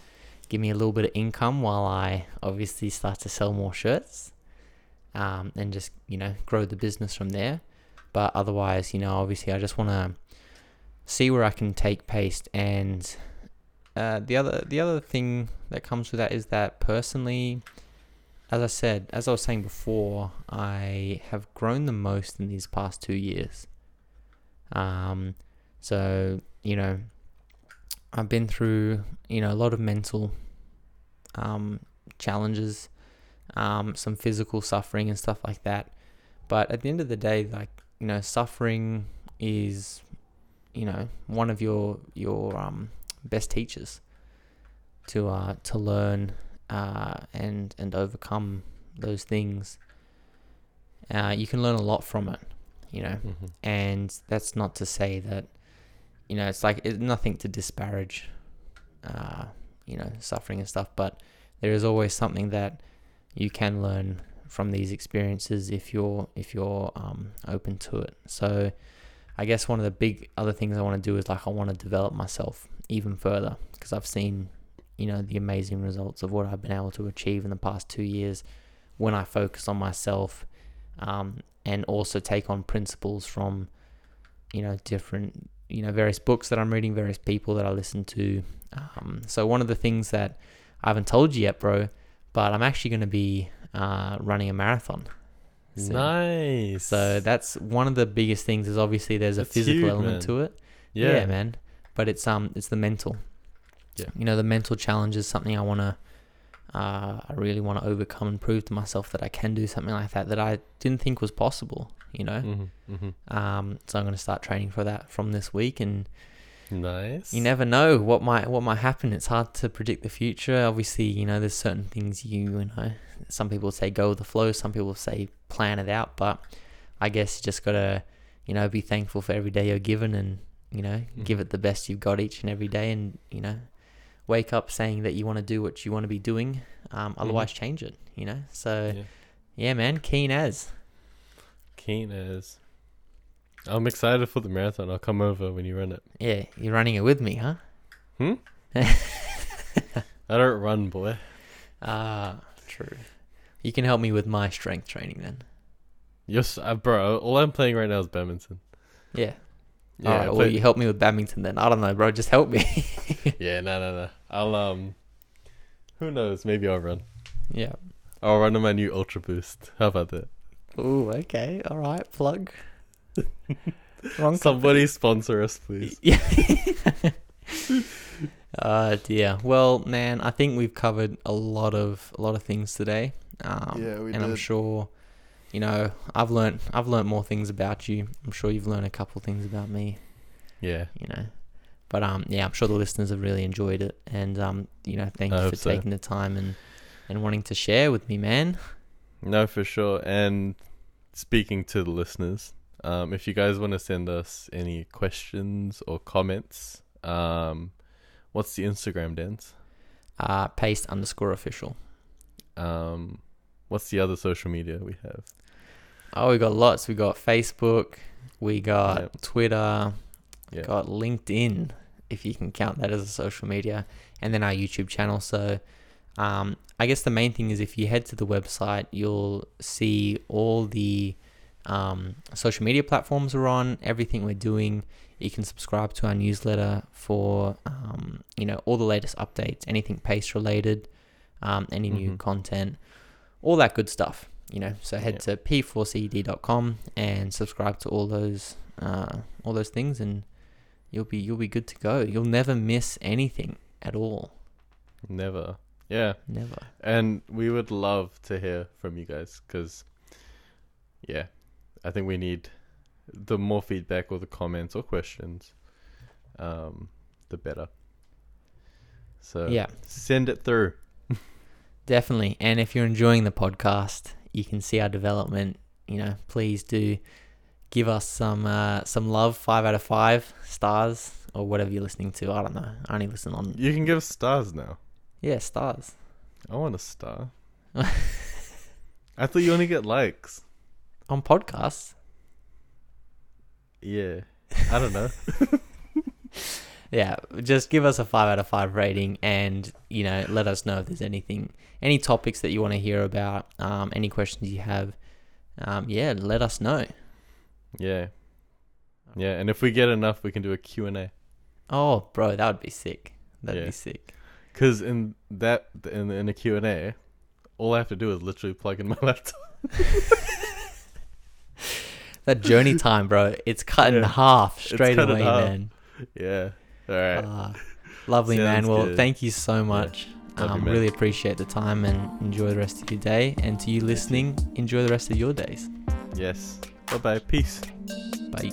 give 0.49 0.61
me 0.61 0.69
a 0.69 0.73
little 0.73 0.93
bit 0.93 1.05
of 1.05 1.11
income 1.13 1.61
while 1.61 1.83
I 1.85 2.25
obviously 2.41 2.89
start 2.89 3.19
to 3.19 3.29
sell 3.29 3.53
more 3.53 3.73
shirts, 3.73 4.31
um, 5.13 5.51
and 5.55 5.73
just 5.73 5.91
you 6.07 6.17
know 6.17 6.35
grow 6.45 6.65
the 6.65 6.75
business 6.75 7.15
from 7.15 7.29
there. 7.29 7.61
But 8.13 8.35
otherwise, 8.35 8.93
you 8.93 8.99
know, 8.99 9.13
obviously 9.13 9.53
I 9.53 9.59
just 9.59 9.77
want 9.77 9.89
to 9.89 10.15
see 11.05 11.31
where 11.31 11.43
I 11.43 11.51
can 11.51 11.73
take 11.73 12.07
Paste, 12.07 12.47
and 12.53 13.15
uh, 13.95 14.19
the 14.19 14.37
other 14.37 14.63
the 14.65 14.79
other 14.79 14.99
thing 14.99 15.49
that 15.69 15.83
comes 15.83 16.11
with 16.11 16.19
that 16.19 16.31
is 16.31 16.47
that 16.47 16.79
personally. 16.79 17.61
As 18.51 18.61
I 18.61 18.67
said, 18.67 19.09
as 19.13 19.29
I 19.29 19.31
was 19.31 19.41
saying 19.41 19.61
before, 19.61 20.33
I 20.49 21.21
have 21.29 21.51
grown 21.53 21.85
the 21.85 21.93
most 21.93 22.37
in 22.39 22.49
these 22.49 22.67
past 22.67 23.01
two 23.01 23.13
years. 23.13 23.65
Um, 24.73 25.35
so 25.79 26.41
you 26.61 26.75
know, 26.75 26.99
I've 28.11 28.27
been 28.27 28.47
through 28.47 29.05
you 29.29 29.39
know 29.39 29.51
a 29.51 29.55
lot 29.55 29.73
of 29.73 29.79
mental 29.79 30.31
um, 31.35 31.79
challenges, 32.19 32.89
um, 33.55 33.95
some 33.95 34.17
physical 34.17 34.59
suffering 34.61 35.09
and 35.09 35.17
stuff 35.17 35.39
like 35.47 35.63
that. 35.63 35.91
But 36.49 36.69
at 36.69 36.81
the 36.81 36.89
end 36.89 36.99
of 36.99 37.07
the 37.07 37.15
day, 37.15 37.47
like 37.49 37.69
you 37.99 38.07
know, 38.07 38.19
suffering 38.19 39.05
is 39.39 40.03
you 40.73 40.85
know 40.85 41.07
one 41.27 41.49
of 41.49 41.61
your 41.61 41.99
your 42.13 42.57
um, 42.57 42.91
best 43.23 43.49
teachers 43.49 44.01
to 45.07 45.29
uh, 45.29 45.55
to 45.63 45.77
learn 45.77 46.33
uh, 46.71 47.17
and 47.33 47.75
and 47.77 47.93
overcome 47.93 48.63
those 48.97 49.23
things. 49.23 49.77
Uh, 51.13 51.33
you 51.37 51.45
can 51.45 51.61
learn 51.61 51.75
a 51.75 51.81
lot 51.81 52.03
from 52.03 52.29
it, 52.29 52.39
you 52.91 53.01
know 53.03 53.17
Mm-hmm. 53.25 53.45
and 53.63 54.07
that's 54.27 54.55
not 54.55 54.75
to 54.75 54.85
say 54.85 55.19
that 55.19 55.45
you 56.29 56.35
know 56.37 56.47
it's 56.47 56.63
like 56.63 56.79
it's 56.85 56.99
nothing 56.99 57.35
to 57.37 57.47
disparage 57.49 58.29
uh, 59.03 59.45
you 59.85 59.97
know 59.97 60.11
suffering 60.19 60.59
and 60.59 60.69
stuff 60.69 60.87
but 60.95 61.21
there 61.59 61.73
is 61.73 61.83
always 61.83 62.13
something 62.13 62.49
that 62.51 62.81
you 63.35 63.49
can 63.49 63.81
learn 63.81 64.21
from 64.47 64.71
these 64.71 64.91
experiences 64.91 65.69
if 65.69 65.93
you're 65.93 66.27
if 66.35 66.53
you're 66.53 66.91
um, 66.95 67.31
open 67.47 67.77
to 67.77 67.97
it 67.97 68.15
so 68.27 68.71
i 69.37 69.43
guess 69.45 69.67
one 69.67 69.79
of 69.79 69.85
the 69.85 69.91
big 69.91 70.29
other 70.37 70.53
things 70.53 70.77
i 70.77 70.81
want 70.81 71.01
to 71.01 71.09
do 71.11 71.17
is 71.17 71.27
like 71.27 71.45
i 71.47 71.49
want 71.49 71.69
to 71.69 71.75
develop 71.75 72.13
myself 72.13 72.67
even 72.89 73.15
further 73.17 73.57
because 73.73 73.91
i've 73.93 74.07
seen 74.07 74.47
you 75.01 75.07
know 75.11 75.21
the 75.21 75.37
amazing 75.45 75.81
results 75.81 76.23
of 76.23 76.31
what 76.31 76.45
i've 76.45 76.61
been 76.61 76.71
able 76.81 76.91
to 76.91 77.07
achieve 77.07 77.43
in 77.43 77.49
the 77.49 77.61
past 77.69 77.83
two 77.95 78.03
years 78.03 78.43
when 78.97 79.13
i 79.21 79.23
focus 79.23 79.67
on 79.67 79.77
myself 79.77 80.45
um, 80.99 81.27
and 81.65 81.83
also 81.85 82.19
take 82.19 82.49
on 82.49 82.63
principles 82.63 83.25
from 83.25 83.67
you 84.53 84.61
know 84.61 84.77
different 84.83 85.49
you 85.69 85.81
know 85.81 85.91
various 85.91 86.19
books 86.19 86.49
that 86.49 86.59
I'm 86.59 86.71
reading, 86.73 86.93
various 86.93 87.17
people 87.17 87.55
that 87.55 87.65
I 87.65 87.71
listen 87.71 88.03
to. 88.17 88.43
Um, 88.73 89.21
so 89.25 89.47
one 89.47 89.61
of 89.61 89.67
the 89.67 89.75
things 89.85 90.11
that 90.11 90.37
I 90.83 90.89
haven't 90.89 91.07
told 91.07 91.33
you 91.33 91.43
yet, 91.43 91.59
bro, 91.59 91.87
but 92.33 92.53
I'm 92.53 92.61
actually 92.61 92.89
going 92.91 92.99
to 93.01 93.07
be 93.07 93.49
uh, 93.73 94.17
running 94.19 94.49
a 94.49 94.53
marathon. 94.53 95.07
soon. 95.77 95.93
Nice. 95.93 96.85
So 96.85 97.21
that's 97.21 97.55
one 97.55 97.87
of 97.87 97.95
the 97.95 98.05
biggest 98.05 98.45
things. 98.45 98.67
Is 98.67 98.77
obviously 98.77 99.17
there's 99.17 99.37
a 99.37 99.41
That's 99.41 99.53
physical 99.53 99.79
huge, 99.81 99.89
element 99.91 100.13
man. 100.15 100.21
to 100.27 100.41
it. 100.41 100.59
yeah. 100.93 101.13
Yeah. 101.19 101.25
man. 101.25 101.55
But 101.95 102.09
it's 102.09 102.27
um 102.27 102.51
it's 102.55 102.67
the 102.67 102.75
mental. 102.75 103.15
Yeah. 104.01 104.09
You 104.15 104.25
know, 104.25 104.35
the 104.35 104.43
mental 104.43 104.75
challenge 104.75 105.15
is 105.15 105.27
something 105.27 105.57
I 105.57 105.61
wanna 105.61 105.97
uh 106.73 107.19
I 107.29 107.33
really 107.35 107.59
wanna 107.61 107.83
overcome 107.83 108.27
and 108.27 108.39
prove 108.39 108.65
to 108.65 108.73
myself 108.73 109.11
that 109.11 109.21
I 109.23 109.27
can 109.29 109.53
do 109.53 109.67
something 109.67 109.93
like 109.93 110.11
that 110.11 110.29
that 110.29 110.39
I 110.39 110.59
didn't 110.79 111.01
think 111.01 111.19
was 111.21 111.31
possible, 111.31 111.91
you 112.13 112.23
know? 112.23 112.41
Mm-hmm, 112.41 112.93
mm-hmm. 112.93 113.37
Um 113.37 113.79
so 113.87 113.99
I'm 113.99 114.05
gonna 114.05 114.17
start 114.17 114.41
training 114.41 114.71
for 114.71 114.83
that 114.83 115.09
from 115.11 115.31
this 115.31 115.53
week 115.53 115.79
and 115.79 116.07
Nice. 116.69 117.33
you 117.33 117.41
never 117.41 117.65
know 117.65 117.97
what 117.99 118.21
might 118.21 118.47
what 118.49 118.63
might 118.63 118.77
happen. 118.77 119.11
It's 119.11 119.27
hard 119.27 119.53
to 119.55 119.67
predict 119.67 120.03
the 120.03 120.09
future. 120.09 120.65
Obviously, 120.65 121.03
you 121.05 121.25
know, 121.25 121.39
there's 121.39 121.53
certain 121.53 121.83
things 121.83 122.23
you, 122.23 122.59
you 122.59 122.65
know 122.77 122.91
some 123.27 123.49
people 123.49 123.71
say 123.71 123.89
go 123.91 124.09
with 124.09 124.17
the 124.19 124.23
flow, 124.23 124.51
some 124.53 124.71
people 124.71 124.95
say 124.95 125.27
plan 125.49 125.79
it 125.79 125.89
out, 125.89 126.15
but 126.17 126.41
I 127.01 127.09
guess 127.09 127.37
you 127.37 127.43
just 127.43 127.63
gotta, 127.63 128.03
you 128.45 128.53
know, 128.53 128.69
be 128.69 128.81
thankful 128.81 129.21
for 129.21 129.33
every 129.33 129.51
day 129.51 129.67
you're 129.67 129.79
given 129.79 130.15
and, 130.15 130.39
you 130.71 130.81
know, 130.81 131.01
Mhm. 131.17 131.23
give 131.25 131.39
it 131.41 131.49
the 131.49 131.57
best 131.57 131.89
you've 131.89 131.99
got 131.99 132.19
each 132.19 132.41
and 132.41 132.49
every 132.49 132.67
day 132.69 132.91
and, 132.91 133.17
you 133.29 133.41
know, 133.41 133.57
wake 134.31 134.51
up 134.53 134.71
saying 134.71 135.03
that 135.03 135.13
you 135.13 135.25
want 135.25 135.37
to 135.37 135.43
do 135.43 135.61
what 135.61 135.85
you 135.85 135.91
want 135.91 136.03
to 136.05 136.07
be 136.07 136.17
doing. 136.19 136.61
Um, 136.91 137.13
otherwise 137.17 137.51
change 137.51 137.83
it, 137.83 137.95
you 138.15 138.25
know? 138.25 138.39
So 138.51 138.93
Yeah. 138.95 139.03
yeah, 139.55 139.73
man, 139.75 139.99
keen 139.99 140.31
as. 140.31 140.71
Keen 141.77 142.11
as. 142.11 142.57
I'm 143.67 143.85
excited 143.87 144.27
for 144.27 144.39
the 144.39 144.49
marathon. 144.49 144.89
I'll 144.89 144.97
come 144.99 145.21
over 145.21 145.51
when 145.51 145.65
you 145.65 145.77
run 145.77 145.91
it. 145.91 146.01
Yeah, 146.19 146.45
you're 146.57 146.73
running 146.73 146.95
it 146.95 147.01
with 147.03 147.21
me, 147.21 147.35
huh? 147.35 147.55
Hmm? 148.17 148.33
I 148.75 150.37
don't 150.37 150.59
run, 150.61 150.89
boy. 150.89 151.17
Ah, 151.81 152.39
true. 152.67 152.97
You 153.63 153.71
can 153.71 153.85
help 153.85 154.01
me 154.01 154.11
with 154.11 154.25
my 154.25 154.49
strength 154.49 154.87
training 154.87 155.19
then. 155.21 155.37
Yes, 156.25 156.57
uh, 156.57 156.75
bro. 156.75 157.17
All 157.17 157.37
I'm 157.37 157.51
playing 157.51 157.75
right 157.75 157.89
now 157.89 157.99
is 157.99 158.07
badminton. 158.07 158.59
Yeah. 159.13 159.33
Yeah, 160.01 160.09
Alright, 160.11 160.27
I 160.27 160.31
well, 160.31 160.47
you 160.47 160.59
help 160.59 160.77
me 160.77 160.87
with 160.87 160.97
badminton 160.97 161.43
then. 161.43 161.57
I 161.59 161.69
don't 161.69 161.79
know, 161.79 161.93
bro. 161.93 162.09
Just 162.11 162.29
help 162.29 162.49
me. 162.49 162.65
yeah, 163.39 163.61
no, 163.61 163.79
no, 163.79 163.95
no. 163.95 164.09
I'll 164.29 164.55
um. 164.55 164.95
Who 165.99 166.09
knows? 166.09 166.43
Maybe 166.45 166.67
I'll 166.67 166.79
run. 166.79 167.01
yeah. 167.53 167.73
I'll 168.23 168.39
run 168.39 168.55
on 168.55 168.61
my 168.61 168.71
new 168.71 168.93
Ultra 168.93 169.21
Boost. 169.21 169.71
How 169.79 169.87
about 169.87 170.09
that? 170.09 170.27
Ooh, 170.79 171.11
okay. 171.11 171.61
All 171.65 171.77
right. 171.77 172.09
Plug. 172.11 172.51
Wrong. 174.19 174.37
Somebody 174.37 174.87
sponsor 174.87 175.43
us, 175.43 175.59
please. 175.59 175.97
Yeah. 176.01 176.19
uh 178.59 178.97
dear. 179.03 179.37
Well, 179.43 179.79
man, 179.79 180.21
I 180.21 180.31
think 180.31 180.57
we've 180.57 180.73
covered 180.73 181.17
a 181.25 181.31
lot 181.31 181.73
of 181.73 182.11
a 182.17 182.21
lot 182.21 182.35
of 182.35 182.43
things 182.43 182.73
today. 182.73 183.13
Um, 183.43 183.81
Yeah, 183.83 183.99
we 183.99 184.13
and 184.13 184.23
I'm 184.23 184.35
sure, 184.35 184.89
you 185.51 185.59
know, 185.59 185.91
I've 186.15 186.31
learned 186.31 186.59
I've 186.73 186.87
learned 186.87 187.07
more 187.07 187.23
things 187.23 187.49
about 187.49 187.87
you. 187.87 188.07
I'm 188.25 188.31
sure 188.31 188.51
you've 188.51 188.67
learned 188.67 188.85
a 188.85 188.89
couple 188.89 189.21
things 189.21 189.45
about 189.45 189.69
me. 189.69 189.97
Yeah. 190.59 190.85
You 190.99 191.07
know, 191.07 191.25
but 191.89 192.03
um, 192.03 192.23
yeah, 192.27 192.45
I'm 192.45 192.53
sure 192.53 192.67
the 192.67 192.73
listeners 192.73 193.09
have 193.09 193.21
really 193.21 193.43
enjoyed 193.43 193.81
it, 193.81 193.99
and 194.07 194.39
um, 194.39 194.67
you 194.85 194.95
know, 194.95 195.09
thank 195.17 195.33
I 195.33 195.43
you 195.43 195.49
for 195.49 195.55
so. 195.55 195.69
taking 195.69 195.91
the 195.91 195.97
time 195.97 196.37
and 196.37 196.55
and 197.09 197.21
wanting 197.21 197.43
to 197.43 197.53
share 197.53 197.91
with 197.91 198.07
me, 198.07 198.17
man. 198.17 198.57
No, 199.21 199.45
for 199.45 199.63
sure. 199.63 200.01
And 200.05 200.55
speaking 201.13 201.65
to 201.65 201.83
the 201.83 201.91
listeners, 201.91 202.53
um, 202.83 203.13
if 203.13 203.27
you 203.27 203.33
guys 203.33 203.59
want 203.59 203.73
to 203.73 203.79
send 203.79 204.07
us 204.07 204.49
any 204.53 204.85
questions 204.85 205.83
or 205.87 205.99
comments, 205.99 206.81
um, 207.03 207.71
what's 208.31 208.55
the 208.55 208.63
Instagram 208.63 209.15
dance? 209.15 209.53
Uh, 210.17 210.47
paste 210.47 210.85
underscore 210.87 211.31
official. 211.31 211.75
Um, 212.55 213.19
what's 213.67 213.89
the 213.89 213.99
other 213.99 214.15
social 214.15 214.49
media 214.49 214.79
we 214.81 214.95
have? 215.03 215.23
Oh, 216.13 216.31
we 216.31 216.37
got 216.37 216.53
lots. 216.53 216.87
We 216.87 216.95
got 216.95 217.15
Facebook. 217.15 217.95
We 218.39 218.59
got 218.59 219.01
Yep. 219.01 219.21
Twitter. 219.21 219.93
Yeah. 220.51 220.61
Got 220.63 220.87
LinkedIn, 220.87 221.69
if 222.09 222.25
you 222.25 222.35
can 222.35 222.51
count 222.51 222.79
that 222.79 222.91
as 222.91 223.01
a 223.01 223.07
social 223.07 223.47
media, 223.47 223.85
and 224.21 224.33
then 224.33 224.43
our 224.43 224.51
YouTube 224.51 224.89
channel. 224.89 225.19
So, 225.21 225.59
um, 226.17 226.57
I 226.79 226.87
guess 226.87 227.03
the 227.03 227.09
main 227.11 227.31
thing 227.31 227.51
is 227.51 227.59
if 227.61 227.77
you 227.77 227.87
head 227.87 228.05
to 228.07 228.15
the 228.17 228.25
website, 228.27 228.87
you'll 228.91 229.47
see 229.61 230.17
all 230.27 230.65
the 230.65 231.15
um, 231.67 232.15
social 232.33 232.65
media 232.65 232.83
platforms 232.83 233.33
we're 233.35 233.47
on, 233.47 233.77
everything 233.83 234.25
we're 234.25 234.33
doing. 234.33 234.83
You 235.19 235.29
can 235.29 235.43
subscribe 235.43 235.93
to 235.93 236.07
our 236.07 236.15
newsletter 236.15 236.81
for 236.91 237.55
um, 237.67 238.23
you 238.35 238.45
know 238.47 238.59
all 238.65 238.77
the 238.77 238.83
latest 238.83 239.15
updates, 239.17 239.61
anything 239.67 239.99
pace 239.99 240.33
related, 240.33 240.89
um, 241.43 241.67
any 241.71 241.91
new 241.91 242.11
Mhm. 242.13 242.17
content, 242.17 242.77
all 243.43 243.55
that 243.57 243.75
good 243.75 243.87
stuff. 243.89 244.27
You 244.51 244.59
know, 244.59 244.75
so 244.81 244.97
head 244.97 245.13
Yeah. 245.15 245.35
to 245.35 245.37
p4ced.com 245.37 246.77
and 246.95 247.33
subscribe 247.33 247.79
to 247.79 247.89
all 247.89 248.07
those 248.07 248.55
uh, 248.79 249.19
all 249.43 249.53
those 249.53 249.69
things, 249.69 249.99
and 250.01 250.23
you'll 250.89 251.05
be 251.05 251.17
you'll 251.17 251.37
be 251.37 251.47
good 251.47 251.67
to 251.67 251.75
go. 251.75 252.01
You'll 252.01 252.25
never 252.25 252.53
miss 252.55 252.97
anything 253.01 253.57
at 253.81 253.95
all. 253.95 254.31
Never. 255.07 255.57
Yeah. 255.89 256.13
Never. 256.27 256.57
And 256.81 257.21
we 257.29 257.49
would 257.49 257.71
love 257.71 258.21
to 258.23 258.39
hear 258.39 258.67
from 258.79 258.97
you 258.97 259.05
guys 259.05 259.41
because, 259.47 259.83
yeah, 261.07 261.25
I 261.83 261.91
think 261.91 262.07
we 262.07 262.17
need 262.17 262.49
the 263.13 263.37
more 263.37 263.61
feedback 263.61 264.11
or 264.11 264.19
the 264.19 264.25
comments 264.25 264.73
or 264.75 264.83
questions, 264.83 265.53
um, 266.39 266.87
the 267.29 267.37
better. 267.37 267.67
So 269.19 269.47
Yeah, 269.47 269.67
send 269.85 270.29
it 270.29 270.43
through. 270.43 270.73
definitely. 271.85 272.37
And 272.39 272.59
if 272.59 272.73
you're 272.75 272.85
enjoying 272.85 273.23
the 273.25 273.31
podcast, 273.31 274.13
you 274.33 274.43
can 274.43 274.61
see 274.61 274.79
our 274.79 274.89
development. 274.89 275.57
You 275.87 275.97
know, 275.97 276.15
please 276.27 276.63
do 276.63 276.97
give 277.69 277.87
us 277.87 278.07
some 278.07 278.45
uh, 278.45 278.83
some 278.85 279.09
love. 279.09 279.35
Five 279.37 279.65
out 279.65 279.75
of 279.75 279.81
five 279.83 280.33
stars 280.45 281.11
or 281.33 281.47
whatever 281.47 281.71
you're 281.71 281.83
listening 281.83 282.11
to. 282.13 282.31
I 282.31 282.41
don't 282.41 282.55
know. 282.55 282.71
I 282.87 282.93
only 282.93 283.07
listen 283.07 283.33
on 283.33 283.53
You 283.57 283.73
can 283.73 283.85
give 283.85 283.97
us 283.97 284.05
stars 284.05 284.53
now. 284.53 284.77
yeah 285.21 285.39
stars. 285.39 285.93
I 286.49 286.55
want 286.55 286.75
a 286.75 286.79
star. 286.79 287.31
I 287.75 289.27
thought 289.27 289.39
you 289.39 289.53
only 289.53 289.67
get 289.67 289.85
likes. 289.85 290.41
on 291.09 291.21
podcasts. 291.21 291.93
Yeah. 293.81 294.21
I 294.71 294.79
don't 294.79 294.93
know. 294.93 295.09
Yeah, 296.91 297.15
just 297.41 297.69
give 297.69 297.85
us 297.85 297.99
a 297.99 298.05
five 298.05 298.27
out 298.27 298.39
of 298.39 298.47
five 298.47 298.75
rating, 298.75 299.17
and 299.21 299.71
you 299.89 300.03
know, 300.03 300.25
let 300.27 300.45
us 300.47 300.65
know 300.65 300.79
if 300.79 300.87
there's 300.87 301.01
anything, 301.01 301.53
any 301.81 301.97
topics 301.97 302.41
that 302.41 302.51
you 302.51 302.61
want 302.61 302.73
to 302.73 302.79
hear 302.79 303.03
about, 303.03 303.47
um, 303.59 303.93
any 303.95 304.09
questions 304.09 304.49
you 304.51 304.59
have. 304.59 304.93
Um, 305.57 305.85
yeah, 305.89 306.13
let 306.17 306.41
us 306.41 306.59
know. 306.61 306.85
yeah. 307.79 308.07
Yeah, 309.15 309.33
and 309.39 309.49
if 309.49 309.61
we 309.61 309.71
get 309.71 309.89
enough, 309.89 310.23
we 310.23 310.31
can 310.31 310.41
do 310.41 310.53
a 310.53 310.57
Q&A. 310.57 311.11
Oh, 311.69 312.07
bro, 312.13 312.35
that 312.37 312.47
would 312.47 312.61
be 312.61 312.69
sick. 312.69 313.13
That'd 313.43 313.61
Yeah. 313.61 313.65
be 313.67 313.71
sick. 313.71 314.13
Cuz 314.53 314.81
in 314.81 315.15
that 315.29 315.67
in 315.91 316.11
in 316.11 316.27
a 316.29 316.33
Q&A, 316.33 316.93
all 317.57 317.73
I 317.73 317.77
have 317.79 317.87
to 317.89 317.95
do 317.97 318.11
is 318.11 318.21
literally 318.21 318.53
plug 318.53 318.79
in 318.79 318.87
my 318.89 318.97
laptop. 319.01 319.39
That 322.25 322.41
journey 322.41 322.75
time, 322.75 323.07
bro, 323.07 323.35
it's 323.45 323.63
cut 323.63 323.93
in 323.93 324.03
half 324.03 324.59
straight 324.61 324.99
away, 324.99 325.19
man. 325.23 325.71
Yeah. 326.19 326.49
All 326.91 326.97
right. 326.97 327.23
Ah, 327.25 327.53
lovely, 328.07 328.37
man. 328.37 328.67
Well, 328.67 328.85
good. 328.85 328.97
thank 328.97 329.21
you 329.21 329.31
so 329.31 329.63
much. 329.63 330.07
You, 330.37 330.45
Um, 330.45 330.63
really 330.63 330.87
appreciate 330.87 331.37
the 331.37 331.45
time 331.45 331.83
and 331.85 331.99
enjoy 332.21 332.49
the 332.49 332.55
rest 332.57 332.81
of 332.81 332.89
your 332.89 332.99
day. 332.99 333.35
And 333.43 333.59
to 333.59 333.69
you 333.71 333.81
listening, 333.81 334.37
enjoy 334.55 334.83
the 334.83 334.89
rest 334.89 335.11
of 335.11 335.17
your 335.17 335.33
days. 335.33 335.69
yes. 336.15 336.59
Bye-bye. 336.87 337.19
Peace. 337.19 337.61
Bye. 338.31 338.51